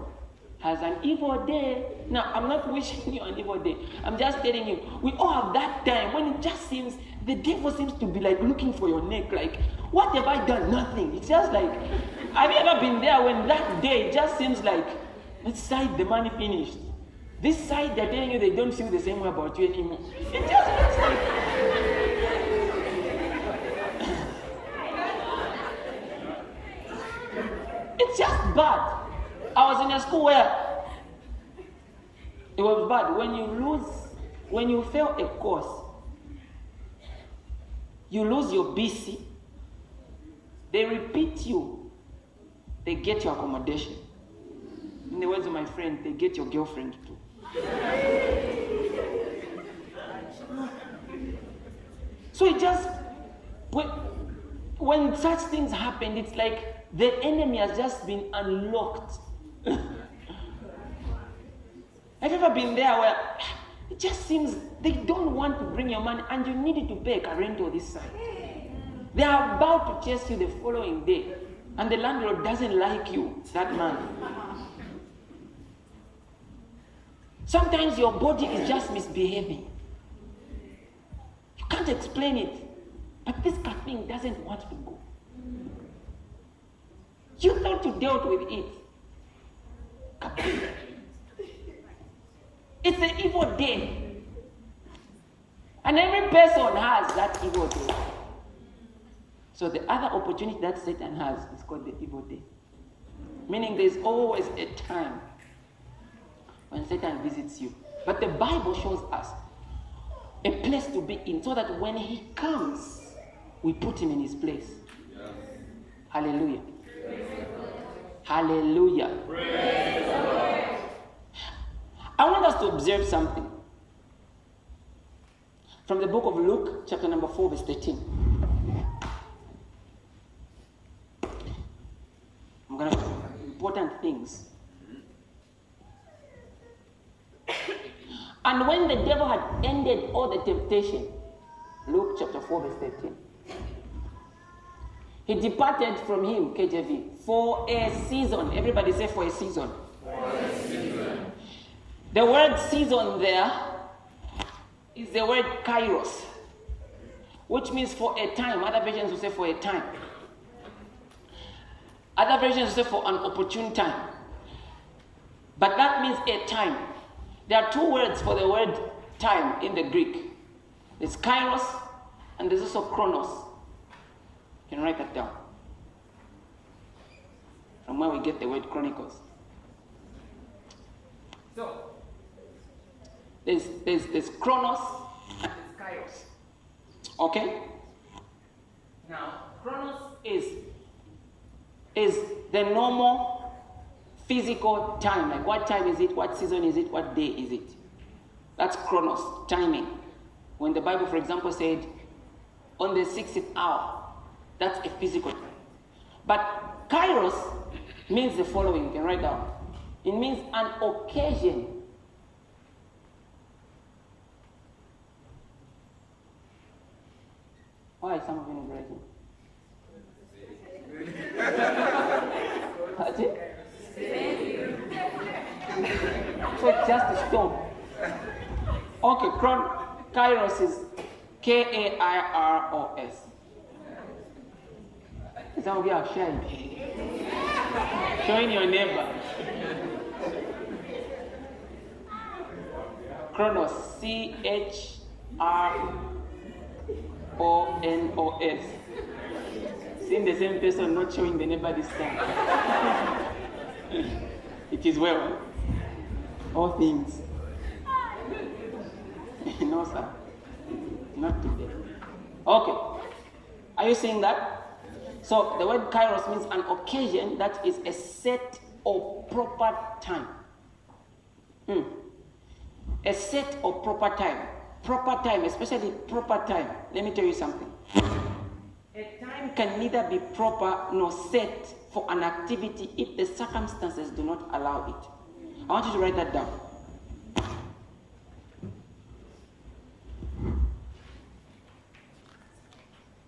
has 0.59 0.81
an 0.81 0.97
evil 1.03 1.45
day. 1.45 1.85
Now, 2.09 2.31
I'm 2.33 2.49
not 2.49 2.71
wishing 2.71 3.13
you 3.13 3.21
an 3.21 3.37
evil 3.39 3.57
day. 3.59 3.77
I'm 4.03 4.17
just 4.17 4.39
telling 4.39 4.67
you, 4.67 4.79
we 5.01 5.13
all 5.13 5.31
have 5.41 5.53
that 5.53 5.85
time 5.85 6.13
when 6.13 6.33
it 6.33 6.41
just 6.41 6.67
seems, 6.69 6.95
the 7.25 7.35
devil 7.35 7.71
seems 7.71 7.93
to 7.93 8.05
be 8.05 8.19
like 8.19 8.41
looking 8.41 8.73
for 8.73 8.89
your 8.89 9.01
neck. 9.01 9.31
Like, 9.31 9.61
what 9.91 10.13
have 10.15 10.27
I 10.27 10.45
done? 10.45 10.69
Nothing. 10.69 11.15
It's 11.15 11.29
just 11.29 11.53
like, 11.53 11.71
have 12.33 12.51
you 12.51 12.57
ever 12.57 12.79
been 12.81 12.99
there 12.99 13.21
when 13.21 13.47
that 13.47 13.81
day 13.81 14.11
just 14.11 14.37
seems 14.37 14.61
like, 14.61 14.85
let's 15.43 15.61
side 15.61 15.97
the 15.97 16.03
money 16.03 16.29
finished. 16.37 16.77
This 17.41 17.57
side, 17.57 17.95
they're 17.95 18.11
telling 18.11 18.31
you 18.31 18.39
they 18.39 18.49
don't 18.49 18.73
feel 18.73 18.89
the 18.89 18.99
same 18.99 19.21
way 19.21 19.29
about 19.29 19.57
you 19.57 19.67
anymore. 19.69 19.99
It 20.33 20.49
just 20.49 20.69
looks 20.77 20.97
like. 20.97 21.19
it's 27.99 28.17
just 28.17 28.55
bad. 28.55 29.08
I 29.59 29.73
was 29.73 29.83
in 29.83 29.91
a 29.91 29.99
school 29.99 30.23
where 30.23 30.85
it 32.55 32.61
was 32.61 32.87
bad. 32.87 33.13
When 33.17 33.35
you 33.35 33.43
lose, 33.43 33.85
when 34.49 34.69
you 34.69 34.83
fail 34.85 35.09
a 35.19 35.27
course, 35.37 35.67
you 38.09 38.23
lose 38.23 38.53
your 38.53 38.67
BC, 38.67 39.19
they 40.71 40.85
repeat 40.85 41.45
you, 41.45 41.91
they 42.85 42.95
get 42.95 43.25
your 43.25 43.33
accommodation. 43.33 43.95
In 45.11 45.19
the 45.19 45.25
words 45.25 45.45
of 45.45 45.51
my 45.51 45.65
friend, 45.65 45.99
they 46.05 46.13
get 46.13 46.37
your 46.37 46.45
girlfriend 46.45 46.95
too. 47.05 47.17
So 52.31 52.45
it 52.45 52.61
just, 52.61 52.87
when, 53.71 53.87
when 54.77 55.17
such 55.17 55.39
things 55.49 55.73
happen, 55.73 56.15
it's 56.17 56.33
like 56.37 56.87
the 56.93 57.13
enemy 57.21 57.57
has 57.57 57.77
just 57.77 58.07
been 58.07 58.29
unlocked. 58.33 59.19
Have 62.21 62.31
you 62.31 62.37
ever 62.37 62.53
been 62.53 62.75
there 62.75 62.99
where 62.99 63.15
it 63.89 63.99
just 63.99 64.25
seems 64.25 64.55
they 64.81 64.91
don't 64.91 65.35
want 65.35 65.59
to 65.59 65.65
bring 65.65 65.89
your 65.89 66.01
money 66.01 66.23
and 66.29 66.47
you 66.47 66.53
needed 66.53 66.87
to 66.89 66.95
pay 66.97 67.21
a 67.21 67.35
rental 67.35 67.69
this 67.69 67.93
side? 67.93 68.11
They 69.13 69.23
are 69.23 69.55
about 69.55 70.03
to 70.03 70.09
chase 70.09 70.29
you 70.29 70.37
the 70.37 70.47
following 70.61 71.03
day, 71.03 71.33
and 71.77 71.91
the 71.91 71.97
landlord 71.97 72.43
doesn't 72.43 72.77
like 72.77 73.11
you 73.11 73.43
that 73.53 73.75
man. 73.75 73.97
Sometimes 77.45 77.97
your 77.97 78.13
body 78.13 78.45
is 78.45 78.67
just 78.67 78.91
misbehaving. 78.93 79.67
You 81.57 81.65
can't 81.69 81.89
explain 81.89 82.37
it. 82.37 82.69
But 83.25 83.43
this 83.43 83.55
caffeine 83.63 84.07
doesn't 84.07 84.39
want 84.45 84.61
to 84.69 84.75
go. 84.85 84.97
You 87.39 87.59
thought 87.59 87.85
you 87.85 87.99
dealt 87.99 88.27
with 88.29 88.51
it. 88.51 88.65
It's 92.83 92.97
an 92.99 93.19
evil 93.25 93.55
day. 93.57 94.21
And 95.85 95.97
every 95.99 96.29
person 96.29 96.75
has 96.75 97.13
that 97.15 97.39
evil 97.43 97.67
day. 97.67 97.93
So 99.53 99.69
the 99.69 99.81
other 99.91 100.07
opportunity 100.07 100.59
that 100.61 100.77
Satan 100.83 101.15
has 101.17 101.39
is 101.57 101.63
called 101.63 101.85
the 101.85 101.93
evil 102.01 102.21
day. 102.21 102.41
meaning 103.49 103.75
there's 103.75 103.97
always 103.97 104.45
a 104.57 104.65
time 104.75 105.19
when 106.69 106.87
Satan 106.87 107.21
visits 107.23 107.59
you. 107.59 107.73
But 108.05 108.21
the 108.21 108.27
Bible 108.27 108.73
shows 108.75 109.03
us 109.11 109.27
a 110.45 110.51
place 110.61 110.85
to 110.87 111.01
be 111.01 111.19
in 111.25 111.43
so 111.43 111.55
that 111.55 111.79
when 111.79 111.97
he 111.97 112.23
comes, 112.35 113.01
we 113.63 113.73
put 113.73 113.99
him 113.99 114.11
in 114.11 114.21
his 114.21 114.35
place. 114.35 114.69
Hallelujah. 116.09 116.61
Hallelujah. 118.29 119.09
I 122.19 122.29
want 122.29 122.45
us 122.45 122.61
to 122.61 122.67
observe 122.67 123.03
something 123.07 123.49
from 125.87 125.99
the 125.99 126.05
book 126.05 126.25
of 126.25 126.35
Luke, 126.35 126.85
chapter 126.87 127.07
number 127.07 127.27
4, 127.27 127.49
verse 127.49 127.63
13. 127.63 127.97
I'm 132.69 132.77
going 132.77 132.91
to 132.91 132.99
important 133.47 133.99
things. 133.99 134.43
And 138.45 138.67
when 138.67 138.87
the 138.87 138.97
devil 139.05 139.27
had 139.27 139.41
ended 139.65 140.11
all 140.11 140.29
the 140.29 140.43
temptation, 140.45 141.07
Luke 141.87 142.17
chapter 142.19 142.41
4, 142.41 142.61
verse 142.61 142.75
13, 142.79 143.15
he 145.29 145.35
departed 145.35 145.95
from 146.07 146.23
him, 146.23 146.55
KJV, 146.55 147.19
for 147.19 147.63
a 147.69 147.93
season. 148.09 148.51
Everybody 148.57 148.91
say 148.91 149.05
for 149.05 149.27
a 149.27 149.29
season. 149.29 149.69
For 150.03 150.11
a 150.11 150.67
season. 150.67 151.31
The 152.15 152.25
word 152.25 152.57
season 152.71 153.19
there 153.19 153.51
is 154.95 155.09
the 155.09 155.23
word 155.23 155.45
kairos, 155.63 156.23
which 157.47 157.71
means 157.71 157.93
for 157.93 158.15
a 158.19 158.33
time. 158.33 158.63
Other 158.63 158.83
versions 158.83 159.11
will 159.11 159.19
say 159.19 159.29
for 159.29 159.45
a 159.45 159.53
time. 159.53 159.83
Other 162.17 162.47
versions 162.47 162.75
will 162.75 162.83
say 162.83 162.89
for 162.89 163.07
an 163.07 163.13
opportune 163.17 163.71
time. 163.71 164.09
But 165.59 165.77
that 165.77 166.01
means 166.01 166.17
a 166.27 166.47
time. 166.47 166.75
There 167.47 167.63
are 167.63 167.71
two 167.71 167.87
words 167.87 168.19
for 168.23 168.33
the 168.33 168.49
word 168.49 168.75
time 169.19 169.61
in 169.63 169.75
the 169.75 169.83
Greek. 169.83 170.31
There's 170.97 171.15
kairos 171.17 171.61
and 172.39 172.49
there's 172.49 172.61
also 172.63 172.81
chronos. 172.81 173.48
You 174.69 174.77
can 174.77 174.81
write 174.83 174.97
that 174.97 175.13
down. 175.13 175.35
From 177.85 177.99
where 177.99 178.09
we 178.09 178.19
get 178.19 178.39
the 178.39 178.47
word 178.47 178.69
chronicles. 178.69 179.19
So, 181.55 181.89
there's, 183.45 183.63
there's, 183.83 184.05
there's 184.07 184.29
chronos 184.29 184.79
and 185.41 185.51
there's 185.51 185.79
kairos. 185.79 187.19
Okay? 187.19 187.61
Now, 189.09 189.45
chronos 189.63 189.99
is, 190.23 190.45
is 191.95 192.15
the 192.51 192.63
normal 192.63 193.51
physical 194.27 194.99
time. 195.01 195.31
Like 195.31 195.45
what 195.45 195.65
time 195.65 195.87
is 195.87 195.99
it? 195.99 196.15
What 196.15 196.37
season 196.37 196.63
is 196.63 196.77
it? 196.77 196.91
What 196.91 197.15
day 197.15 197.25
is 197.25 197.51
it? 197.51 197.71
That's 198.57 198.75
chronos, 198.75 199.47
timing. 199.49 199.87
When 200.59 200.73
the 200.73 200.81
Bible, 200.81 201.07
for 201.07 201.17
example, 201.17 201.51
said, 201.51 201.85
on 202.79 202.93
the 202.93 203.01
60th 203.01 203.45
hour, 203.55 203.98
that's 204.59 204.85
a 204.85 204.89
physical. 204.99 205.33
But 206.27 206.87
kairos 206.89 207.33
means 208.09 208.37
the 208.37 208.43
following. 208.43 208.85
You 208.85 208.91
can 208.91 209.03
write 209.03 209.21
down. 209.21 209.49
It 210.03 210.13
means 210.13 210.39
an 210.53 210.71
occasion. 210.81 211.67
Why 217.99 218.15
is 218.15 218.23
some 218.25 218.39
of 218.39 218.47
you 218.47 218.65
writing? 218.71 218.99
That's 222.97 223.19
it? 223.19 223.55
So 226.59 226.71
just 226.87 227.05
a 227.05 227.27
stone. 227.27 227.57
Okay, 229.03 229.29
chron- 229.39 229.87
kairos 230.13 230.61
is 230.61 230.79
K 231.41 231.61
A 231.61 231.97
I 231.99 232.19
R 232.33 232.69
O 232.73 232.95
S. 232.97 233.28
Some 235.63 235.77
of 235.77 235.85
you 235.85 235.91
are 235.91 236.07
shy. 236.07 236.39
Showing 238.25 238.51
your 238.51 238.65
neighbor. 238.65 239.07
Chronos, 243.33 243.71
C 243.99 244.35
H 244.43 244.99
R 245.39 245.93
O 247.39 247.79
N 247.83 248.13
O 248.17 248.37
S. 248.39 248.63
Seeing 250.07 250.23
the 250.25 250.35
same 250.37 250.59
person 250.61 250.93
not 250.93 251.13
showing 251.13 251.37
the 251.37 251.45
neighbor 251.45 251.73
this 251.73 251.87
time. 251.89 252.19
it 254.71 254.85
is 254.85 254.97
well. 254.97 255.39
All 256.55 256.77
things. 256.77 257.21
no, 259.61 259.83
sir. 259.83 260.07
Not 261.17 261.41
today. 261.41 261.69
Okay. 262.47 263.03
Are 263.77 263.89
you 263.89 263.95
seeing 263.95 264.21
that? 264.21 264.58
So 265.29 265.57
the 265.59 265.67
word 265.67 265.91
kairos 265.91 266.27
means 266.31 266.45
an 266.49 266.61
occasion 266.61 267.37
that 267.37 267.63
is 267.63 267.77
a 267.85 267.93
set 267.93 268.59
or 268.83 269.25
proper 269.25 269.77
time. 270.01 270.25
Hmm. 271.67 271.83
A 273.05 273.13
set 273.13 273.57
or 273.61 273.73
proper 273.83 274.15
time. 274.15 274.47
Proper 274.81 275.21
time, 275.23 275.45
especially 275.45 275.91
proper 276.07 276.43
time. 276.47 276.67
Let 276.95 277.03
me 277.03 277.11
tell 277.11 277.25
you 277.25 277.35
something. 277.35 277.71
A 278.95 279.03
time 279.23 279.53
can 279.55 279.79
neither 279.79 280.01
be 280.09 280.17
proper 280.33 280.95
nor 280.95 281.11
set 281.11 281.67
for 281.91 282.07
an 282.09 282.23
activity 282.23 282.89
if 282.97 283.15
the 283.15 283.27
circumstances 283.27 284.09
do 284.09 284.23
not 284.23 284.49
allow 284.51 284.87
it. 284.87 285.69
I 285.69 285.73
want 285.73 285.85
you 285.85 285.93
to 285.93 285.99
write 285.99 286.15
that 286.15 286.33
down. 286.33 286.49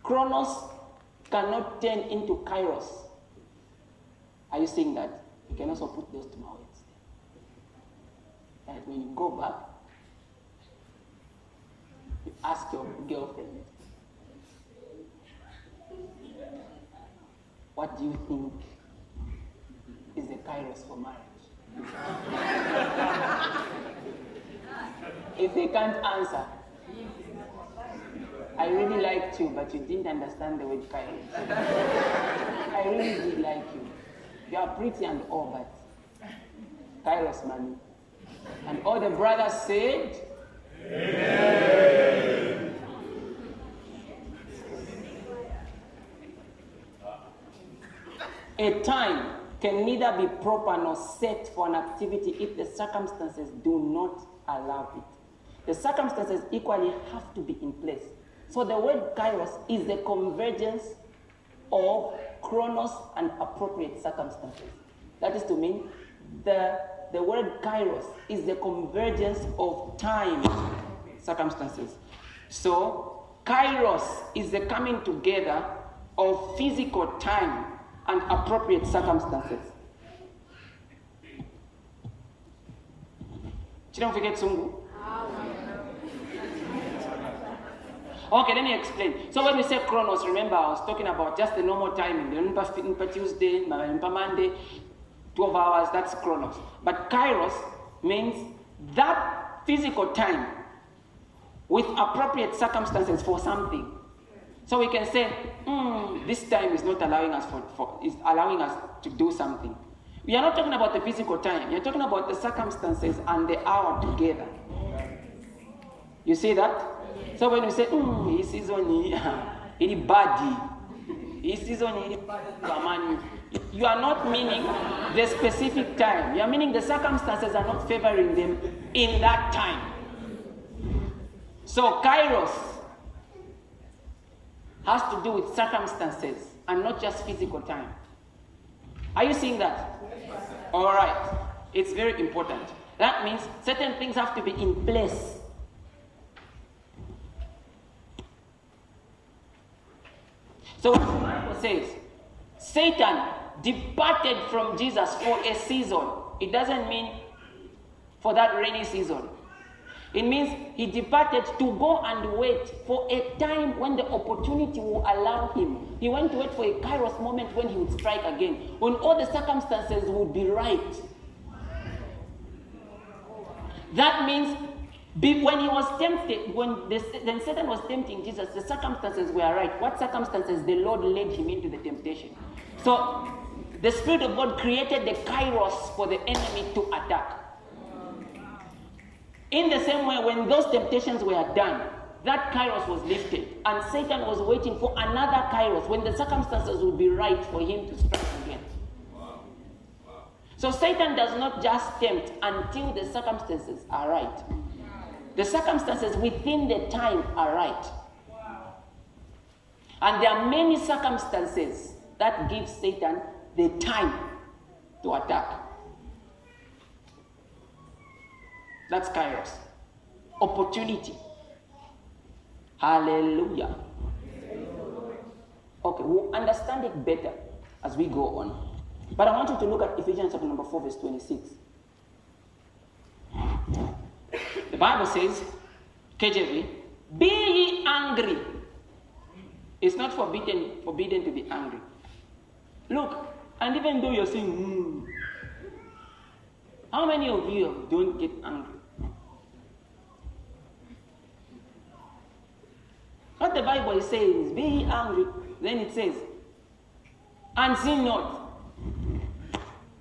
Chronos 0.02 0.72
cannot 1.32 1.82
turn 1.82 2.00
into 2.12 2.44
kairos. 2.46 2.84
Are 4.52 4.60
you 4.60 4.68
seeing 4.68 4.94
that? 4.96 5.24
You 5.50 5.56
can 5.56 5.70
also 5.70 5.88
put 5.88 6.12
those 6.12 6.26
two 6.26 6.42
words. 6.42 6.82
And 8.68 8.86
when 8.86 9.02
you 9.02 9.12
go 9.16 9.30
back, 9.30 9.54
you 12.26 12.34
ask 12.44 12.68
your 12.74 12.86
girlfriend, 13.08 13.64
what 17.76 17.98
do 17.98 18.04
you 18.04 18.20
think 18.28 18.52
is 20.16 20.28
the 20.28 20.36
kairos 20.48 20.86
for 20.88 20.98
marriage? 20.98 21.18
if 25.40 25.54
they 25.56 25.68
can't 25.68 25.96
answer, 26.06 26.46
I 28.58 28.68
really 28.68 29.02
liked 29.02 29.40
you, 29.40 29.50
but 29.50 29.74
you 29.74 29.82
didn't 29.82 30.08
understand 30.08 30.60
the 30.60 30.68
word 30.68 30.90
kairos. 30.90 31.50
I 32.76 32.88
really 32.90 33.32
did 33.32 33.40
like 33.40 33.66
you. 33.74 33.88
You 34.52 34.58
are 34.58 34.76
pretty 34.76 35.06
and 35.06 35.22
all, 35.30 35.68
but 36.22 36.32
kairos 37.06 37.48
money. 37.48 37.76
And 38.68 38.84
all 38.84 39.00
the 39.00 39.10
brothers 39.10 39.54
said, 39.54 40.16
Amen. 40.86 41.62
A 48.62 48.80
time 48.82 49.38
can 49.60 49.86
neither 49.86 50.16
be 50.18 50.28
proper 50.44 50.78
nor 50.78 50.96
set 50.96 51.48
for 51.56 51.68
an 51.68 51.74
activity 51.74 52.36
if 52.40 52.56
the 52.58 52.66
circumstances 52.66 53.50
do 53.64 53.80
not 53.80 54.28
allow 54.48 54.92
it. 54.96 55.66
The 55.66 55.74
circumstances 55.74 56.44
equally 56.52 56.94
have 57.12 57.34
to 57.34 57.42
be 57.42 57.58
in 57.62 57.74
place. 57.74 58.04
So 58.52 58.66
the 58.66 58.78
word 58.78 59.16
kairos 59.16 59.58
is 59.70 59.88
the 59.88 59.98
convergence 60.06 60.84
of 61.72 62.20
chronos 62.42 62.92
and 63.16 63.32
appropriate 63.40 64.04
circumstances. 64.04 64.68
That 65.22 65.38
is 65.38 65.44
to 65.44 65.56
mean 65.56 65.90
the, 66.44 66.78
the 67.14 67.24
word 67.24 67.62
kairos 67.62 68.04
is 68.28 68.44
the 68.44 68.56
convergence 68.56 69.40
of 69.58 69.98
time 69.98 70.44
circumstances. 71.24 71.96
So 72.50 73.24
kairos 73.46 74.04
is 74.36 74.52
the 74.52 74.60
coming 74.62 75.02
together 75.06 75.64
of 76.18 76.58
physical 76.58 77.08
time 77.20 77.66
and 78.08 78.22
appropriate 78.30 78.86
circumstances. 78.86 79.60
Sungu. 83.94 84.74
Okay, 88.32 88.54
let 88.56 88.64
me 88.64 88.74
explain. 88.74 89.32
So 89.32 89.44
when 89.44 89.58
we 89.58 89.64
say 89.64 89.80
chronos, 89.80 90.26
remember 90.26 90.56
I 90.56 90.70
was 90.70 90.80
talking 90.86 91.08
about 91.08 91.38
just 91.38 91.56
the 91.56 91.62
normal 91.62 91.92
timing—the 91.92 92.38
Remember 92.38 93.08
Tuesday, 93.08 93.62
remember 93.62 94.10
Monday, 94.10 94.52
12 95.36 95.56
hours, 95.56 95.90
that's 95.92 96.16
chronos. 96.16 96.56
But 96.82 97.10
kairos 97.10 97.54
means 98.04 98.54
that 98.96 99.64
physical 99.66 100.08
time 100.08 100.48
with 101.68 101.86
appropriate 101.98 102.56
circumstances 102.56 103.22
for 103.22 103.38
something. 103.38 103.92
So 104.66 104.80
we 104.80 104.88
can 104.88 105.06
say, 105.12 105.30
mm, 105.66 106.26
this 106.26 106.48
time 106.50 106.74
is 106.74 106.84
not 106.84 107.02
allowing 107.02 107.34
us 107.34 107.46
for, 107.52 107.62
for 107.76 108.00
is 108.06 108.14
allowing 108.26 108.62
us 108.62 108.72
to 109.04 109.10
do 109.10 109.32
something. 109.32 109.76
We 110.26 110.36
are 110.36 110.42
not 110.42 110.56
talking 110.56 110.74
about 110.74 110.94
the 110.94 111.02
physical 111.02 111.38
time. 111.38 111.70
You're 111.70 111.84
talking 111.84 112.02
about 112.02 112.30
the 112.30 112.36
circumstances 112.36 113.18
and 113.28 113.50
the 113.50 113.68
hour 113.68 114.00
together. 114.02 114.48
You 116.24 116.36
see 116.36 116.54
that? 116.54 117.01
So 117.38 117.50
when 117.50 117.64
you 117.64 117.72
say, 117.72 117.86
mm, 117.86 118.30
hii 118.30 118.44
season 118.44 118.86
ili 119.80 119.96
badi, 120.10 120.56
hii 121.42 121.58
season 121.58 121.94
ili 122.06 122.18
you 123.74 123.86
are 123.88 124.02
not 124.02 124.30
meaning 124.30 124.64
the 125.16 125.28
specific 125.28 125.98
time. 125.98 126.36
You 126.36 126.42
are 126.42 126.48
meaning 126.48 126.72
the 126.74 126.82
circumstances 126.82 127.56
are 127.56 127.66
not 127.68 127.88
favoring 127.88 128.36
them 128.36 128.58
in 128.94 129.22
that 129.22 129.52
time. 129.54 129.82
So 131.66 132.02
kairos 132.02 132.52
has 134.86 135.02
to 135.14 135.22
do 135.24 135.32
with 135.32 135.56
circumstances 135.56 136.38
and 136.68 136.84
not 136.84 137.02
just 137.02 137.26
physical 137.26 137.62
time. 137.62 137.88
Are 139.16 139.24
you 139.24 139.34
seeing 139.34 139.60
that? 139.60 140.02
All 140.74 140.86
right. 140.86 141.16
It's 141.74 141.94
very 141.94 142.20
important. 142.20 142.62
That 142.98 143.24
means 143.26 143.42
certain 143.66 143.94
things 144.00 144.16
have 144.16 144.36
to 144.36 144.42
be 144.42 144.52
in 144.52 144.76
place. 144.86 145.41
So 150.82 150.94
the 150.94 151.00
Bible 151.00 151.56
says 151.62 151.88
Satan 152.58 153.28
departed 153.62 154.38
from 154.50 154.78
Jesus 154.78 155.14
for 155.16 155.40
a 155.46 155.54
season, 155.54 156.08
it 156.40 156.52
doesn't 156.52 156.90
mean 156.90 157.22
for 158.20 158.34
that 158.34 158.56
rainy 158.56 158.84
season. 158.84 159.30
It 160.14 160.24
means 160.24 160.50
he 160.76 160.88
departed 160.88 161.46
to 161.60 161.78
go 161.78 162.02
and 162.04 162.34
wait 162.38 162.68
for 162.86 163.08
a 163.12 163.38
time 163.38 163.80
when 163.80 163.96
the 163.96 164.06
opportunity 164.08 164.80
will 164.80 165.02
allow 165.02 165.54
him. 165.54 165.98
He 166.00 166.10
went 166.10 166.32
to 166.32 166.38
wait 166.40 166.54
for 166.54 166.66
a 166.66 166.74
kairos 166.82 167.22
moment 167.22 167.56
when 167.56 167.70
he 167.70 167.76
would 167.76 167.94
strike 167.94 168.24
again, 168.26 168.56
when 168.80 168.96
all 168.96 169.18
the 169.18 169.32
circumstances 169.32 170.04
would 170.10 170.34
be 170.34 170.50
right. 170.50 170.96
That 173.94 174.26
means 174.26 174.58
when 175.20 175.60
he 175.60 175.68
was 175.68 176.00
tempted, 176.00 176.54
when 176.54 176.88
the, 176.90 177.04
then 177.26 177.42
Satan 177.44 177.68
was 177.68 177.82
tempting 177.88 178.24
Jesus, 178.24 178.48
the 178.54 178.62
circumstances 178.62 179.32
were 179.32 179.54
right. 179.54 179.82
What 179.82 180.00
circumstances? 180.00 180.64
The 180.66 180.76
Lord 180.76 181.02
led 181.02 181.32
him 181.32 181.50
into 181.50 181.70
the 181.70 181.78
temptation. 181.78 182.30
So 182.84 183.28
the 183.82 183.92
Spirit 183.92 184.22
of 184.22 184.36
God 184.36 184.58
created 184.60 185.06
the 185.06 185.20
kairos 185.30 185.96
for 185.96 186.08
the 186.08 186.20
enemy 186.28 186.74
to 186.76 186.88
attack. 186.88 187.38
In 189.52 189.70
the 189.70 189.84
same 189.84 190.06
way, 190.06 190.24
when 190.24 190.48
those 190.48 190.72
temptations 190.72 191.24
were 191.24 191.44
done, 191.56 191.82
that 192.24 192.54
kairos 192.54 192.88
was 192.88 193.04
lifted, 193.04 193.48
and 193.66 193.84
Satan 193.92 194.22
was 194.22 194.40
waiting 194.42 194.80
for 194.80 194.94
another 194.96 195.46
kairos 195.50 195.90
when 195.90 196.06
the 196.06 196.16
circumstances 196.16 196.82
would 196.82 196.98
be 196.98 197.10
right 197.10 197.44
for 197.48 197.60
him 197.60 197.90
to 197.90 197.98
strike 197.98 198.28
again. 198.46 198.60
So 200.56 200.72
Satan 200.72 201.16
does 201.16 201.38
not 201.38 201.62
just 201.62 202.00
tempt 202.00 202.32
until 202.44 202.94
the 202.94 203.12
circumstances 203.12 203.84
are 203.90 204.10
right. 204.10 204.44
The 205.36 205.46
circumstances 205.46 206.16
within 206.18 206.68
the 206.68 206.88
time 206.90 207.24
are 207.38 207.56
right. 207.56 207.86
And 210.02 210.22
there 210.22 210.32
are 210.32 210.50
many 210.50 210.80
circumstances 210.80 211.94
that 212.18 212.50
give 212.50 212.68
Satan 212.68 213.22
the 213.56 213.70
time 213.80 214.14
to 215.04 215.14
attack. 215.14 215.62
That's 218.90 219.10
kairos. 219.10 219.50
Opportunity. 220.42 221.14
Hallelujah. 222.78 223.76
Okay, 225.84 226.04
we'll 226.04 226.36
understand 226.36 226.86
it 226.86 227.06
better 227.06 227.32
as 227.84 227.96
we 227.96 228.08
go 228.08 228.40
on. 228.40 228.80
But 229.16 229.28
I 229.28 229.32
want 229.32 229.50
you 229.50 229.58
to 229.58 229.66
look 229.66 229.82
at 229.82 229.98
Ephesians 230.00 230.34
chapter 230.34 230.48
number 230.48 230.64
4, 230.64 230.82
verse 230.82 230.96
26. 230.98 231.50
The 234.72 234.78
Bible 234.78 235.06
says, 235.06 235.44
KJV, 236.20 236.66
be 237.18 237.26
ye 237.26 237.86
angry. 237.86 238.38
It's 239.82 239.96
not 239.96 240.14
forbidden, 240.14 240.82
forbidden 240.84 241.24
to 241.26 241.32
be 241.32 241.50
angry. 241.50 241.80
Look, 242.90 243.28
and 243.60 243.76
even 243.76 244.02
though 244.02 244.12
you're 244.12 244.26
saying, 244.26 244.52
"Hmm," 244.52 245.06
how 246.92 247.06
many 247.06 247.30
of 247.30 247.50
you 247.50 247.88
don't 247.90 248.20
get 248.20 248.32
angry? 248.44 248.80
What 253.38 253.56
the 253.56 253.64
Bible 253.64 253.98
is 253.98 254.06
saying 254.06 254.46
is, 254.46 254.52
be 254.54 254.62
ye 254.62 254.84
angry. 254.84 255.26
Then 255.62 255.80
it 255.80 255.94
says, 255.94 256.16
and 257.58 257.78
sin 257.78 258.06
not. 258.06 258.40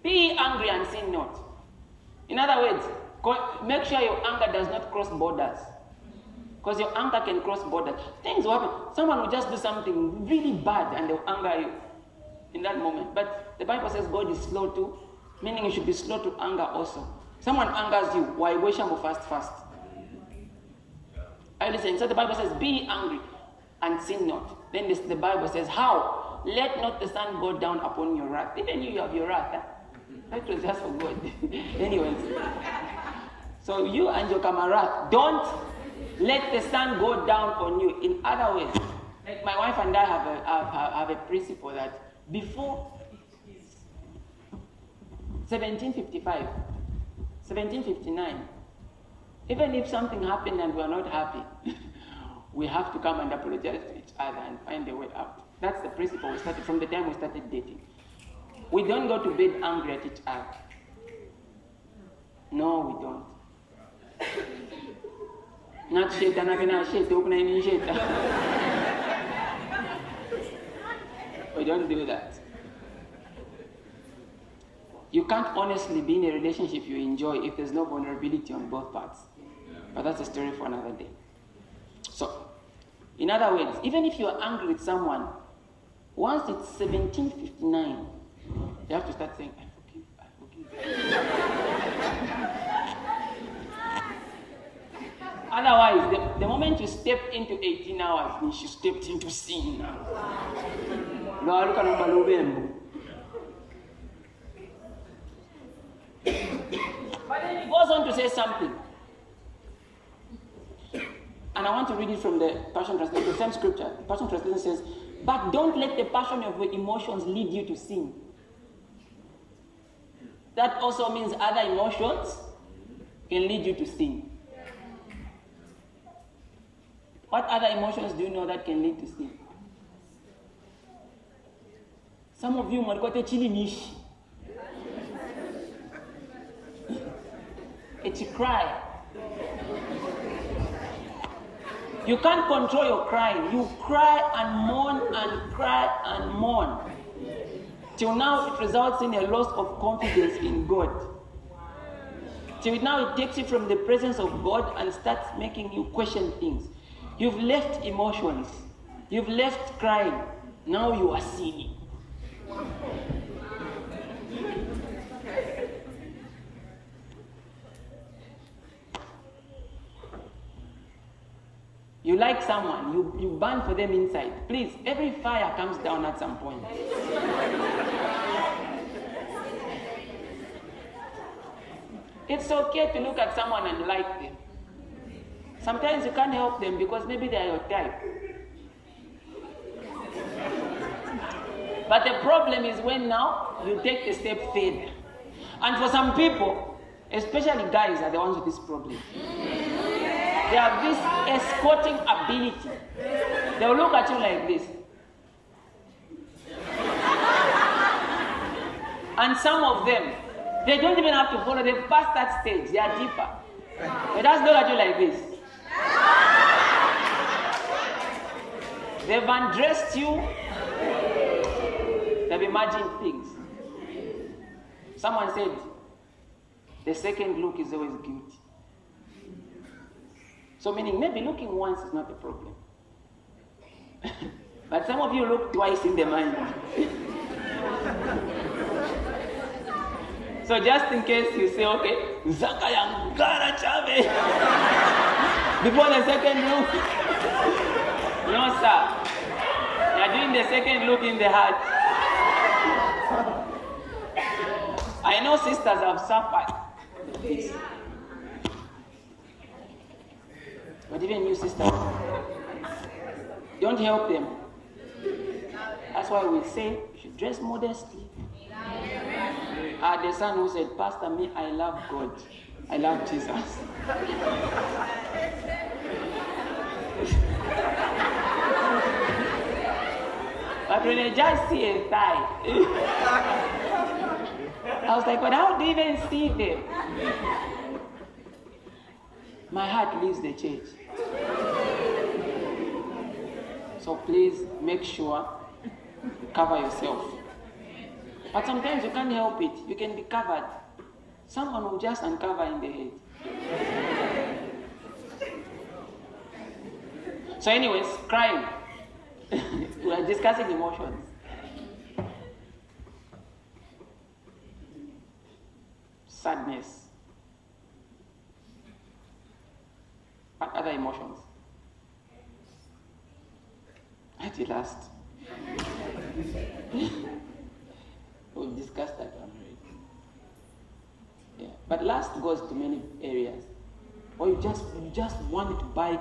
Be 0.02 0.36
angry 0.38 0.68
and 0.68 0.86
sin 0.88 1.10
not. 1.10 1.38
In 2.28 2.38
other 2.38 2.62
words, 2.62 2.84
make 3.64 3.84
sure 3.84 4.00
your 4.00 4.20
anger 4.26 4.52
does 4.52 4.68
not 4.68 4.90
cross 4.90 5.08
borders. 5.10 5.58
Because 6.58 6.78
your 6.78 6.96
anger 6.98 7.22
can 7.24 7.40
cross 7.40 7.62
borders. 7.64 7.98
Things 8.22 8.44
will 8.44 8.58
happen. 8.58 8.94
Someone 8.94 9.20
will 9.20 9.30
just 9.30 9.50
do 9.50 9.56
something 9.56 10.26
really 10.26 10.52
bad 10.52 10.94
and 10.94 11.08
they'll 11.08 11.24
anger 11.26 11.60
you 11.60 11.72
in 12.54 12.62
that 12.62 12.78
moment. 12.78 13.14
But 13.14 13.54
the 13.58 13.64
Bible 13.64 13.88
says 13.88 14.06
God 14.08 14.30
is 14.30 14.38
slow 14.38 14.70
to, 14.70 14.98
meaning 15.42 15.64
you 15.64 15.70
should 15.70 15.86
be 15.86 15.92
slow 15.92 16.22
to 16.22 16.36
anger 16.40 16.62
also. 16.62 17.06
Someone 17.40 17.68
angers 17.68 18.14
you, 18.14 18.22
why 18.36 18.54
wish 18.54 18.76
him 18.76 18.88
fast 19.00 19.26
fast? 19.28 19.52
Are 21.60 21.66
you 21.66 21.72
listening? 21.72 21.98
So 21.98 22.06
the 22.06 22.14
Bible 22.14 22.34
says, 22.34 22.52
Be 22.54 22.86
angry 22.88 23.20
and 23.82 24.00
sin 24.00 24.26
not. 24.26 24.72
Then 24.72 24.88
this, 24.88 25.00
the 25.00 25.16
Bible 25.16 25.48
says, 25.48 25.68
How? 25.68 26.42
Let 26.46 26.78
not 26.78 27.00
the 27.00 27.08
sun 27.08 27.40
go 27.40 27.58
down 27.58 27.80
upon 27.80 28.16
your 28.16 28.26
wrath. 28.26 28.56
Even 28.58 28.82
you, 28.82 28.98
have 29.00 29.14
your 29.14 29.28
wrath. 29.28 29.52
Huh? 29.52 29.62
That 30.30 30.48
was 30.48 30.62
just 30.62 30.80
for 30.80 30.92
God. 30.92 31.16
Anyways. 31.78 32.16
So 33.70 33.84
you 33.84 34.08
and 34.08 34.28
your 34.28 34.40
camarade, 34.40 35.12
don't 35.12 35.46
let 36.18 36.50
the 36.52 36.60
sun 36.70 36.98
go 36.98 37.24
down 37.24 37.50
on 37.50 37.78
you. 37.78 38.00
In 38.02 38.18
other 38.24 38.58
ways, 38.58 38.74
like 39.24 39.44
my 39.44 39.56
wife 39.56 39.78
and 39.78 39.96
I 39.96 40.04
have 40.04 40.26
a, 40.26 40.44
have, 40.44 40.92
have 40.92 41.10
a 41.10 41.14
principle 41.28 41.70
that 41.70 42.12
before 42.32 42.90
1755, 45.46 46.46
1759, 47.46 48.48
even 49.50 49.74
if 49.76 49.86
something 49.86 50.20
happened 50.24 50.60
and 50.60 50.74
we 50.74 50.82
are 50.82 50.88
not 50.88 51.06
happy, 51.06 51.44
we 52.52 52.66
have 52.66 52.92
to 52.92 52.98
come 52.98 53.20
and 53.20 53.32
apologize 53.32 53.82
to 53.86 53.98
each 53.98 54.12
other 54.18 54.38
and 54.38 54.58
find 54.62 54.88
a 54.88 54.96
way 54.96 55.06
out. 55.14 55.46
That's 55.60 55.80
the 55.80 55.90
principle 55.90 56.32
we 56.32 56.38
started 56.38 56.64
from 56.64 56.80
the 56.80 56.86
time 56.86 57.06
we 57.06 57.14
started 57.14 57.48
dating. 57.52 57.80
We 58.72 58.82
don't 58.82 59.06
go 59.06 59.22
to 59.22 59.30
bed 59.30 59.62
angry 59.62 59.92
at 59.92 60.04
each 60.04 60.22
other. 60.26 60.56
No, 62.50 62.80
we 62.80 63.00
don't. 63.04 63.30
Not 65.90 66.12
sheta 66.12 66.44
na 66.44 66.56
kina 66.56 66.84
sheta 66.84 67.14
ukuna 67.14 67.36
ini 67.36 67.62
sheta. 67.62 67.94
We 71.56 71.64
don't 71.64 71.88
do 71.88 72.06
that. 72.06 72.34
You 75.10 75.24
can't 75.24 75.48
honestly 75.56 76.00
be 76.00 76.14
in 76.16 76.24
a 76.24 76.32
relationship 76.34 76.86
you 76.86 76.96
enjoy 76.96 77.44
if 77.44 77.56
there's 77.56 77.72
no 77.72 77.84
vulnerability 77.84 78.52
on 78.52 78.70
both 78.70 78.92
parts. 78.92 79.18
But 79.94 80.04
that's 80.04 80.20
a 80.20 80.24
story 80.24 80.52
for 80.52 80.66
another 80.66 80.92
day. 80.92 81.08
So, 82.08 82.46
in 83.18 83.30
other 83.30 83.56
words, 83.56 83.78
even 83.82 84.04
if 84.04 84.18
you're 84.18 84.38
angry 84.42 84.68
with 84.68 84.80
someone, 84.80 85.26
once 86.14 86.42
it's 86.42 86.78
1759, 86.78 88.06
you 88.88 88.94
have 88.94 89.06
to 89.06 89.12
start 89.12 89.36
saying, 89.36 89.52
I 89.58 89.64
forgive, 89.74 90.04
I 90.18 90.26
forgive. 90.38 90.66
Otherwise, 95.50 96.10
the, 96.12 96.38
the 96.40 96.46
moment 96.46 96.80
you 96.80 96.86
step 96.86 97.18
into 97.32 97.58
18 97.64 98.00
hours, 98.00 98.40
you 98.62 98.68
stepped 98.68 99.06
into 99.06 99.28
sin 99.30 99.78
now. 99.78 100.06
But 107.28 107.42
then 107.42 107.64
he 107.64 107.70
goes 107.70 107.90
on 107.90 108.06
to 108.06 108.14
say 108.14 108.28
something. 108.28 108.72
And 111.56 111.66
I 111.66 111.70
want 111.70 111.88
to 111.88 111.94
read 111.94 112.10
it 112.10 112.20
from 112.20 112.38
the 112.38 112.64
Passion 112.72 112.96
Translation, 112.96 113.32
the 113.32 113.36
same 113.36 113.52
scripture. 113.52 113.90
The 113.96 114.02
Passion 114.04 114.28
Translation 114.28 114.58
says, 114.58 114.82
But 115.24 115.50
don't 115.50 115.76
let 115.76 115.96
the 115.96 116.04
passion 116.04 116.44
of 116.44 116.58
your 116.60 116.72
emotions 116.72 117.24
lead 117.26 117.50
you 117.52 117.66
to 117.66 117.76
sin. 117.76 118.14
That 120.54 120.76
also 120.76 121.10
means 121.12 121.32
other 121.40 121.72
emotions 121.72 122.36
can 123.28 123.48
lead 123.48 123.66
you 123.66 123.74
to 123.74 123.86
sin. 123.86 124.29
What 127.30 127.46
other 127.46 127.68
emotions 127.78 128.12
do 128.12 128.22
you 128.24 128.30
know 128.30 128.46
that 128.46 128.64
can 128.64 128.82
lead 128.82 128.98
to 129.00 129.06
sin? 129.06 129.30
Some 132.38 132.58
of 132.58 132.72
you 132.72 132.82
mlikuwa 132.82 133.22
chilinishi. 133.22 133.94
It's 138.04 138.20
a 138.22 138.26
cry. 138.26 138.64
You 142.06 142.16
can't 142.16 142.46
control 142.48 142.84
your 142.86 143.06
crying. 143.06 143.52
You 143.52 143.68
cry 143.82 144.22
and 144.36 144.66
mourn 144.66 145.02
and 145.14 145.52
cry 145.52 145.88
and 146.06 146.32
mourn 146.34 146.78
Till 148.00 148.14
now, 148.14 148.54
it 148.54 148.60
results 148.60 149.02
in 149.02 149.12
a 149.12 149.20
loss 149.20 149.48
of 149.58 149.78
confidence 149.78 150.38
in 150.38 150.66
God. 150.66 150.88
Till 152.62 152.80
now, 152.80 153.06
it 153.06 153.16
takes 153.18 153.36
you 153.36 153.44
from 153.44 153.68
the 153.68 153.76
presence 153.76 154.18
of 154.18 154.42
God 154.42 154.72
and 154.78 154.90
starts 154.90 155.28
making 155.38 155.70
you 155.74 155.84
question 155.92 156.32
things. 156.40 156.66
You've 157.20 157.38
left 157.42 157.84
emotions, 157.84 158.46
you've 159.10 159.28
left 159.28 159.78
crying, 159.78 160.22
now 160.64 160.94
you 160.94 161.10
are 161.10 161.20
sinning. 161.20 161.76
You 172.02 172.16
like 172.16 172.42
someone, 172.42 172.94
you, 172.94 173.14
you 173.20 173.36
burn 173.38 173.60
for 173.68 173.74
them 173.74 173.92
inside. 173.92 174.32
Please, 174.48 174.72
every 174.86 175.10
fire 175.22 175.54
comes 175.56 175.76
down 175.84 176.06
at 176.06 176.18
some 176.18 176.38
point. 176.38 176.64
it's 182.30 182.50
okay 182.50 182.90
to 182.94 183.00
look 183.00 183.18
at 183.18 183.34
someone 183.34 183.66
and 183.66 183.86
like 183.86 184.08
them. 184.22 184.39
Sometimes 185.62 186.04
you 186.04 186.12
can't 186.12 186.32
help 186.32 186.60
them 186.60 186.78
because 186.78 187.06
maybe 187.06 187.28
they 187.28 187.36
are 187.36 187.46
your 187.46 187.58
type. 187.68 187.92
But 191.88 192.04
the 192.04 192.18
problem 192.22 192.64
is 192.64 192.80
when 192.80 193.08
now 193.08 193.62
you 193.66 193.80
take 193.82 194.06
a 194.06 194.14
step 194.14 194.38
further. 194.54 194.90
And 195.60 195.76
for 195.76 195.88
some 195.90 196.14
people, 196.14 196.80
especially 197.12 197.70
guys 197.70 198.00
are 198.00 198.10
the 198.10 198.18
ones 198.18 198.36
with 198.36 198.46
this 198.46 198.58
problem. 198.60 198.96
They 199.14 200.56
have 200.56 200.82
this 200.82 200.98
escorting 201.28 201.98
ability. 202.08 202.70
They'll 203.58 203.76
look 203.76 203.92
at 203.92 204.08
you 204.08 204.18
like 204.18 204.46
this. 204.48 204.62
And 209.18 209.36
some 209.36 209.62
of 209.64 209.84
them, 209.84 210.12
they 210.66 210.78
don't 210.78 210.98
even 210.98 211.12
have 211.12 211.30
to 211.32 211.44
follow, 211.44 211.62
they've 211.62 211.86
passed 211.88 212.14
that 212.14 212.40
stage, 212.40 212.70
they 212.70 212.78
are 212.78 212.98
deeper. 212.98 213.28
They 214.14 214.22
just 214.22 214.44
look 214.44 214.56
at 214.56 214.68
you 214.70 214.76
like 214.76 214.96
this. 214.96 215.29
They've 219.10 219.28
undressed 219.28 219.96
you, 219.96 220.22
they've 222.28 222.42
imagined 222.42 222.90
things. 223.00 223.26
Someone 224.96 225.34
said, 225.34 225.50
the 226.84 226.94
second 226.94 227.42
look 227.42 227.58
is 227.58 227.72
always 227.72 227.90
guilty. 228.02 228.38
So, 230.60 230.72
meaning 230.72 231.00
maybe 231.00 231.22
looking 231.22 231.56
once 231.56 231.80
is 231.80 231.92
not 231.92 232.08
a 232.10 232.14
problem. 232.14 232.54
but 234.70 234.86
some 234.86 235.00
of 235.00 235.12
you 235.14 235.26
look 235.26 235.52
twice 235.52 235.84
in 235.84 235.96
the 235.96 236.04
mind. 236.04 236.36
so, 240.46 240.60
just 240.62 240.92
in 240.92 241.02
case 241.02 241.34
you 241.36 241.48
say, 241.48 241.64
okay, 241.64 241.96
Zakayangara 242.26 243.56
Chave, 243.58 244.06
before 245.62 245.88
the 245.90 246.04
second 246.06 246.40
look. 246.48 246.72
no, 248.32 248.42
sir. 248.60 248.78
You 249.96 250.02
are 250.04 250.12
doing 250.14 250.32
the 250.32 250.44
second 250.48 250.86
look 250.86 251.02
in 251.02 251.18
the 251.18 251.28
heart. 251.28 251.56
I 255.04 255.20
know 255.22 255.36
sisters 255.36 255.80
have 255.80 256.00
suffered. 256.00 256.46
But 260.90 261.02
even 261.02 261.26
you, 261.26 261.34
sisters, 261.34 261.70
don't 263.60 263.78
help 263.78 264.08
them. 264.08 264.26
That's 265.92 266.08
why 266.08 266.24
we 266.26 266.42
say 266.48 266.70
you 266.70 267.00
should 267.00 267.16
dress 267.18 267.40
modestly. 267.40 268.08
Uh, 269.82 270.02
the 270.02 270.12
son 270.12 270.36
who 270.36 270.48
said, 270.48 270.76
Pastor, 270.78 271.10
me, 271.10 271.30
I 271.34 271.50
love 271.50 271.78
God. 271.90 272.10
I 272.70 272.76
love 272.78 273.10
Jesus. 273.10 273.58
When 280.84 280.98
I 280.98 281.10
just 281.14 281.48
see 281.50 281.64
thigh, 281.88 282.26
I 284.82 284.96
was 284.96 285.06
like, 285.06 285.20
but 285.20 285.32
do 285.58 285.64
even 285.64 285.98
see 286.08 286.28
them? 286.28 286.64
My 289.50 289.68
heart 289.68 290.02
leaves 290.02 290.20
the 290.20 290.32
church. 290.32 290.68
So 293.78 293.96
please 293.96 294.46
make 294.60 294.84
sure 294.84 295.28
you 296.04 296.28
cover 296.34 296.56
yourself. 296.58 297.04
But 298.32 298.46
sometimes 298.46 298.84
you 298.84 298.90
can't 298.90 299.12
help 299.12 299.42
it. 299.42 299.50
You 299.68 299.74
can 299.74 299.96
be 299.96 300.02
covered. 300.02 300.44
Someone 301.26 301.64
will 301.64 301.78
just 301.78 302.02
uncover 302.02 302.44
in 302.44 302.60
the 302.60 302.72
head. 302.72 302.90
So, 307.40 307.50
anyways, 307.50 307.86
crying. 308.08 308.44
we 309.84 309.92
are 309.92 310.06
discussing 310.06 310.50
emotions. 310.50 311.06
Sadness. 316.08 316.86
What 320.38 320.54
other 320.54 320.70
emotions? 320.70 321.18
At 324.20 324.34
the 324.34 324.44
last. 324.46 324.76
We've 328.34 328.56
discussed 328.56 328.98
that 328.98 329.12
already. 329.16 329.56
Yeah. 331.38 331.48
But 331.68 331.84
last 331.84 332.12
goes 332.20 332.40
to 332.48 332.54
many 332.54 332.82
areas. 333.02 333.44
Or 334.18 334.28
you 334.28 334.38
just 334.42 334.62
you 334.74 334.90
just 334.94 335.16
wanted 335.24 335.58
to 335.58 335.64
buy. 335.64 335.98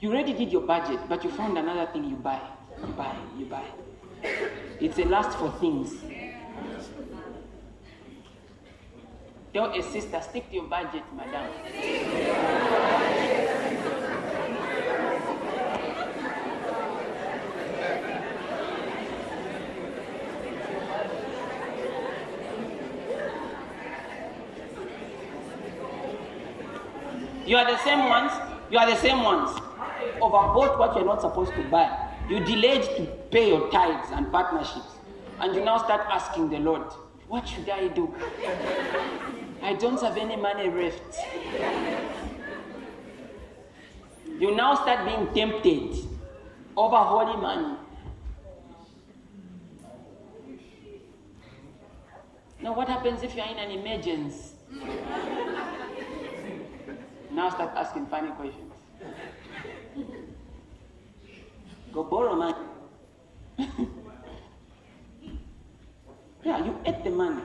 You 0.00 0.10
already 0.10 0.34
did 0.34 0.52
your 0.52 0.62
budget, 0.62 1.00
but 1.08 1.24
you 1.24 1.30
found 1.30 1.56
another 1.56 1.90
thing 1.92 2.04
you 2.04 2.16
buy. 2.16 2.40
You 2.80 2.92
buy, 2.94 3.16
you 3.38 3.46
buy. 3.46 3.64
It's 4.80 4.98
a 4.98 5.04
last 5.04 5.36
for 5.38 5.50
things. 5.52 5.94
Tell 9.52 9.72
a 9.72 9.82
sister, 9.82 10.20
stick 10.20 10.48
to 10.50 10.54
your 10.56 10.64
budget, 10.64 11.02
madam. 11.16 11.50
You 27.46 27.56
are 27.56 27.64
the 27.64 27.78
same 27.78 28.08
ones. 28.08 28.32
You 28.70 28.78
are 28.78 28.90
the 28.90 28.96
same 28.96 29.22
ones. 29.24 29.58
Overbought 30.20 30.78
what 30.78 30.94
you're 30.94 31.04
not 31.06 31.22
supposed 31.22 31.54
to 31.54 31.62
buy. 31.70 32.07
You 32.28 32.40
delayed 32.40 32.82
to 32.96 33.06
pay 33.30 33.48
your 33.48 33.70
tithes 33.70 34.08
and 34.12 34.30
partnerships. 34.30 34.96
And 35.40 35.54
you 35.54 35.64
now 35.64 35.78
start 35.78 36.06
asking 36.10 36.50
the 36.50 36.58
Lord, 36.58 36.82
what 37.28 37.48
should 37.48 37.68
I 37.70 37.88
do? 37.88 38.14
I 39.62 39.72
don't 39.74 40.00
have 40.00 40.16
any 40.16 40.36
money 40.36 40.70
left. 40.70 41.16
You 44.38 44.54
now 44.54 44.74
start 44.74 45.06
being 45.06 45.34
tempted 45.34 46.06
over 46.76 46.96
holy 46.96 47.40
money. 47.40 47.76
Now, 52.60 52.74
what 52.74 52.88
happens 52.88 53.22
if 53.22 53.34
you're 53.36 53.46
in 53.46 53.58
an 53.58 53.70
emergency? 53.70 54.54
Now 57.30 57.50
start 57.50 57.70
asking 57.76 58.06
funny 58.06 58.30
questions. 58.32 58.67
Go 61.92 62.04
borrow 62.04 62.34
money. 62.34 62.54
yeah, 66.44 66.64
you 66.64 66.78
ate 66.84 67.02
the 67.02 67.10
money. 67.10 67.42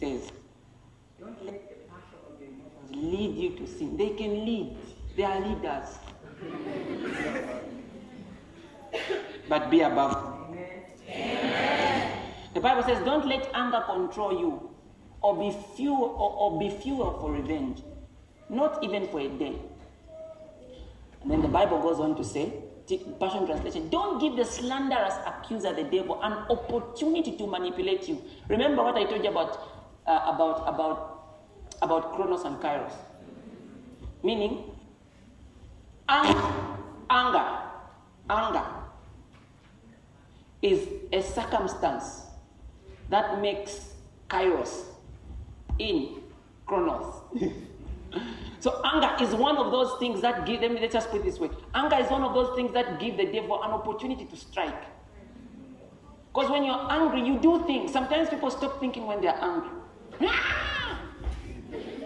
Says, 0.00 0.32
don't 1.20 1.44
let 1.44 1.68
the 1.68 1.74
passion 1.88 2.18
of 2.26 2.38
the 2.38 2.46
emotions 2.46 2.90
lead 2.90 3.36
you 3.36 3.50
to 3.58 3.66
sin. 3.66 3.96
They 3.96 4.10
can 4.10 4.44
lead. 4.44 4.76
They 5.16 5.24
are 5.24 5.40
leaders. 5.40 5.98
but 9.48 9.70
be 9.70 9.82
above. 9.82 10.32
The 12.54 12.60
Bible 12.60 12.82
says, 12.82 13.04
don't 13.04 13.26
let 13.26 13.50
anger 13.54 13.82
control 13.86 14.32
you 14.38 14.72
or 15.22 15.36
be 15.36 15.56
fuel 15.76 16.02
or, 16.18 16.32
or 16.52 16.58
be 16.58 16.68
fuel 16.68 17.18
for 17.20 17.32
revenge. 17.32 17.82
Not 18.48 18.82
even 18.84 19.08
for 19.08 19.20
a 19.20 19.28
day. 19.28 19.54
And 21.22 21.30
then 21.30 21.42
the 21.42 21.48
Bible 21.48 21.80
goes 21.80 22.00
on 22.00 22.16
to 22.16 22.24
say, 22.24 22.52
Passion 23.20 23.46
Translation, 23.46 23.88
don't 23.88 24.20
give 24.20 24.36
the 24.36 24.44
slanderous 24.44 25.14
accuser, 25.26 25.72
the 25.72 25.84
devil, 25.84 26.20
an 26.22 26.32
opportunity 26.50 27.36
to 27.38 27.46
manipulate 27.46 28.08
you. 28.08 28.20
Remember 28.48 28.82
what 28.82 28.96
I 28.96 29.04
told 29.04 29.22
you 29.24 29.30
about 29.30 29.56
uh, 30.06 30.34
about 30.34 30.68
about 30.68 31.38
about 31.80 32.14
Chronos 32.14 32.44
and 32.44 32.56
Kairos. 32.56 32.92
Meaning, 34.22 34.72
Ang- 36.08 36.36
anger, 37.08 37.48
anger 38.28 38.66
is 40.60 40.86
a 41.12 41.22
circumstance 41.22 42.26
that 43.08 43.40
makes 43.40 43.94
kairos 44.28 44.91
in 45.78 46.22
chronos. 46.66 47.22
so 48.60 48.80
anger 48.84 49.24
is 49.24 49.34
one 49.34 49.56
of 49.56 49.70
those 49.70 49.98
things 49.98 50.20
that 50.20 50.46
give, 50.46 50.60
let 50.60 50.72
me 50.72 50.80
let's 50.80 50.92
just 50.94 51.10
put 51.10 51.20
it 51.20 51.24
this 51.24 51.38
way. 51.38 51.50
Anger 51.74 51.96
is 51.96 52.10
one 52.10 52.22
of 52.22 52.34
those 52.34 52.54
things 52.56 52.72
that 52.72 53.00
give 53.00 53.16
the 53.16 53.26
devil 53.26 53.62
an 53.62 53.70
opportunity 53.70 54.24
to 54.24 54.36
strike. 54.36 54.84
Because 56.32 56.50
when 56.50 56.64
you're 56.64 56.90
angry, 56.90 57.26
you 57.26 57.38
do 57.38 57.62
things. 57.66 57.92
Sometimes 57.92 58.30
people 58.30 58.50
stop 58.50 58.80
thinking 58.80 59.06
when 59.06 59.20
they're 59.20 59.38
angry. 59.38 59.68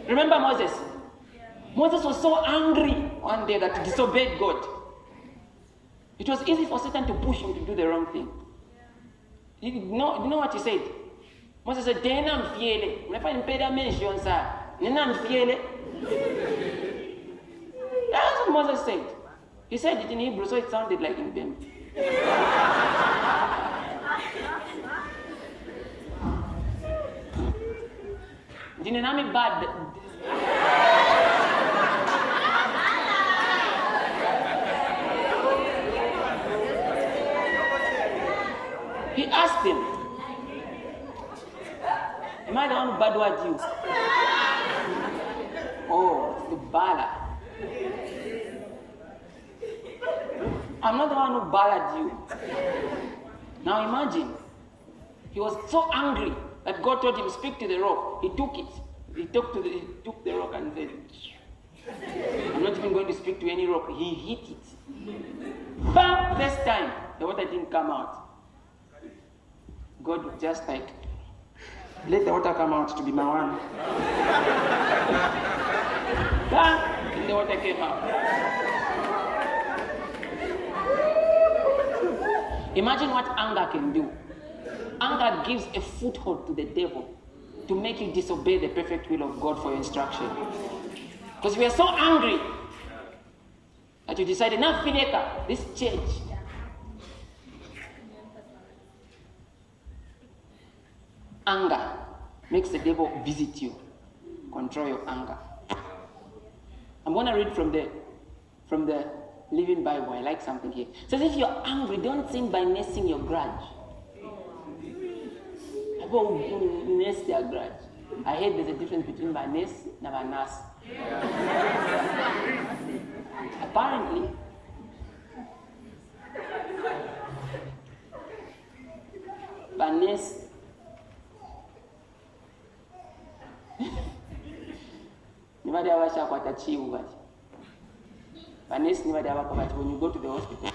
Remember 0.08 0.38
Moses? 0.38 0.72
Moses 1.76 2.04
was 2.04 2.20
so 2.20 2.44
angry 2.44 2.92
one 3.20 3.46
day 3.46 3.58
that 3.58 3.78
he 3.78 3.84
disobeyed 3.84 4.38
God. 4.38 4.66
It 6.18 6.28
was 6.28 6.42
easy 6.48 6.64
for 6.64 6.78
Satan 6.78 7.06
to 7.06 7.14
push 7.14 7.38
him 7.38 7.54
to 7.54 7.60
do 7.60 7.74
the 7.74 7.86
wrong 7.86 8.06
thing. 8.06 8.28
You 9.60 9.72
know, 9.80 10.24
you 10.24 10.30
know 10.30 10.38
what 10.38 10.52
he 10.54 10.58
said? 10.58 10.80
Moses 11.66 11.84
said, 11.84 11.96
Tena 12.02 12.38
mfiele. 12.38 12.98
Unafanya 13.08 13.38
mpeda 13.38 13.70
mention 13.70 14.18
sa. 14.20 14.46
Nena 14.80 15.06
mfiele. 15.06 15.58
That's 18.12 18.38
what 18.40 18.50
Moses 18.52 18.84
said. 18.84 19.00
He 19.68 19.76
said 19.76 20.04
it 20.04 20.10
in 20.10 20.20
Hebrew, 20.20 20.46
so 20.46 20.56
it 20.56 20.70
sounded 20.70 21.00
like 21.00 21.18
in 21.18 21.34
them. 21.34 21.56
Jina 28.84 29.02
nami 29.02 29.32
bad. 29.32 29.66
He 39.16 39.24
asked 39.26 39.66
him, 39.66 39.95
Am 42.46 42.56
I 42.56 42.68
the 42.68 42.74
one 42.74 42.92
who 42.92 42.98
bad 42.98 43.16
word 43.16 43.44
you? 43.44 43.58
Oh, 45.88 46.46
the 46.50 46.56
bala. 46.56 47.26
I'm 50.82 50.98
not 50.98 51.08
the 51.08 51.14
one 51.16 51.32
who 51.32 51.50
balanced 51.50 51.96
you. 51.98 52.06
Now 53.64 53.88
imagine, 53.88 54.32
he 55.32 55.40
was 55.40 55.56
so 55.70 55.90
angry 55.92 56.32
that 56.64 56.82
God 56.82 57.02
told 57.02 57.18
him, 57.18 57.28
Speak 57.30 57.58
to 57.58 57.66
the 57.66 57.78
rock. 57.78 58.22
He 58.22 58.28
took 58.36 58.56
it. 58.56 58.68
He 59.16 59.26
took, 59.26 59.52
to 59.54 59.62
the, 59.62 59.68
he 59.68 59.82
took 60.04 60.24
the 60.24 60.32
rock 60.32 60.52
and 60.54 60.72
said, 60.74 60.90
I'm 62.54 62.62
not 62.62 62.76
even 62.78 62.92
going 62.92 63.06
to 63.06 63.14
speak 63.14 63.40
to 63.40 63.50
any 63.50 63.66
rock. 63.66 63.88
He 63.90 64.14
hit 64.14 64.50
it. 64.50 65.94
Bam! 65.94 66.38
This 66.38 66.54
time, 66.64 66.92
the 67.18 67.26
water 67.26 67.44
didn't 67.44 67.70
come 67.70 67.90
out. 67.90 68.28
God 70.02 70.40
just 70.40 70.68
like, 70.68 70.88
let 72.08 72.24
the 72.24 72.32
water 72.32 72.54
come 72.54 72.72
out 72.72 72.96
to 72.96 73.02
be 73.02 73.12
my 73.12 73.24
one. 73.24 73.58
The 77.26 77.34
water 77.34 77.56
came 77.60 77.76
out. 77.82 78.02
Imagine 82.76 83.10
what 83.10 83.26
anger 83.36 83.66
can 83.72 83.92
do. 83.92 84.12
Anger 85.00 85.42
gives 85.46 85.66
a 85.74 85.80
foothold 85.80 86.46
to 86.46 86.54
the 86.54 86.64
devil 86.64 87.14
to 87.68 87.74
make 87.74 88.00
you 88.00 88.12
disobey 88.12 88.58
the 88.58 88.68
perfect 88.68 89.10
will 89.10 89.22
of 89.22 89.40
God 89.40 89.60
for 89.60 89.70
your 89.70 89.78
instruction. 89.78 90.30
Because 91.36 91.56
we 91.56 91.64
are 91.64 91.70
so 91.70 91.88
angry 91.88 92.38
that 94.06 94.18
you 94.18 94.24
decided, 94.24 94.60
now 94.60 94.82
Fineka, 94.84 95.46
this 95.48 95.64
church. 95.74 96.00
Anger 101.46 101.92
makes 102.50 102.70
the 102.70 102.78
devil 102.78 103.22
visit 103.24 103.62
you. 103.62 103.74
Control 104.52 104.88
your 104.88 105.08
anger. 105.08 105.38
I'm 107.06 107.12
going 107.12 107.26
to 107.26 107.32
read 107.32 107.54
from 107.54 107.70
the 107.70 107.88
from 108.68 108.86
the 108.86 109.06
Living 109.52 109.84
Bible. 109.84 110.12
I 110.12 110.20
like 110.22 110.40
something 110.42 110.72
here. 110.72 110.86
It 111.04 111.10
says, 111.10 111.20
if 111.20 111.36
you're 111.36 111.62
angry, 111.64 111.98
don't 111.98 112.28
sin 112.30 112.50
by 112.50 112.64
nursing 112.64 113.06
your 113.06 113.20
grudge. 113.20 113.62
People 116.00 116.84
nurse 116.88 117.20
their 117.26 117.42
grudge. 117.42 117.72
I 118.24 118.34
heard 118.36 118.54
there's 118.54 118.68
a 118.68 118.74
difference 118.74 119.06
between 119.06 119.32
banes 119.32 119.70
and 120.02 120.14
banas. 120.14 120.50
Apparently, 123.62 124.30
banes 129.78 130.45
vale 139.12 139.30
avaka 139.30 139.54
vati 139.54 139.74
when 139.74 139.90
you 139.90 139.98
go 139.98 140.08
to 140.10 140.18
the 140.18 140.28
hospital 140.28 140.70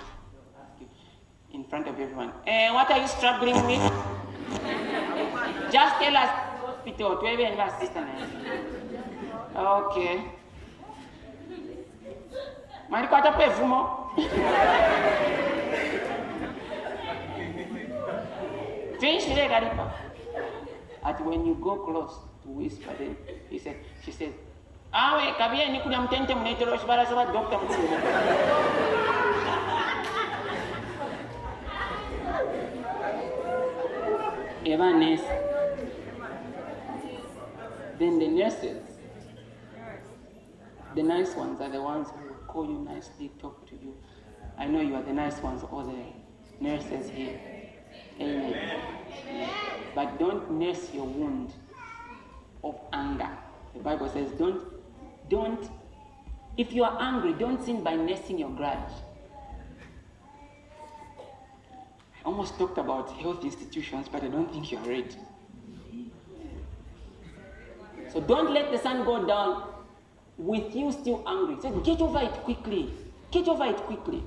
in 1.53 1.63
front 1.63 1.87
of 1.87 1.99
everyone 1.99 2.31
eh, 2.45 2.71
what 2.73 2.89
are 2.91 3.01
you 3.01 3.07
struggling 3.07 3.55
with? 3.67 3.91
Just 5.71 5.95
tell 5.99 6.15
us 6.17 6.29
hospital 7.57 8.03
naye 8.03 8.25
okay. 9.55 10.19
Mwalikwata 12.89 13.31
pevumo 13.31 14.09
twinshire 18.99 19.49
kalipa 19.49 19.91
ati 21.03 21.23
when 21.23 21.45
you 21.47 21.55
go 21.55 21.75
close 21.75 22.30
to 22.43 22.49
whisper 22.49 22.93
then 22.97 23.15
he 23.49 23.59
said 23.59 23.75
she 24.03 24.11
said 24.11 24.33
awe 24.93 25.33
kabyeni 25.37 25.79
kulya 25.79 26.01
mutente 26.01 26.35
munaitero 26.35 26.77
kibalaza 26.77 27.15
ba 27.15 27.25
dokita 27.25 27.57
mukulu 27.57 27.97
eba 34.63 34.93
nurse 34.93 35.27
then 37.99 38.19
the 38.19 38.27
nurses 38.27 38.91
the 40.95 41.03
nice 41.03 41.35
ones 41.35 41.61
are 41.61 41.69
the 41.69 41.81
ones 41.81 42.09
who 42.09 42.27
will 42.27 42.43
call 42.47 42.65
you 42.65 42.79
nicely 42.79 43.31
talk 43.39 43.65
to 43.69 43.75
you. 43.75 43.95
I 44.57 44.65
know 44.65 44.81
you 44.81 44.95
are 44.95 45.03
the 45.03 45.13
nice 45.13 45.41
ones 45.41 45.63
or 45.71 45.83
the 45.85 46.03
nurses 46.59 47.09
here. 47.09 47.39
Amen. 48.19 48.79
But 49.95 50.19
don't 50.19 50.51
nurse 50.51 50.93
your 50.93 51.05
wound 51.05 51.53
of 52.63 52.79
anger. 52.93 53.29
The 53.73 53.79
Bible 53.79 54.09
says, 54.09 54.31
don't, 54.31 54.61
don't, 55.29 55.69
if 56.57 56.73
you 56.73 56.83
are 56.83 56.97
angry, 56.99 57.33
don't 57.33 57.63
sin 57.63 57.83
by 57.83 57.95
nursing 57.95 58.37
your 58.37 58.49
grudge. 58.49 58.93
I 62.19 62.25
almost 62.25 62.57
talked 62.57 62.77
about 62.77 63.11
health 63.13 63.43
institutions, 63.43 64.07
but 64.11 64.23
I 64.23 64.27
don't 64.27 64.51
think 64.51 64.71
you 64.71 64.77
are 64.77 64.87
ready. 64.87 65.15
So 68.13 68.19
don't 68.19 68.53
let 68.53 68.71
the 68.71 68.77
sun 68.77 69.05
go 69.05 69.25
down 69.25 69.69
with 70.37 70.75
you 70.75 70.91
still 70.91 71.23
angry. 71.25 71.61
Say, 71.61 71.71
get 71.83 72.01
over 72.01 72.19
it 72.19 72.33
quickly. 72.43 72.93
Get 73.31 73.47
over 73.47 73.65
it 73.65 73.77
quickly. 73.77 74.17
It 74.17 74.23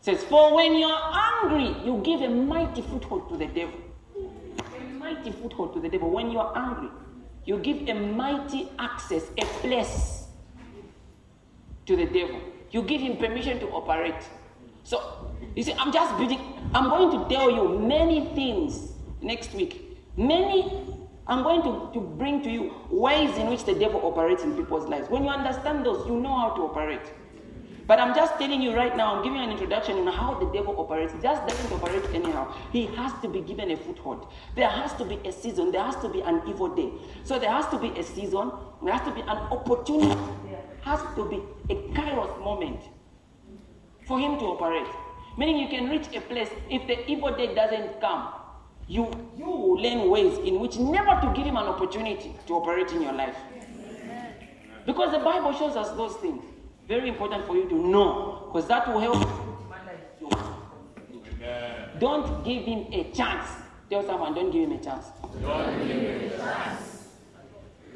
says, 0.00 0.24
for 0.24 0.54
when 0.54 0.76
you're 0.76 1.00
angry, 1.12 1.76
you 1.84 2.00
give 2.02 2.22
a 2.22 2.28
mighty 2.28 2.82
foothold 2.82 3.28
to 3.28 3.36
the 3.36 3.46
devil 3.46 3.85
mighty 5.06 5.30
foothold 5.30 5.74
to 5.74 5.80
the 5.80 5.88
devil. 5.88 6.10
When 6.10 6.30
you 6.30 6.38
are 6.40 6.52
angry, 6.56 6.90
you 7.44 7.58
give 7.58 7.88
a 7.88 7.94
mighty 7.94 8.68
access, 8.78 9.24
a 9.38 9.44
place 9.62 10.24
to 11.86 11.96
the 11.96 12.06
devil. 12.06 12.40
You 12.72 12.82
give 12.82 13.00
him 13.00 13.16
permission 13.16 13.60
to 13.60 13.68
operate. 13.68 14.22
So, 14.82 14.96
you 15.54 15.62
see, 15.62 15.74
I'm 15.74 15.92
just 15.92 16.16
building, 16.18 16.40
I'm 16.74 16.88
going 16.88 17.10
to 17.16 17.34
tell 17.34 17.50
you 17.50 17.78
many 17.78 18.26
things 18.34 18.92
next 19.20 19.54
week. 19.54 19.98
Many, 20.16 20.60
I'm 21.26 21.42
going 21.42 21.62
to, 21.62 21.90
to 21.94 22.00
bring 22.00 22.42
to 22.42 22.50
you 22.50 22.74
ways 22.90 23.36
in 23.36 23.48
which 23.48 23.64
the 23.64 23.74
devil 23.74 24.00
operates 24.04 24.42
in 24.42 24.56
people's 24.56 24.88
lives. 24.88 25.08
When 25.08 25.22
you 25.22 25.30
understand 25.30 25.86
those, 25.86 26.06
you 26.06 26.16
know 26.16 26.36
how 26.36 26.50
to 26.56 26.62
operate. 26.62 27.06
But 27.86 28.00
I'm 28.00 28.14
just 28.16 28.36
telling 28.38 28.60
you 28.60 28.74
right 28.74 28.96
now, 28.96 29.14
I'm 29.14 29.22
giving 29.22 29.38
you 29.38 29.44
an 29.44 29.50
introduction 29.50 29.96
on 29.98 30.06
how 30.12 30.34
the 30.34 30.46
devil 30.46 30.74
operates. 30.78 31.12
He 31.12 31.20
just 31.20 31.46
doesn't 31.46 31.72
operate 31.72 32.02
anyhow. 32.12 32.52
He 32.72 32.86
has 32.86 33.12
to 33.22 33.28
be 33.28 33.40
given 33.40 33.70
a 33.70 33.76
foothold. 33.76 34.26
There 34.56 34.68
has 34.68 34.92
to 34.94 35.04
be 35.04 35.20
a 35.24 35.30
season. 35.32 35.70
There 35.70 35.82
has 35.82 35.94
to 35.96 36.08
be 36.08 36.20
an 36.22 36.42
evil 36.48 36.74
day. 36.74 36.90
So 37.22 37.38
there 37.38 37.50
has 37.50 37.66
to 37.68 37.78
be 37.78 37.88
a 37.98 38.02
season. 38.02 38.50
There 38.82 38.92
has 38.92 39.06
to 39.06 39.14
be 39.14 39.20
an 39.20 39.28
opportunity. 39.28 40.20
There 40.48 40.60
has 40.82 41.00
to 41.14 41.28
be 41.28 41.36
a 41.72 41.76
kairos 41.94 42.42
moment 42.42 42.80
for 44.04 44.18
him 44.18 44.36
to 44.38 44.44
operate. 44.46 44.88
Meaning 45.38 45.58
you 45.58 45.68
can 45.68 45.88
reach 45.88 46.08
a 46.14 46.20
place, 46.20 46.48
if 46.68 46.86
the 46.88 47.08
evil 47.08 47.36
day 47.36 47.54
doesn't 47.54 48.00
come, 48.00 48.32
you, 48.88 49.10
you 49.36 49.44
will 49.44 49.80
learn 49.80 50.10
ways 50.10 50.38
in 50.38 50.58
which 50.60 50.76
never 50.76 51.20
to 51.20 51.32
give 51.36 51.44
him 51.46 51.56
an 51.56 51.66
opportunity 51.66 52.34
to 52.46 52.54
operate 52.54 52.90
in 52.92 53.02
your 53.02 53.12
life. 53.12 53.36
Because 54.86 55.12
the 55.12 55.18
Bible 55.18 55.52
shows 55.52 55.76
us 55.76 55.90
those 55.96 56.14
things. 56.16 56.42
Very 56.88 57.08
important 57.08 57.46
for 57.46 57.56
you 57.56 57.68
to 57.68 57.74
know, 57.74 58.44
because 58.46 58.68
that 58.68 58.86
will 58.88 59.00
help. 59.00 59.20
you. 60.20 60.30
Don't 61.98 62.44
give 62.44 62.64
him 62.64 62.86
a 62.92 63.10
chance. 63.12 63.48
Tell 63.90 64.04
someone, 64.04 64.34
don't 64.34 64.50
give 64.50 64.68
him 64.68 64.72
a 64.72 64.82
chance. 64.82 65.06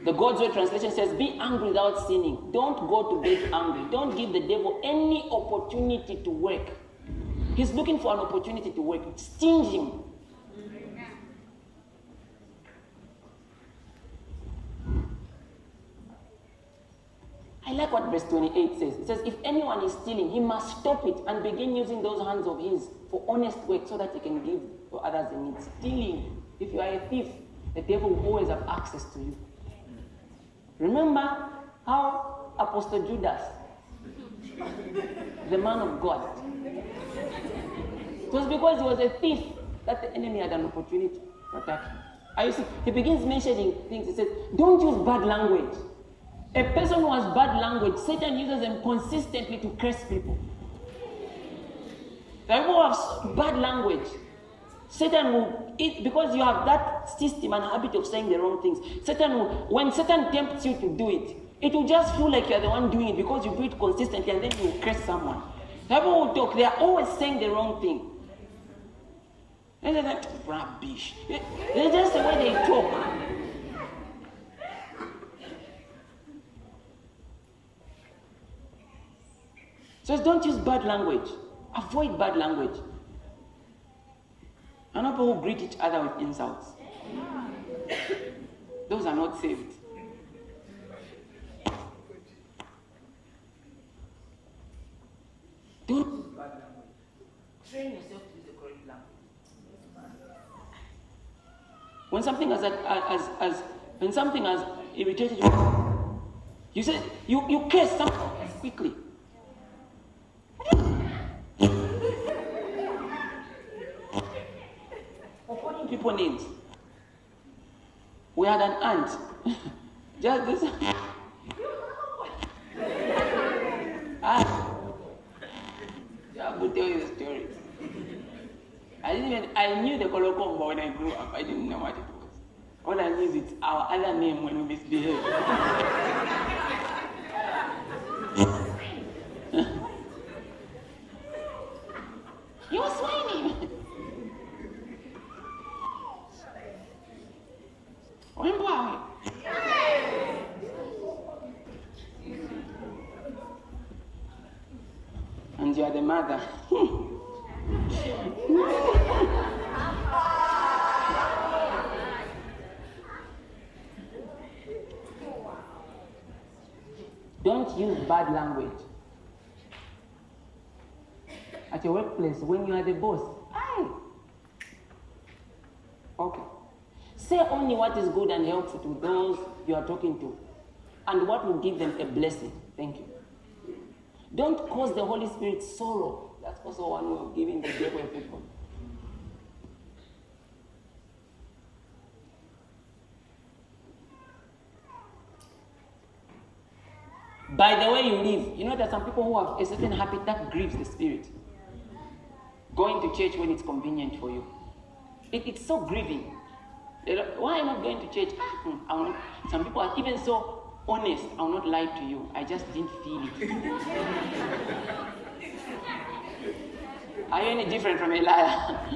The 0.05 0.13
God's 0.13 0.41
Word 0.41 0.53
translation 0.55 0.91
says, 0.93 1.15
Be 1.15 1.37
angry 1.41 1.69
without 1.69 2.07
sinning. 2.07 2.51
Don't 2.53 2.89
go 2.89 3.11
to 3.11 3.23
bed 3.23 3.53
angry. 3.53 3.91
Don't 3.91 4.17
give 4.17 4.33
the 4.33 4.41
devil 4.41 4.81
any 4.83 5.29
opportunity 5.31 6.23
to 6.25 6.31
work. 6.31 6.69
He's 7.55 7.73
looking 7.73 7.99
for 7.99 8.15
an 8.15 8.21
opportunity 8.21 8.71
to 8.71 8.81
work. 8.81 9.03
Sting 9.17 9.65
him. 9.65 9.93
I 17.71 17.73
like 17.75 17.93
what 17.93 18.11
verse 18.11 18.25
28 18.25 18.81
says. 18.81 18.95
It 18.99 19.07
says, 19.07 19.21
If 19.25 19.35
anyone 19.45 19.85
is 19.85 19.93
stealing, 19.93 20.29
he 20.33 20.41
must 20.41 20.81
stop 20.81 21.07
it 21.07 21.15
and 21.29 21.41
begin 21.41 21.77
using 21.77 22.03
those 22.03 22.21
hands 22.27 22.49
of 22.49 22.59
his 22.59 22.89
for 23.13 23.25
honest 23.29 23.59
work 23.59 23.87
so 23.87 23.97
that 23.97 24.11
he 24.13 24.19
can 24.19 24.45
give 24.45 24.61
to 24.91 24.97
others 24.97 25.33
in 25.33 25.45
need. 25.45 25.63
Stealing. 25.79 26.43
If 26.59 26.73
you 26.75 26.81
are 26.81 26.89
a 26.95 26.99
thief, 27.09 27.27
the 27.77 27.83
devil 27.83 28.11
will 28.11 28.27
always 28.27 28.49
have 28.49 28.65
access 28.69 29.05
to 29.13 29.21
you. 29.21 29.37
Remember 30.81 31.49
how 31.87 32.51
Apostle 32.59 33.07
Judas, 33.07 33.41
the 35.49 35.57
man 35.59 35.79
of 35.79 36.01
God, 36.01 36.27
it 36.65 38.33
was 38.33 38.47
because 38.47 38.81
he 38.81 38.85
was 38.85 38.99
a 38.99 39.11
thief 39.21 39.45
that 39.87 40.03
the 40.03 40.13
enemy 40.17 40.41
had 40.41 40.51
an 40.51 40.65
opportunity 40.65 41.21
to 41.53 41.57
attack 41.59 41.85
him. 41.85 41.99
Are 42.37 42.47
you 42.47 42.53
see? 42.53 42.65
He 42.85 42.91
begins 42.91 43.25
mentioning 43.25 43.75
things. 43.89 44.07
He 44.09 44.15
says, 44.15 44.27
Don't 44.57 44.81
use 44.81 45.07
bad 45.07 45.23
language. 45.23 45.79
A 46.55 46.65
person 46.75 47.01
who 47.01 47.13
has 47.13 47.33
bad 47.33 47.61
language, 47.61 47.99
Satan 48.01 48.39
uses 48.39 48.61
them 48.61 48.83
consistently 48.83 49.59
to 49.59 49.69
curse 49.81 50.03
people. 50.09 50.37
People 52.49 52.65
who 52.65 52.83
have 52.83 53.37
bad 53.37 53.57
language, 53.59 54.09
Satan 54.89 55.33
will, 55.33 55.75
because 55.79 56.35
you 56.35 56.43
have 56.43 56.67
that 56.67 57.09
system 57.19 57.53
and 57.53 57.63
habit 57.63 57.95
of 57.95 58.05
saying 58.05 58.29
the 58.29 58.39
wrong 58.39 58.61
things, 58.61 58.79
Satan 59.07 59.35
will, 59.35 59.49
when 59.69 59.93
Satan 59.93 60.33
tempts 60.33 60.67
you 60.67 60.75
to 60.75 60.97
do 60.97 61.11
it, 61.11 61.37
it 61.61 61.73
will 61.73 61.87
just 61.87 62.17
feel 62.17 62.31
like 62.31 62.49
you're 62.49 62.61
the 62.61 62.69
one 62.69 62.91
doing 62.91 63.11
it 63.11 63.17
because 63.17 63.45
you 63.45 63.55
do 63.55 63.63
it 63.63 63.79
consistently 63.79 64.33
and 64.33 64.43
then 64.43 64.51
you 64.59 64.71
will 64.71 64.81
curse 64.81 64.99
someone. 65.05 65.41
People 65.89 66.27
will 66.27 66.35
talk, 66.35 66.57
they 66.57 66.65
are 66.65 66.77
always 66.79 67.07
saying 67.19 67.39
the 67.39 67.49
wrong 67.51 67.81
thing. 67.81 68.11
And 69.83 69.95
they're 69.95 70.03
like, 70.03 70.25
rubbish. 70.47 71.15
It's 71.29 71.95
just 71.95 72.13
the 72.13 72.21
way 72.21 72.37
they 72.37 72.67
talk. 72.67 73.30
So 80.11 80.21
don't 80.25 80.45
use 80.45 80.57
bad 80.57 80.85
language. 80.85 81.31
Avoid 81.77 82.19
bad 82.19 82.37
language. 82.37 82.77
And 84.93 85.07
people 85.07 85.35
who 85.35 85.41
greet 85.41 85.63
each 85.63 85.77
other 85.79 86.03
with 86.03 86.21
insults. 86.21 86.67
Those 88.89 89.07
are 89.07 89.15
not 89.15 89.41
saved. 89.41 89.73
Don't 95.87 96.09
use 96.17 96.27
bad 96.37 96.51
language. 96.59 96.91
Train 97.71 97.93
yourself 97.93 98.23
to 98.33 98.37
use 98.37 98.47
the 98.47 98.53
correct 98.61 98.85
language. 98.89 99.07
When 102.11 102.23
something 102.25 102.51
has, 102.51 103.63
when 104.01 104.13
something 104.13 104.45
has 104.45 104.61
irritated 104.97 105.39
you, 105.39 106.21
you 106.75 106.83
say 106.83 107.01
you, 107.29 107.49
you 107.49 107.69
curse 107.71 107.91
someone 107.91 108.49
quickly. 108.59 108.93
For 115.47 115.57
calling 115.57 115.80
people 115.91 116.13
names. 116.13 116.43
We 118.37 118.47
had 118.47 118.61
an 118.61 118.71
aunt. 118.81 119.11
Just 120.23 120.47
this. 120.47 120.63
ah. 124.23 124.67
I 126.41 126.57
will 126.57 126.71
tell 126.71 126.85
you 126.85 127.01
the 127.01 127.07
story. 127.17 127.47
I 129.03 129.15
didn't 129.15 129.33
even, 129.33 129.51
I 129.57 129.81
knew 129.81 129.99
the 129.99 130.05
Kolokombo 130.05 130.67
when 130.67 130.79
I 130.79 130.91
grew 130.91 131.11
up. 131.13 131.35
I 131.35 131.43
didn't 131.43 131.69
know 131.69 131.79
what 131.79 131.91
it 131.91 131.97
was. 131.97 132.05
All 132.85 133.01
I 133.01 133.09
knew 133.09 133.29
is 133.29 133.35
it's 133.35 133.53
our 133.63 133.89
other 133.91 134.15
name 134.19 134.45
when 134.45 134.57
we 134.57 134.63
misbehave. 134.75 135.15
You're 142.71 142.91
swinging. 142.91 143.71
Wemba. 148.41 149.01
And 155.59 155.77
you 155.77 155.85
are 155.85 155.93
the 155.93 156.01
Don't 167.43 167.79
use 167.79 167.97
bad 168.07 168.31
language. 168.33 168.79
At 171.73 171.83
your 171.85 171.95
workplace, 171.95 172.37
when 172.41 172.67
you 172.67 172.75
are 172.75 172.83
the 172.83 172.93
boss, 172.93 173.21
aye. 173.55 173.89
Okay. 176.19 176.43
Say 177.17 177.39
only 177.39 177.75
what 177.75 177.97
is 177.97 178.11
good 178.11 178.31
and 178.31 178.47
helpful 178.47 178.81
to 178.81 179.01
those 179.01 179.39
you 179.67 179.75
are 179.75 179.87
talking 179.87 180.19
to, 180.21 180.37
and 181.07 181.27
what 181.27 181.47
will 181.47 181.61
give 181.61 181.79
them 181.79 181.99
a 181.99 182.05
blessing. 182.05 182.53
Thank 182.77 182.99
you. 182.99 183.20
Don't 184.35 184.69
cause 184.69 184.95
the 184.95 185.05
Holy 185.05 185.27
Spirit 185.27 185.63
sorrow. 185.63 186.37
That's 186.43 186.61
also 186.65 186.89
one 186.89 187.11
way 187.11 187.19
of 187.19 187.35
giving 187.35 187.61
the 187.61 187.69
devil 187.69 188.01
football. 188.13 188.43
By 197.51 197.85
the 197.85 197.91
way 197.91 198.03
you 198.03 198.15
live, 198.15 198.57
you 198.57 198.65
know 198.65 198.77
there 198.77 198.87
are 198.87 198.91
some 198.91 199.05
people 199.05 199.25
who 199.25 199.37
have 199.39 199.61
a 199.61 199.67
certain 199.67 199.91
habit 199.91 200.25
that 200.25 200.51
grieves 200.51 200.77
the 200.77 200.85
spirit. 200.85 201.27
Going 202.77 203.03
to 203.03 203.17
church 203.17 203.37
when 203.37 203.51
it's 203.51 203.63
convenient 203.63 204.19
for 204.21 204.31
you. 204.31 204.47
It, 205.33 205.47
it's 205.47 205.67
so 205.67 205.81
grieving. 205.81 206.33
Why 207.39 207.59
am 207.59 207.69
I 207.69 207.73
not 207.73 207.83
going 207.83 208.01
to 208.01 208.15
church? 208.15 208.35
Ah, 208.39 208.61
hmm. 208.63 209.51
Some 209.51 209.65
people 209.65 209.83
are 209.83 209.99
even 209.99 210.17
so 210.25 210.60
honest. 210.91 211.25
I 211.39 211.43
will 211.43 211.53
not 211.53 211.67
lie 211.67 211.87
to 211.87 212.05
you. 212.05 212.31
I 212.35 212.45
just 212.45 212.71
didn't 212.73 212.91
feel 213.05 213.23
it. 213.25 213.31
are 217.33 217.43
you 217.43 217.49
any 217.49 217.71
different 217.71 217.99
from 217.99 218.13
a 218.13 218.21
liar? 218.21 218.79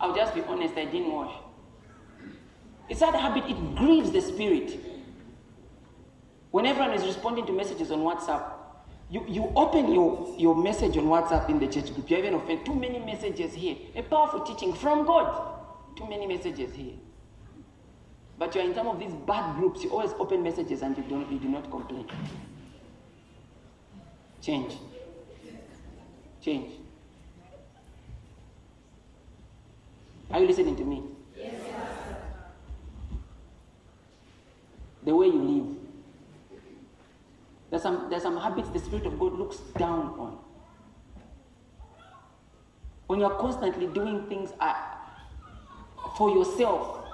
I'll 0.00 0.14
just 0.14 0.34
be 0.34 0.42
honest. 0.42 0.76
I 0.76 0.84
didn't 0.84 1.12
wash. 1.12 1.34
It's 2.88 3.00
that 3.00 3.14
habit. 3.14 3.44
It 3.48 3.76
grieves 3.76 4.10
the 4.10 4.20
spirit. 4.20 4.78
When 6.50 6.66
everyone 6.66 6.92
is 6.92 7.04
responding 7.04 7.46
to 7.46 7.52
messages 7.52 7.90
on 7.90 8.00
WhatsApp, 8.00 8.52
you, 9.08 9.24
you 9.28 9.52
open 9.54 9.92
your, 9.92 10.34
your 10.36 10.56
message 10.56 10.96
on 10.96 11.04
WhatsApp 11.04 11.48
in 11.48 11.60
the 11.60 11.68
church 11.68 11.94
group. 11.94 12.10
You 12.10 12.16
have 12.16 12.24
even 12.24 12.38
offend 12.38 12.66
too 12.66 12.74
many 12.74 12.98
messages 12.98 13.54
here. 13.54 13.76
A 13.94 14.02
powerful 14.02 14.40
teaching 14.40 14.74
from 14.74 15.06
God. 15.06 15.52
Too 15.96 16.08
many 16.08 16.26
messages 16.26 16.74
here. 16.74 16.94
But 18.38 18.54
you're 18.54 18.64
in 18.64 18.74
some 18.74 18.86
of 18.86 18.98
these 18.98 19.14
bad 19.26 19.56
groups. 19.56 19.82
You 19.82 19.90
always 19.90 20.12
open 20.18 20.42
messages 20.42 20.82
and 20.82 20.96
you 20.96 21.04
don't 21.04 21.30
you 21.32 21.38
do 21.38 21.48
not 21.48 21.70
complain. 21.70 22.06
Change. 24.42 24.74
Change. 26.42 26.72
Are 30.30 30.40
you 30.40 30.46
listening 30.46 30.76
to 30.76 30.84
me? 30.84 31.02
Yes. 31.36 31.62
The 35.04 35.14
way 35.14 35.26
you 35.26 35.42
live. 35.42 35.76
There's 37.70 37.82
some, 37.82 38.08
there's 38.10 38.22
some 38.22 38.36
habits 38.36 38.68
the 38.68 38.78
Spirit 38.78 39.06
of 39.06 39.18
God 39.18 39.38
looks 39.38 39.56
down 39.78 40.14
on. 40.18 40.38
When 43.06 43.20
you're 43.20 43.38
constantly 43.38 43.86
doing 43.86 44.26
things 44.26 44.50
uh, 44.60 44.74
for 46.16 46.30
yourself 46.30 47.05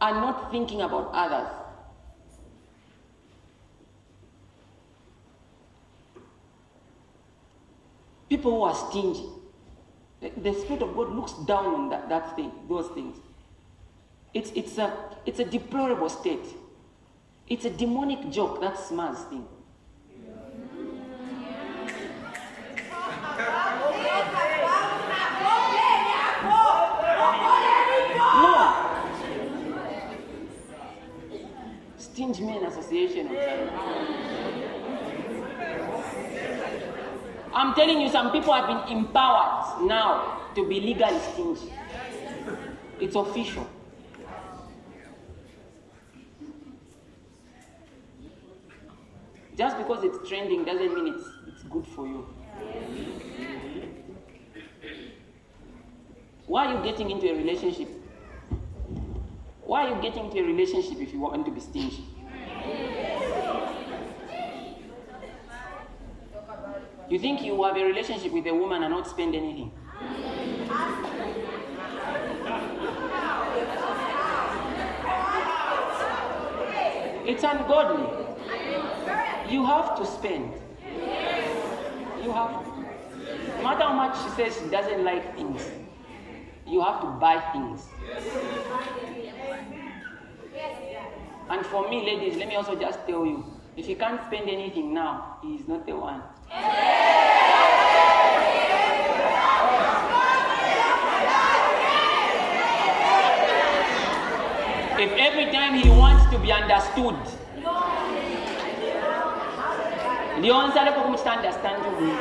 and 0.00 0.16
not 0.16 0.50
thinking 0.50 0.80
about 0.80 1.10
others. 1.12 1.48
People 8.28 8.52
who 8.52 8.62
are 8.62 8.74
stingy. 8.74 9.26
The, 10.20 10.52
Spirit 10.52 10.82
of 10.82 10.94
God 10.94 11.14
looks 11.14 11.32
down 11.46 11.66
on 11.66 11.88
that, 11.90 12.08
that 12.08 12.36
thing, 12.36 12.52
those 12.68 12.88
things. 12.88 13.16
It's, 14.32 14.52
it's, 14.54 14.78
a, 14.78 14.92
it's 15.26 15.40
a 15.40 15.44
deplorable 15.44 16.08
state. 16.08 16.44
It's 17.48 17.64
a 17.64 17.70
demonic 17.70 18.30
joke, 18.30 18.60
that 18.60 18.78
Mars 18.92 19.18
thing. 19.24 19.46
Association. 32.30 33.28
I'm 37.52 37.74
telling 37.74 38.00
you, 38.00 38.08
some 38.08 38.30
people 38.30 38.52
have 38.52 38.68
been 38.68 38.96
empowered 38.98 39.84
now 39.88 40.48
to 40.54 40.68
be 40.68 40.78
legally 40.80 41.18
stingy. 41.32 41.72
It's 43.00 43.16
official. 43.16 43.68
Just 49.58 49.76
because 49.78 50.04
it's 50.04 50.28
trending 50.28 50.64
doesn't 50.64 50.94
mean 50.94 51.14
it's, 51.14 51.26
it's 51.48 51.62
good 51.64 51.84
for 51.84 52.06
you. 52.06 52.28
Why 56.46 56.66
are 56.66 56.78
you 56.78 56.84
getting 56.84 57.10
into 57.10 57.28
a 57.28 57.34
relationship? 57.34 57.88
Why 59.62 59.86
are 59.86 59.96
you 59.96 60.02
getting 60.02 60.26
into 60.26 60.38
a 60.38 60.42
relationship 60.42 60.98
if 61.00 61.12
you 61.12 61.20
want 61.20 61.44
to 61.46 61.52
be 61.52 61.60
stingy? 61.60 62.04
You 67.10 67.18
think 67.18 67.42
you 67.42 67.60
have 67.64 67.76
a 67.76 67.84
relationship 67.84 68.32
with 68.32 68.46
a 68.46 68.54
woman 68.54 68.84
and 68.84 68.92
not 68.94 69.08
spend 69.08 69.34
anything? 69.34 69.72
It's 77.26 77.42
ungodly. 77.42 78.06
You 79.52 79.66
have 79.66 79.96
to 79.98 80.06
spend. 80.06 80.54
You 82.22 82.32
have 82.32 82.64
to. 82.64 82.70
No 83.56 83.62
matter 83.64 83.82
how 83.82 83.92
much 83.94 84.16
she 84.22 84.30
says 84.30 84.56
she 84.56 84.70
doesn't 84.70 85.04
like 85.04 85.34
things, 85.34 85.68
you 86.66 86.80
have 86.80 87.00
to 87.00 87.06
buy 87.06 87.40
things. 87.52 87.82
And 91.50 91.66
for 91.66 91.88
me, 91.90 92.04
ladies, 92.06 92.36
let 92.36 92.46
me 92.46 92.54
also 92.54 92.76
just 92.76 93.00
tell 93.06 93.26
you 93.26 93.44
if 93.76 93.86
he 93.86 93.96
can't 93.96 94.22
spend 94.26 94.48
anything 94.48 94.94
now, 94.94 95.38
he 95.42 95.56
is 95.56 95.66
not 95.66 95.84
the 95.84 95.96
one. 95.96 96.22
If 105.00 105.10
every 105.18 105.50
time 105.50 105.74
he 105.74 105.88
wants 105.90 106.30
to 106.30 106.38
be 106.38 106.52
understood, 106.52 107.18
lyonsale 110.40 110.94
ko 110.94 111.00
kumuchita 111.02 111.36
understand 111.36 111.82
you. 111.84 112.14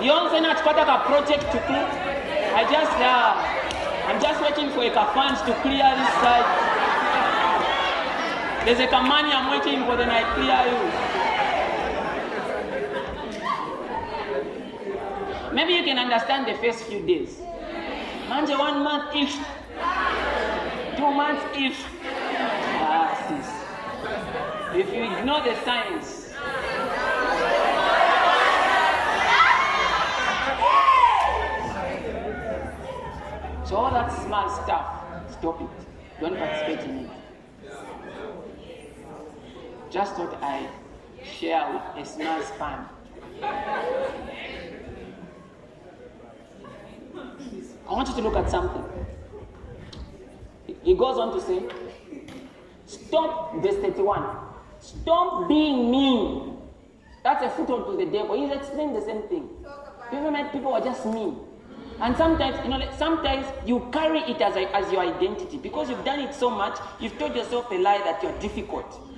lyonse 0.00 0.40
nachipata 0.40 0.84
ka 0.88 0.96
project 1.04 1.44
tuku 1.52 1.76
i 2.56 2.64
just 2.72 2.96
uh, 3.04 3.36
i'm 4.08 4.18
just 4.18 4.40
waiting 4.40 4.72
for 4.72 4.80
a 4.82 5.04
funds 5.12 5.42
to 5.44 5.52
clear 5.60 5.84
this 6.00 6.12
side 6.24 6.69
there's 8.64 8.78
a 8.80 9.02
money 9.02 9.30
i'm 9.32 9.50
waiting 9.50 9.84
for 9.86 9.96
then 9.96 10.10
i 10.10 10.22
clear 10.34 10.64
you 10.70 10.80
maybe 15.54 15.72
you 15.72 15.82
can 15.84 15.98
understand 15.98 16.46
the 16.46 16.54
first 16.62 16.84
few 16.84 17.00
days 17.06 17.40
manje 18.28 18.56
one 18.58 18.82
month 18.88 19.14
if 19.14 19.32
two 20.96 21.10
months 21.20 21.44
if 21.54 21.76
ah, 22.82 23.08
sis. 23.26 23.48
if 24.80 24.94
you 24.94 25.02
ignore 25.16 25.42
the 25.42 25.54
signs 25.64 26.20
So 33.70 33.76
all 33.76 33.92
that 33.92 34.10
small 34.24 34.50
stuff, 34.50 34.84
stop 35.30 35.60
it. 35.62 35.68
Don't 36.20 36.36
participate 36.36 36.80
in 36.90 36.98
it. 37.04 37.19
Just 39.90 40.16
what 40.18 40.32
I 40.40 40.68
share 41.24 41.72
with 41.72 42.06
a 42.06 42.08
small 42.08 42.40
span. 42.42 42.86
I 47.88 47.92
want 47.92 48.08
you 48.08 48.14
to 48.14 48.20
look 48.20 48.36
at 48.36 48.48
something. 48.48 48.84
He 50.84 50.94
goes 50.94 51.18
on 51.18 51.32
to 51.34 51.40
say, 51.44 51.64
Stop, 52.86 53.56
verse 53.56 53.76
31. 53.76 54.36
Stop 54.78 55.48
being 55.48 55.90
mean. 55.90 56.56
That's 57.24 57.44
a 57.44 57.50
foothold 57.50 57.86
to 57.86 58.04
the 58.04 58.10
devil. 58.10 58.40
He's 58.40 58.56
explaining 58.56 58.94
the 58.94 59.02
same 59.02 59.22
thing. 59.22 59.50
Ever 60.12 60.30
met 60.30 60.52
people 60.52 60.72
are 60.72 60.80
just 60.80 61.04
mean? 61.04 61.36
And 62.00 62.16
sometimes, 62.16 62.56
you 62.64 62.70
know, 62.70 62.80
sometimes 62.96 63.44
you 63.66 63.88
carry 63.92 64.20
it 64.20 64.40
as, 64.40 64.54
a, 64.56 64.74
as 64.74 64.90
your 64.90 65.02
identity 65.02 65.58
because 65.58 65.90
you've 65.90 66.04
done 66.04 66.20
it 66.20 66.34
so 66.34 66.48
much, 66.48 66.78
you've 67.00 67.18
told 67.18 67.34
yourself 67.34 67.70
a 67.72 67.74
lie 67.74 67.98
that 67.98 68.22
you're 68.22 68.38
difficult. 68.38 69.09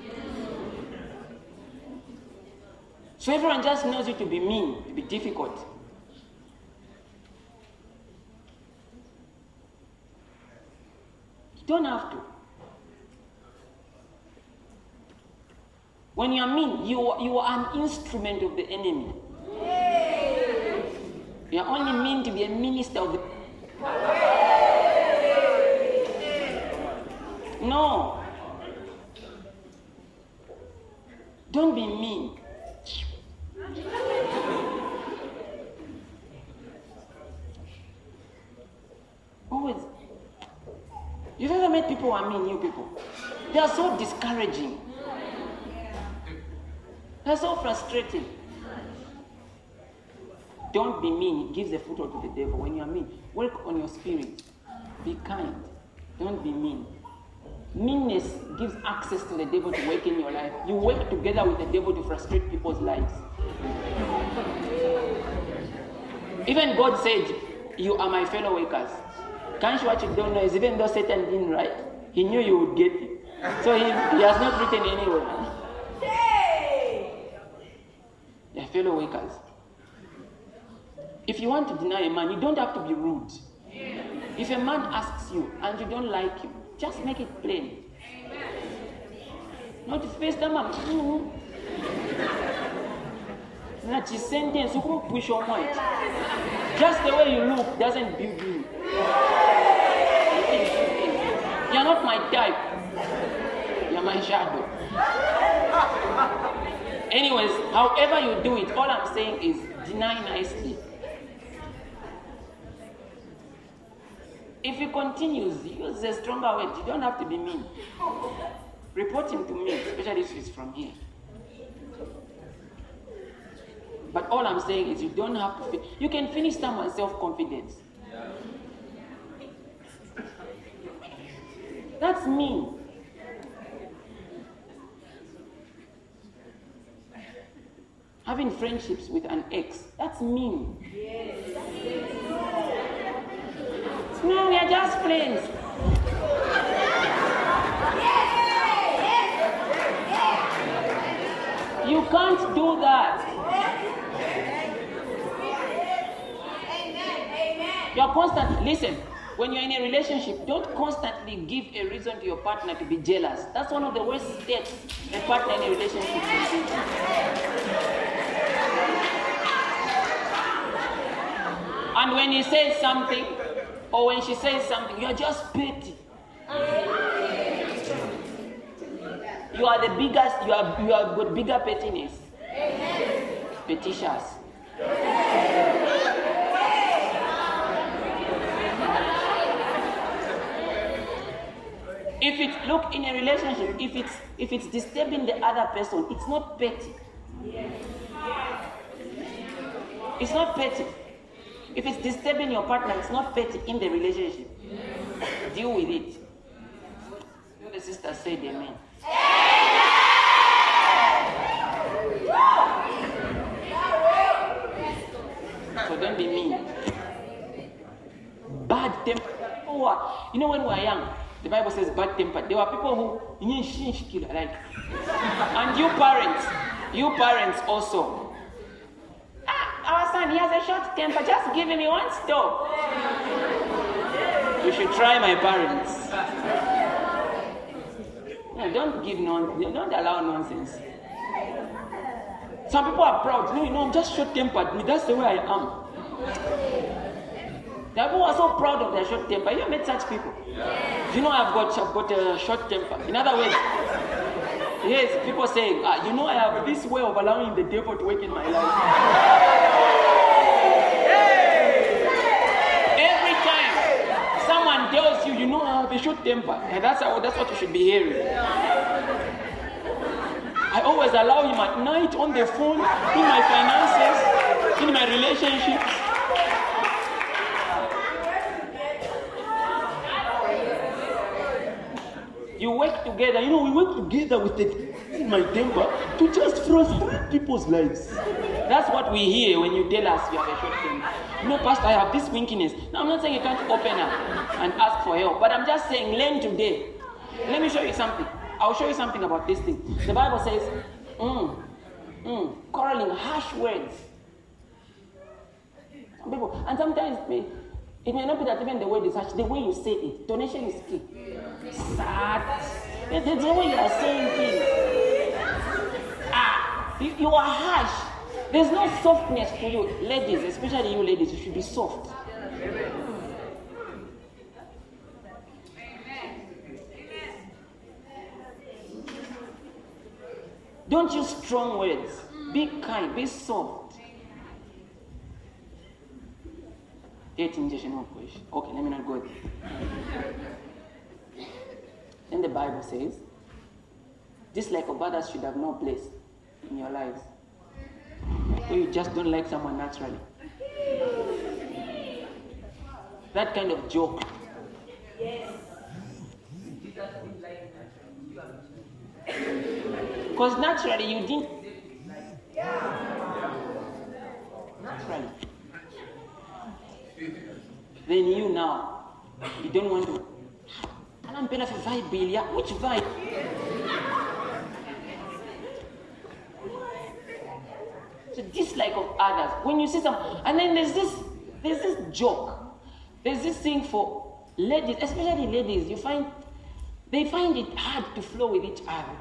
So 3.22 3.32
everyone 3.32 3.62
just 3.62 3.86
knows 3.86 4.08
you 4.08 4.14
to 4.14 4.26
be 4.26 4.40
mean, 4.40 4.82
to 4.82 4.92
be 4.92 5.02
difficult. 5.02 5.56
You 11.56 11.66
don't 11.68 11.84
have 11.84 12.10
to. 12.10 12.16
When 16.16 16.32
you 16.32 16.42
are 16.42 16.52
mean, 16.52 16.84
you, 16.84 16.98
you 17.20 17.38
are 17.38 17.70
an 17.72 17.80
instrument 17.80 18.42
of 18.42 18.56
the 18.56 18.64
enemy. 18.64 19.14
You 21.52 21.60
are 21.60 21.78
only 21.78 21.92
meant 21.92 22.24
to 22.24 22.32
be 22.32 22.42
a 22.42 22.48
minister 22.48 22.98
of 22.98 23.12
the. 23.12 23.20
No. 27.62 28.20
Don't 31.52 31.76
be 31.76 31.86
mean. 31.86 32.41
Always. 39.50 39.76
You've 41.38 41.50
ever 41.50 41.68
met 41.68 41.88
people 41.88 42.04
who 42.04 42.10
are 42.12 42.30
mean, 42.30 42.48
you 42.48 42.58
people? 42.58 42.88
They 43.52 43.58
are 43.58 43.68
so 43.68 43.98
discouraging. 43.98 44.80
They're 47.24 47.36
so 47.36 47.56
frustrating. 47.56 48.24
Don't 50.72 51.02
be 51.02 51.10
mean. 51.10 51.48
It 51.48 51.54
gives 51.54 51.72
a 51.72 51.78
foothold 51.78 52.12
to 52.12 52.28
the 52.28 52.34
devil. 52.34 52.60
When 52.60 52.76
you 52.76 52.82
are 52.82 52.86
mean, 52.86 53.18
work 53.34 53.66
on 53.66 53.78
your 53.78 53.88
spirit. 53.88 54.42
Be 55.04 55.18
kind. 55.24 55.54
Don't 56.18 56.42
be 56.42 56.52
mean. 56.52 56.86
Meanness 57.74 58.24
gives 58.58 58.74
access 58.86 59.22
to 59.24 59.34
the 59.36 59.44
devil 59.46 59.72
to 59.72 59.88
work 59.88 60.06
in 60.06 60.20
your 60.20 60.30
life. 60.30 60.52
You 60.66 60.74
work 60.74 61.08
together 61.10 61.44
with 61.48 61.58
the 61.58 61.66
devil 61.66 61.94
to 61.94 62.02
frustrate 62.02 62.50
people's 62.50 62.80
lives. 62.80 63.12
Even 66.46 66.76
God 66.76 67.02
said, 67.02 67.34
You 67.78 67.96
are 67.96 68.10
my 68.10 68.24
fellow 68.24 68.54
workers. 68.54 68.90
Can't 69.60 69.80
you 69.80 69.86
what 69.86 70.02
you 70.02 70.12
don't 70.14 70.34
know 70.34 70.42
is 70.42 70.54
even 70.56 70.76
though 70.76 70.88
Satan 70.88 71.24
didn't 71.26 71.50
write, 71.50 71.72
he 72.12 72.24
knew 72.24 72.40
you 72.40 72.58
would 72.58 72.76
get 72.76 72.92
it. 72.92 73.10
So 73.62 73.74
he, 73.74 73.84
he 73.84 74.22
has 74.22 74.40
not 74.40 74.60
written 74.60 74.88
anywhere. 74.88 75.26
They're 78.54 78.66
fellow 78.66 78.96
workers. 78.96 79.32
If 81.26 81.40
you 81.40 81.48
want 81.48 81.68
to 81.68 81.74
deny 81.76 82.00
a 82.00 82.10
man, 82.10 82.30
you 82.30 82.40
don't 82.40 82.58
have 82.58 82.74
to 82.74 82.80
be 82.80 82.94
rude. 82.94 83.30
If 84.36 84.50
a 84.50 84.58
man 84.58 84.80
asks 84.92 85.32
you 85.32 85.50
and 85.62 85.78
you 85.78 85.86
don't 85.86 86.08
like 86.08 86.40
him, 86.40 86.50
just 86.78 87.04
make 87.04 87.20
it 87.20 87.42
plain. 87.42 87.84
Not 89.86 90.18
face 90.18 90.34
them 90.36 90.56
up. 90.56 90.74
Not 93.84 94.08
his 94.08 94.24
sentence, 94.24 94.74
you 94.74 94.80
can 94.80 95.00
push 95.08 95.28
your 95.28 95.46
mind. 95.46 95.74
Just 96.78 97.02
the 97.04 97.16
way 97.16 97.34
you 97.34 97.44
look 97.44 97.78
doesn't 97.78 98.16
build 98.16 98.40
you. 98.40 98.64
You're 101.72 101.84
not 101.84 102.04
my 102.04 102.18
type. 102.30 102.56
You're 103.90 104.02
my 104.02 104.20
shadow. 104.20 104.68
Anyways, 107.10 107.50
however 107.72 108.20
you 108.20 108.42
do 108.42 108.56
it, 108.56 108.70
all 108.72 108.88
I'm 108.88 109.12
saying 109.12 109.42
is 109.42 109.56
deny 109.88 110.22
nicely. 110.22 110.78
If 114.62 114.76
he 114.76 114.86
continues, 114.86 115.66
use 115.66 116.04
a 116.04 116.12
stronger 116.22 116.56
word. 116.56 116.76
You 116.78 116.84
don't 116.86 117.02
have 117.02 117.18
to 117.18 117.26
be 117.26 117.36
mean. 117.36 117.64
Report 118.94 119.30
him 119.30 119.44
to 119.46 119.52
me, 119.52 119.72
especially 119.72 120.20
if 120.20 120.30
he's 120.30 120.48
from 120.48 120.72
here. 120.72 120.92
But 124.12 124.28
all 124.28 124.46
I'm 124.46 124.60
saying 124.60 124.90
is 124.90 125.02
you 125.02 125.08
don't 125.08 125.34
have 125.36 125.70
to, 125.70 125.80
you 125.98 126.08
can 126.08 126.28
finish 126.32 126.56
someone's 126.56 126.94
self 126.94 127.18
confidence. 127.18 127.74
That's 131.98 132.26
me. 132.26 132.68
Having 138.24 138.50
friendships 138.52 139.08
with 139.08 139.24
an 139.24 139.44
ex, 139.52 139.84
that's 139.98 140.20
me. 140.20 140.66
Yes. 140.94 141.48
No, 144.24 144.48
we 144.48 144.56
are 144.56 144.68
just 144.68 144.98
friends. 144.98 145.40
You 151.88 152.02
can't 152.10 152.54
do 152.54 152.80
that. 152.80 153.41
You're 157.94 158.12
constantly, 158.14 158.72
listen, 158.72 158.94
when 159.36 159.52
you're 159.52 159.62
in 159.62 159.72
a 159.72 159.82
relationship, 159.82 160.46
don't 160.46 160.74
constantly 160.74 161.36
give 161.36 161.66
a 161.74 161.90
reason 161.90 162.18
to 162.20 162.24
your 162.24 162.38
partner 162.38 162.74
to 162.74 162.84
be 162.84 162.96
jealous. 162.98 163.44
That's 163.52 163.70
one 163.70 163.84
of 163.84 163.92
the 163.92 164.02
worst 164.02 164.24
steps 164.42 164.72
a 165.12 165.20
partner 165.26 165.54
in 165.54 165.62
a 165.62 165.70
relationship. 165.70 166.22
And 171.94 172.12
when 172.12 172.32
he 172.32 172.42
says 172.42 172.80
something, 172.80 173.26
or 173.92 174.06
when 174.06 174.22
she 174.22 174.34
says 174.36 174.66
something, 174.66 175.00
you're 175.00 175.12
just 175.12 175.52
petty. 175.52 175.94
You 179.54 179.66
are 179.66 179.86
the 179.86 179.94
biggest, 179.96 180.46
you 180.46 180.52
are 180.52 180.80
you 180.80 180.92
have 180.92 181.16
got 181.16 181.34
bigger 181.34 181.60
pettiness. 181.62 182.12
Petitious. 183.66 184.41
If 192.22 192.38
it's 192.38 192.54
look 192.68 192.94
in 192.94 193.04
a 193.04 193.12
relationship, 193.14 193.74
if 193.80 193.96
it's 193.96 194.12
if 194.38 194.52
it's 194.52 194.68
disturbing 194.68 195.26
the 195.26 195.34
other 195.44 195.66
person, 195.74 196.06
it's 196.08 196.28
not 196.28 196.56
petty. 196.56 196.94
It's 200.20 200.32
not 200.32 200.54
petty. 200.54 200.86
If 201.74 201.84
it's 201.84 202.00
disturbing 202.00 202.52
your 202.52 202.62
partner, 202.62 202.94
it's 202.96 203.10
not 203.10 203.34
petty 203.34 203.60
in 203.66 203.80
the 203.80 203.88
relationship. 203.88 204.48
Deal 205.56 205.74
with 205.74 205.88
it. 205.88 206.14
You 207.58 207.64
know 207.64 207.70
the 207.72 207.80
sister 207.80 208.14
said 208.14 208.38
amen. 208.38 208.74
So 215.88 215.96
don't 215.98 216.16
be 216.16 216.26
mean. 216.28 216.66
Bad 218.68 218.94
temper. 219.04 219.32
You 220.32 220.40
know 220.40 220.48
when 220.48 220.60
we 220.60 220.66
were 220.68 220.76
young, 220.76 221.08
the 221.42 221.48
Bible 221.48 221.70
says 221.70 221.90
bad 221.90 222.16
temper. 222.16 222.46
There 222.46 222.56
were 222.56 222.66
people 222.66 222.94
who 222.94 223.20
like, 224.28 224.54
and 225.58 225.78
you 225.78 225.88
parents, 225.98 226.46
you 226.94 227.14
parents 227.16 227.60
also. 227.66 228.32
Ah, 229.48 230.06
our 230.06 230.12
son, 230.12 230.30
he 230.30 230.38
has 230.38 230.62
a 230.62 230.66
short 230.66 230.94
temper. 230.94 231.24
Just 231.26 231.54
give 231.54 231.68
him 231.68 231.84
one 231.88 232.10
stop. 232.12 232.68
You 234.64 234.72
should 234.72 234.92
try 234.92 235.18
my 235.18 235.34
parents. 235.34 236.10
No, 238.56 238.72
don't 238.72 239.04
give 239.04 239.18
nonsense. 239.18 239.74
Don't 239.74 239.92
allow 239.92 240.20
nonsense. 240.20 240.78
Some 242.70 242.84
people 242.84 243.02
are 243.02 243.20
proud. 243.22 243.54
No, 243.56 243.64
you 243.64 243.70
know, 243.70 243.86
I'm 243.86 243.92
just 243.92 244.14
short 244.14 244.32
tempered. 244.34 244.86
That's 244.86 245.04
the 245.04 245.16
way 245.16 245.26
I 245.26 245.42
am. 245.42 245.82
The 247.94 248.02
people 248.04 248.22
are 248.22 248.36
so 248.36 248.54
proud 248.54 248.80
of 248.80 248.92
their 248.94 249.04
short 249.04 249.28
temper. 249.28 249.50
You 249.50 249.68
met 249.68 249.84
such 249.84 250.08
people. 250.08 250.32
You 250.52 251.20
know, 251.22 251.30
I've 251.30 251.54
got, 251.54 251.78
I've 251.78 251.94
got 251.94 252.12
a 252.12 252.38
short 252.38 252.68
temper. 252.68 253.00
In 253.08 253.16
other 253.16 253.36
words, 253.36 253.54
yes, 254.84 255.24
people 255.24 255.46
say, 255.46 255.80
ah, 255.82 256.06
you 256.06 256.12
know, 256.12 256.26
I 256.26 256.34
have 256.34 256.66
this 256.66 256.84
way 256.84 257.00
of 257.00 257.16
allowing 257.16 257.54
the 257.54 257.62
devil 257.64 257.96
to 257.96 258.04
work 258.04 258.22
in 258.22 258.30
my 258.30 258.46
life. 258.46 258.74
Every 263.00 263.34
time 263.48 263.72
someone 264.46 264.90
tells 264.92 265.26
you, 265.26 265.32
you 265.34 265.46
know, 265.46 265.62
I 265.62 265.82
have 265.82 265.92
a 265.92 265.98
short 265.98 266.22
temper, 266.22 266.52
and 266.52 266.84
that's, 266.84 267.02
how, 267.02 267.18
that's 267.20 267.36
what 267.36 267.50
you 267.50 267.56
should 267.56 267.72
be 267.72 267.84
hearing. 267.84 268.26
I 270.74 270.80
always 270.84 271.12
allow 271.12 271.48
him 271.48 271.60
at 271.60 271.78
night 271.80 272.14
on 272.14 272.32
the 272.32 272.46
phone, 272.46 272.76
in 272.76 273.24
my 273.24 273.40
finances, 273.48 274.82
in 274.82 274.92
my 274.92 275.04
relationships. 275.08 275.92
You 282.62 282.70
work 282.70 283.02
together. 283.02 283.40
You 283.40 283.50
know, 283.50 283.64
we 283.64 283.72
work 283.72 283.96
together 283.96 284.38
with 284.38 284.56
the, 284.56 284.66
in 285.20 285.28
my 285.28 285.42
temper 285.52 285.84
to 286.18 286.32
just 286.32 286.62
frustrate 286.62 287.28
people's 287.28 287.66
lives. 287.66 288.06
That's 288.70 288.88
what 288.88 289.10
we 289.10 289.24
hear 289.24 289.58
when 289.58 289.72
you 289.72 289.90
tell 289.90 290.06
us 290.06 290.32
you 290.32 290.38
have 290.38 290.46
a 290.46 290.60
short 290.60 291.48
know, 291.48 291.58
Pastor, 291.58 291.86
I 291.86 291.92
have 291.92 292.12
this 292.12 292.28
winkiness. 292.28 292.92
Now, 292.92 293.00
I'm 293.00 293.08
not 293.08 293.20
saying 293.20 293.34
you 293.34 293.40
can't 293.40 293.68
open 293.68 293.98
up 293.98 294.12
and 294.60 294.72
ask 294.74 295.02
for 295.04 295.18
help, 295.18 295.40
but 295.40 295.50
I'm 295.50 295.66
just 295.66 295.88
saying 295.88 296.16
learn 296.16 296.40
today. 296.40 296.90
Let 297.48 297.60
me 297.60 297.68
show 297.68 297.82
you 297.82 297.92
something. 297.92 298.26
I'll 298.60 298.74
show 298.74 298.86
you 298.86 298.94
something 298.94 299.24
about 299.24 299.48
this 299.48 299.58
thing. 299.58 299.82
The 300.06 300.14
Bible 300.14 300.38
says, 300.38 300.62
mm, 301.18 301.64
mm, 302.24 302.56
quarreling, 302.70 303.16
harsh 303.16 303.52
words. 303.54 303.92
Some 306.20 306.30
people, 306.30 306.64
and 306.68 306.78
sometimes 306.78 307.18
it 307.28 308.14
may 308.14 308.24
not 308.24 308.38
be 308.38 308.44
that 308.44 308.62
even 308.62 308.78
the 308.78 308.86
word 308.86 309.04
is 309.04 309.14
harsh, 309.14 309.32
the 309.32 309.42
way 309.42 309.58
you 309.58 309.74
say 309.74 309.90
it. 309.90 310.28
Donation 310.28 310.62
is 310.66 310.80
key. 310.88 311.02
Sad. 311.34 311.51
It's 313.14 313.44
the 313.44 313.52
way 313.52 313.66
you 313.66 313.74
are 313.74 313.90
saying 314.00 314.36
things. 314.38 314.64
Ah, 316.32 316.96
you, 316.98 317.14
you 317.18 317.28
are 317.28 317.44
harsh. 317.44 318.12
There's 318.52 318.70
no 318.70 318.90
softness 319.02 319.50
to 319.60 319.68
you. 319.68 319.82
Ladies, 320.00 320.42
especially 320.44 320.92
you 320.92 321.02
ladies, 321.02 321.30
you 321.30 321.38
should 321.38 321.52
be 321.52 321.60
soft. 321.60 322.10
Don't 330.88 331.12
use 331.12 331.28
strong 331.36 331.78
words. 331.78 332.22
Be 332.54 332.66
kind, 332.80 333.14
be 333.14 333.26
soft. 333.26 333.96
Dating 337.36 337.68
question. 337.68 338.46
Okay, 338.52 338.72
let 338.72 338.84
me 338.84 338.90
not 338.90 339.06
go 339.06 339.20
there. 339.20 340.61
Then 342.32 342.40
the 342.40 342.48
Bible 342.48 342.82
says, 342.82 343.20
this 344.54 344.64
dislike 344.64 344.88
of 344.88 345.02
others 345.02 345.28
should 345.28 345.42
have 345.42 345.54
no 345.54 345.74
place 345.74 346.00
in 346.70 346.78
your 346.78 346.88
lives. 346.88 347.20
You 348.70 348.90
just 348.90 349.14
don't 349.14 349.30
like 349.30 349.46
someone 349.46 349.76
naturally. 349.76 350.18
That 353.34 353.54
kind 353.54 353.70
of 353.70 353.86
joke. 353.90 354.22
Yes. 355.20 355.52
Because 360.30 360.58
naturally 360.58 361.12
you 361.12 361.26
didn't. 361.26 361.50
Yeah. 362.54 363.52
Naturally. 364.82 365.28
Then 368.08 368.26
you 368.26 368.48
now, 368.48 369.16
you 369.62 369.68
don't 369.68 369.90
want 369.90 370.06
to. 370.06 370.31
Anampenda 371.32 371.66
vibe 371.66 372.10
Bilia. 372.10 372.42
Which 372.54 372.66
vibe? 372.66 373.06
So 378.34 378.42
dislike 378.42 378.92
of 378.96 379.16
others. 379.18 379.50
When 379.64 379.80
you 379.80 379.88
see 379.88 380.00
some, 380.00 380.16
and 380.44 380.58
then 380.58 380.74
there's 380.74 380.92
this, 380.92 381.14
there's 381.62 381.82
this 381.82 382.16
joke. 382.16 382.58
There's 383.24 383.42
this 383.42 383.56
thing 383.58 383.84
for 383.84 384.38
ladies, 384.56 384.96
especially 385.00 385.46
ladies. 385.46 385.88
You 385.88 385.96
find 385.96 386.26
they 387.10 387.24
find 387.26 387.56
it 387.56 387.76
hard 387.76 388.14
to 388.14 388.22
flow 388.22 388.52
with 388.52 388.64
each 388.64 388.80
other. 388.88 389.16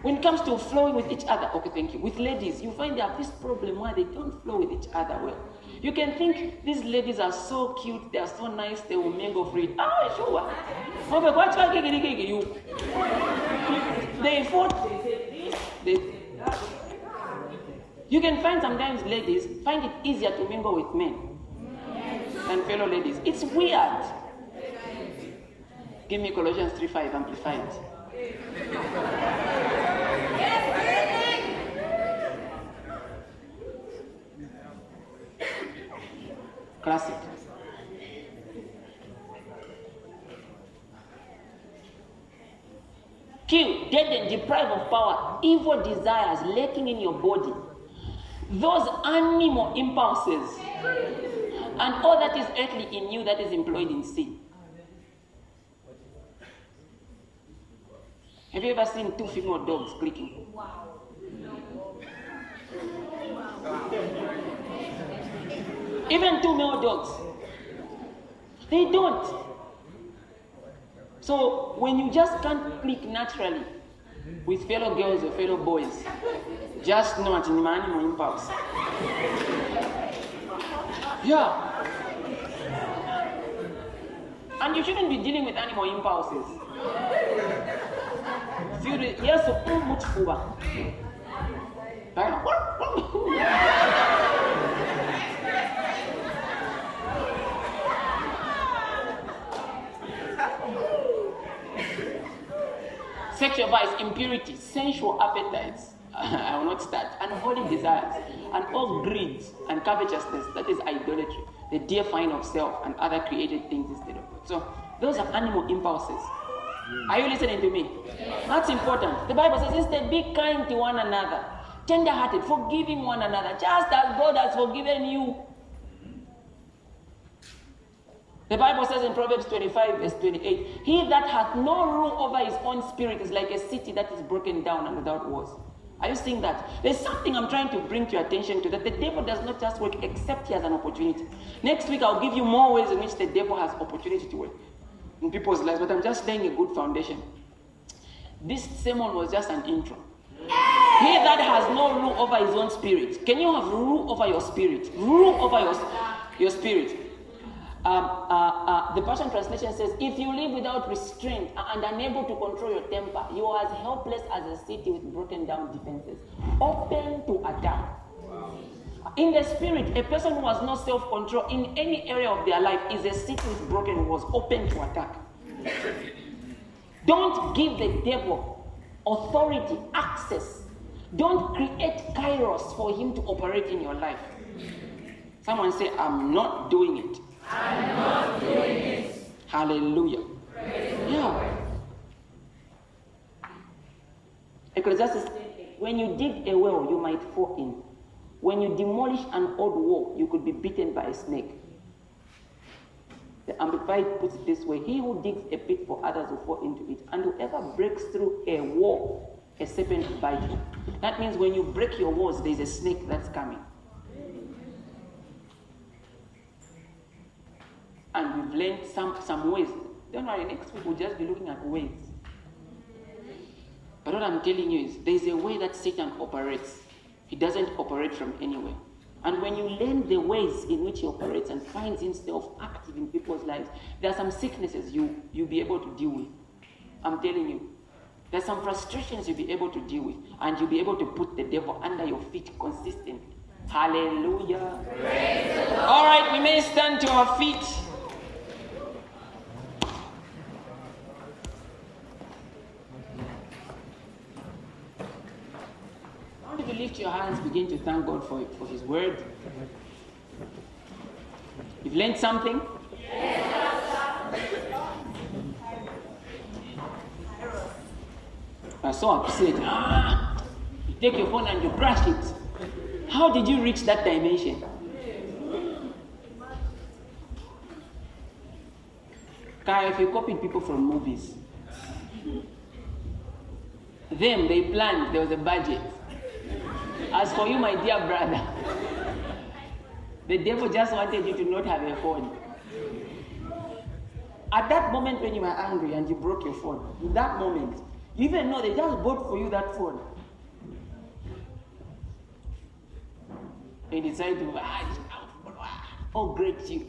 When 0.00 0.16
it 0.16 0.22
comes 0.22 0.40
to 0.42 0.56
flowing 0.56 0.94
with 0.94 1.10
each 1.10 1.24
other, 1.28 1.50
okay, 1.54 1.70
thank 1.70 1.92
you. 1.92 1.98
With 1.98 2.18
ladies, 2.18 2.62
you 2.62 2.70
find 2.72 2.96
they 2.96 3.00
have 3.00 3.18
this 3.18 3.30
problem 3.30 3.80
where 3.80 3.94
they 3.94 4.04
don't 4.04 4.42
flow 4.42 4.58
with 4.58 4.72
each 4.72 4.88
other 4.94 5.18
well. 5.22 5.36
You 5.80 5.92
can 5.92 6.14
think 6.18 6.64
these 6.64 6.82
ladies 6.82 7.20
are 7.20 7.32
so 7.32 7.74
cute, 7.74 8.12
they 8.12 8.18
are 8.18 8.26
so 8.26 8.48
nice, 8.48 8.80
they 8.82 8.96
will 8.96 9.12
mingle 9.12 9.44
free. 9.50 9.74
Ah, 9.78 10.12
sure. 10.16 10.50
They 14.22 14.44
fought. 14.44 14.74
They, 15.84 15.96
you 18.08 18.20
can 18.20 18.42
find 18.42 18.60
sometimes 18.60 19.02
ladies 19.04 19.46
find 19.64 19.84
it 19.84 19.92
easier 20.02 20.30
to 20.30 20.48
mingle 20.48 20.74
with 20.74 20.94
men 20.94 21.14
than 22.48 22.64
fellow 22.64 22.88
ladies. 22.88 23.20
It's 23.24 23.44
weird. 23.44 24.02
Give 26.08 26.20
me 26.20 26.30
Colossians 26.30 26.72
3:5 26.72 27.14
amplified. 27.14 27.70
Classic. 36.88 37.14
Q, 43.46 43.84
hidden, 43.90 44.28
deprived 44.30 44.70
of 44.70 44.88
power, 44.88 45.38
evil 45.42 45.82
desires 45.82 46.40
lurking 46.46 46.88
in 46.88 46.98
your 46.98 47.12
body, 47.12 47.52
those 48.48 48.88
animal 49.04 49.74
impulses, 49.76 50.58
and 51.78 51.94
all 52.02 52.18
that 52.20 52.34
is 52.38 52.46
earthly 52.58 52.96
in 52.96 53.12
you 53.12 53.22
that 53.22 53.38
is 53.38 53.52
employed 53.52 53.90
in 53.90 54.02
sin. 54.02 54.38
Have 58.54 58.64
you 58.64 58.72
ever 58.72 58.90
seen 58.90 59.12
two 59.18 59.26
female 59.26 59.62
dogs 59.66 59.92
clicking? 59.98 60.46
Even 66.10 66.40
two 66.42 66.56
male 66.56 66.80
dogs. 66.80 67.10
They 68.70 68.90
don't. 68.90 69.26
So 71.20 71.74
when 71.78 71.98
you 71.98 72.10
just 72.10 72.42
can't 72.42 72.80
click 72.82 73.04
naturally 73.04 73.62
with 74.46 74.66
fellow 74.66 74.94
girls 74.94 75.22
or 75.24 75.30
fellow 75.32 75.56
boys, 75.56 76.04
just 76.82 77.18
know 77.18 77.36
it's 77.36 77.48
an 77.48 77.66
animal 77.66 78.00
impulse. 78.00 78.48
Yeah. 81.24 81.84
And 84.60 84.76
you 84.76 84.82
shouldn't 84.84 85.08
be 85.10 85.18
dealing 85.18 85.44
with 85.44 85.56
animal 85.56 85.84
impulses. 85.96 86.46
Yes, 89.22 89.44
so 89.46 89.62
oh, 89.66 89.80
much 89.80 90.04
Sexual 103.38 103.68
vice, 103.68 104.00
impurity, 104.00 104.56
sensual 104.56 105.22
appetites. 105.22 105.94
I 106.12 106.58
will 106.58 106.64
not 106.64 106.82
start. 106.82 107.06
Unholy 107.20 107.68
desires, 107.70 108.12
and 108.52 108.64
all 108.74 109.04
greed 109.04 109.44
and 109.68 109.84
covetousness, 109.84 110.44
that 110.56 110.68
is 110.68 110.80
idolatry, 110.80 111.44
the 111.70 111.78
deifying 111.78 112.32
of 112.32 112.44
self 112.44 112.84
and 112.84 112.96
other 112.96 113.20
created 113.28 113.70
things 113.70 113.96
instead 113.96 114.16
of 114.16 114.28
God. 114.30 114.48
So, 114.48 114.74
those 115.00 115.18
are 115.18 115.26
animal 115.36 115.68
impulses. 115.68 116.20
Hmm. 116.20 117.10
Are 117.12 117.20
you 117.20 117.28
listening 117.28 117.60
to 117.60 117.70
me? 117.70 117.88
That's 118.48 118.70
important. 118.70 119.28
The 119.28 119.34
Bible 119.34 119.60
says, 119.60 119.72
instead, 119.72 120.10
be 120.10 120.34
kind 120.34 120.68
to 120.68 120.74
one 120.74 120.98
another, 120.98 121.44
tender 121.86 122.10
hearted, 122.10 122.42
forgiving 122.42 123.02
one 123.02 123.22
another, 123.22 123.56
just 123.60 123.92
as 123.92 124.18
God 124.18 124.36
has 124.36 124.56
forgiven 124.56 125.04
you. 125.04 125.36
The 128.48 128.56
Bible 128.56 128.86
says 128.86 129.04
in 129.04 129.12
Proverbs 129.12 129.44
25, 129.46 129.98
verse 129.98 130.14
28, 130.14 130.80
He 130.84 131.08
that 131.08 131.28
hath 131.28 131.54
no 131.54 131.92
rule 131.92 132.12
over 132.12 132.38
his 132.38 132.54
own 132.64 132.86
spirit 132.88 133.20
is 133.20 133.30
like 133.30 133.50
a 133.50 133.58
city 133.58 133.92
that 133.92 134.10
is 134.10 134.22
broken 134.22 134.62
down 134.62 134.86
and 134.86 134.96
without 134.96 135.28
walls. 135.28 135.60
Are 136.00 136.08
you 136.08 136.14
seeing 136.14 136.40
that? 136.42 136.66
There's 136.82 136.98
something 136.98 137.36
I'm 137.36 137.48
trying 137.48 137.68
to 137.70 137.80
bring 137.80 138.06
to 138.06 138.12
your 138.12 138.24
attention 138.24 138.62
to 138.62 138.70
that 138.70 138.84
the 138.84 138.90
devil 138.90 139.22
does 139.22 139.44
not 139.44 139.60
just 139.60 139.80
work 139.80 140.02
except 140.02 140.46
he 140.46 140.54
has 140.54 140.64
an 140.64 140.72
opportunity. 140.72 141.24
Next 141.62 141.88
week, 141.88 142.02
I'll 142.02 142.20
give 142.20 142.34
you 142.34 142.44
more 142.44 142.72
ways 142.72 142.90
in 142.90 143.00
which 143.00 143.16
the 143.16 143.26
devil 143.26 143.56
has 143.56 143.70
opportunity 143.72 144.26
to 144.28 144.36
work 144.36 144.52
in 145.20 145.30
people's 145.30 145.60
lives, 145.60 145.80
but 145.80 145.90
I'm 145.90 146.02
just 146.02 146.26
laying 146.26 146.46
a 146.46 146.54
good 146.54 146.74
foundation. 146.74 147.20
This 148.40 148.64
sermon 148.82 149.14
was 149.14 149.32
just 149.32 149.50
an 149.50 149.64
intro. 149.64 149.96
He 150.38 151.14
that 151.14 151.40
has 151.40 151.68
no 151.74 152.00
rule 152.00 152.14
over 152.18 152.36
his 152.46 152.54
own 152.54 152.70
spirit. 152.70 153.26
Can 153.26 153.40
you 153.40 153.52
have 153.54 153.64
rule 153.64 154.10
over 154.10 154.26
your 154.26 154.40
spirit? 154.40 154.90
Rule 154.94 155.34
over 155.42 155.60
your, 155.60 155.74
your 156.38 156.50
spirit. 156.50 157.07
Um, 157.88 158.04
uh, 158.04 158.66
uh, 158.68 158.94
the 158.94 159.00
Passion 159.00 159.30
Translation 159.30 159.72
says, 159.72 159.92
If 159.98 160.18
you 160.18 160.36
live 160.36 160.50
without 160.50 160.90
restraint 160.90 161.48
and 161.56 161.82
unable 161.82 162.22
to 162.24 162.36
control 162.36 162.70
your 162.70 162.82
temper, 162.90 163.24
you 163.34 163.46
are 163.46 163.64
as 163.64 163.72
helpless 163.78 164.20
as 164.30 164.44
a 164.44 164.62
city 164.66 164.90
with 164.90 165.10
broken 165.10 165.46
down 165.46 165.72
defenses, 165.72 166.18
open 166.60 167.24
to 167.24 167.40
attack. 167.48 167.98
In 169.16 169.32
the 169.32 169.42
spirit, 169.42 169.96
a 169.96 170.02
person 170.02 170.34
who 170.34 170.46
has 170.46 170.60
no 170.60 170.76
self 170.76 171.08
control 171.08 171.46
in 171.48 171.78
any 171.78 172.06
area 172.10 172.28
of 172.28 172.44
their 172.44 172.60
life 172.60 172.80
is 172.90 173.06
a 173.06 173.18
city 173.18 173.48
with 173.48 173.70
broken 173.70 174.06
walls, 174.06 174.26
open 174.34 174.68
to 174.68 174.82
attack. 174.82 175.16
Don't 177.06 177.56
give 177.56 177.78
the 177.78 178.02
devil 178.04 178.70
authority, 179.06 179.78
access. 179.94 180.60
Don't 181.16 181.54
create 181.54 182.00
kairos 182.14 182.76
for 182.76 182.94
him 182.94 183.14
to 183.14 183.22
operate 183.22 183.64
in 183.68 183.80
your 183.80 183.94
life. 183.94 184.20
Someone 185.40 185.72
say, 185.72 185.88
I'm 185.98 186.34
not 186.34 186.70
doing 186.70 186.98
it. 186.98 187.18
Not 187.50 188.40
doing 188.40 188.76
it. 188.76 189.14
Hallelujah. 189.46 190.24
Yeah. 191.08 191.56
Ecclesiastes, 194.76 195.30
when 195.78 195.98
you 195.98 196.16
dig 196.16 196.46
a 196.48 196.56
well, 196.56 196.86
you 196.88 196.98
might 196.98 197.22
fall 197.34 197.56
in. 197.58 197.82
When 198.40 198.62
you 198.62 198.76
demolish 198.76 199.20
an 199.32 199.54
old 199.58 199.74
wall, 199.74 200.14
you 200.16 200.26
could 200.28 200.44
be 200.44 200.52
bitten 200.52 200.94
by 200.94 201.04
a 201.04 201.14
snake. 201.14 201.50
The 203.46 203.60
Amplified 203.62 204.20
puts 204.20 204.34
it 204.34 204.44
this 204.46 204.64
way 204.64 204.78
He 204.84 204.98
who 204.98 205.22
digs 205.22 205.42
a 205.50 205.56
pit 205.56 205.86
for 205.86 206.04
others 206.04 206.28
will 206.30 206.44
fall 206.44 206.62
into 206.62 206.92
it, 206.92 207.00
and 207.12 207.24
whoever 207.24 207.60
breaks 207.76 208.04
through 208.12 208.44
a 208.46 208.60
wall, 208.60 209.42
a 209.58 209.66
serpent 209.66 210.08
will 210.08 210.18
bite 210.18 210.40
him. 210.40 210.60
That 211.00 211.18
means 211.18 211.36
when 211.36 211.54
you 211.54 211.62
break 211.62 211.98
your 211.98 212.12
walls, 212.12 212.42
there's 212.42 212.60
a 212.60 212.66
snake 212.66 213.08
that's 213.08 213.28
coming. 213.30 213.58
And 218.14 218.50
we've 218.50 218.54
learned 218.54 218.86
some, 218.86 219.18
some 219.24 219.50
ways. 219.50 219.68
Don't 220.12 220.26
worry, 220.26 220.44
next 220.44 220.72
week 220.74 220.84
we'll 220.84 220.96
just 220.96 221.18
be 221.18 221.26
looking 221.26 221.48
at 221.48 221.64
ways. 221.66 221.90
But 224.04 224.14
what 224.14 224.22
I'm 224.22 224.40
telling 224.40 224.70
you 224.70 224.86
is 224.86 224.96
there's 225.04 225.26
a 225.26 225.36
way 225.36 225.58
that 225.58 225.76
Satan 225.76 226.12
operates. 226.18 226.78
He 227.26 227.36
doesn't 227.36 227.68
operate 227.78 228.14
from 228.14 228.32
anywhere. 228.40 228.74
And 229.24 229.42
when 229.42 229.56
you 229.56 229.68
learn 229.68 230.08
the 230.08 230.16
ways 230.16 230.64
in 230.64 230.84
which 230.84 231.00
he 231.00 231.06
operates 231.06 231.50
and 231.50 231.62
finds 231.62 232.00
himself 232.00 232.52
active 232.62 232.96
in 232.96 233.08
people's 233.08 233.42
lives, 233.44 233.68
there 234.00 234.10
are 234.10 234.16
some 234.16 234.30
sicknesses 234.30 234.92
you, 234.92 235.22
you'll 235.32 235.48
be 235.48 235.60
able 235.60 235.80
to 235.80 235.94
deal 235.96 236.10
with. 236.10 236.28
I'm 237.04 237.20
telling 237.20 237.48
you. 237.50 237.74
There's 238.30 238.44
some 238.44 238.62
frustrations 238.62 239.26
you'll 239.26 239.38
be 239.38 239.50
able 239.50 239.70
to 239.70 239.80
deal 239.88 240.02
with, 240.02 240.16
and 240.40 240.58
you'll 240.58 240.68
be 240.68 240.80
able 240.80 240.96
to 240.96 241.06
put 241.06 241.34
the 241.36 241.44
devil 241.44 241.80
under 241.82 242.04
your 242.04 242.20
feet 242.30 242.50
consistently. 242.58 243.36
Hallelujah. 243.68 244.84
All 245.80 246.04
right, 246.04 246.30
we 246.32 246.38
may 246.38 246.60
stand 246.60 247.00
to 247.00 247.10
our 247.10 247.38
feet. 247.38 247.62
You 256.68 256.74
lift 256.74 256.98
your 256.98 257.10
hands, 257.10 257.40
begin 257.40 257.66
to 257.68 257.78
thank 257.78 258.06
God 258.06 258.26
for, 258.28 258.44
for 258.58 258.66
His 258.66 258.82
word. 258.82 259.22
You've 261.82 261.96
learned 261.96 262.16
something? 262.16 262.60
I'm 268.82 268.92
so 268.92 269.10
upset. 269.10 269.54
Ah, 269.60 270.42
you 270.88 270.94
take 271.00 271.18
your 271.18 271.26
phone 271.28 271.46
and 271.46 271.62
you 271.62 271.70
crash 271.70 272.06
it. 272.06 272.34
How 273.08 273.32
did 273.32 273.48
you 273.48 273.62
reach 273.62 273.82
that 273.82 274.04
dimension? 274.04 274.62
Kaya, 279.64 279.90
if 279.90 280.00
you 280.00 280.08
copied 280.10 280.40
people 280.40 280.60
from 280.60 280.84
movies, 280.84 281.34
them, 284.10 284.48
they 284.48 284.62
planned, 284.62 285.14
there 285.14 285.20
was 285.20 285.30
a 285.30 285.36
budget. 285.36 285.80
As 287.12 287.32
for 287.32 287.46
you, 287.46 287.58
my 287.58 287.74
dear 287.74 287.98
brother, 288.06 288.40
the 290.28 290.38
devil 290.38 290.68
just 290.68 290.92
wanted 290.92 291.26
you 291.26 291.32
to 291.34 291.44
not 291.50 291.64
have 291.66 291.82
a 291.82 291.96
phone. 292.02 292.36
At 294.52 294.68
that 294.68 294.92
moment 294.92 295.20
when 295.20 295.34
you 295.34 295.40
were 295.42 295.46
angry 295.48 295.94
and 295.94 296.08
you 296.08 296.14
broke 296.14 296.44
your 296.44 296.54
phone, 296.54 296.96
in 297.02 297.12
that 297.14 297.38
moment, 297.38 297.80
you 298.16 298.28
even 298.28 298.50
know 298.50 298.60
they 298.62 298.74
just 298.74 299.02
bought 299.02 299.28
for 299.28 299.38
you 299.38 299.48
that 299.50 299.74
phone. 299.76 300.00
They 303.90 304.00
decide 304.00 304.38
to, 304.38 304.52
ah, 304.56 305.96
oh, 306.14 306.34
great 306.34 306.68
you. 306.68 306.86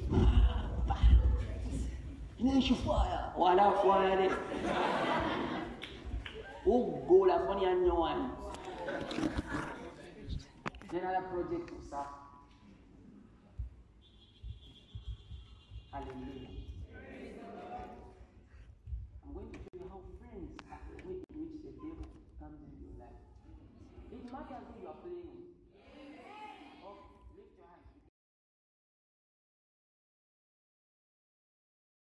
Inaishi 2.41 2.75
fire, 2.85 3.31
wala 3.37 3.71
fire. 3.83 4.37
Oh, 6.67 7.03
go 7.07 7.15
la 7.25 7.37
phone 7.39 7.61
ya 7.61 7.73
nyowani. 7.73 8.29
Général 10.91 11.23
projet 11.31 11.59
pour 11.65 11.81
ça. 11.89 12.05
Alléluia. 15.93 16.48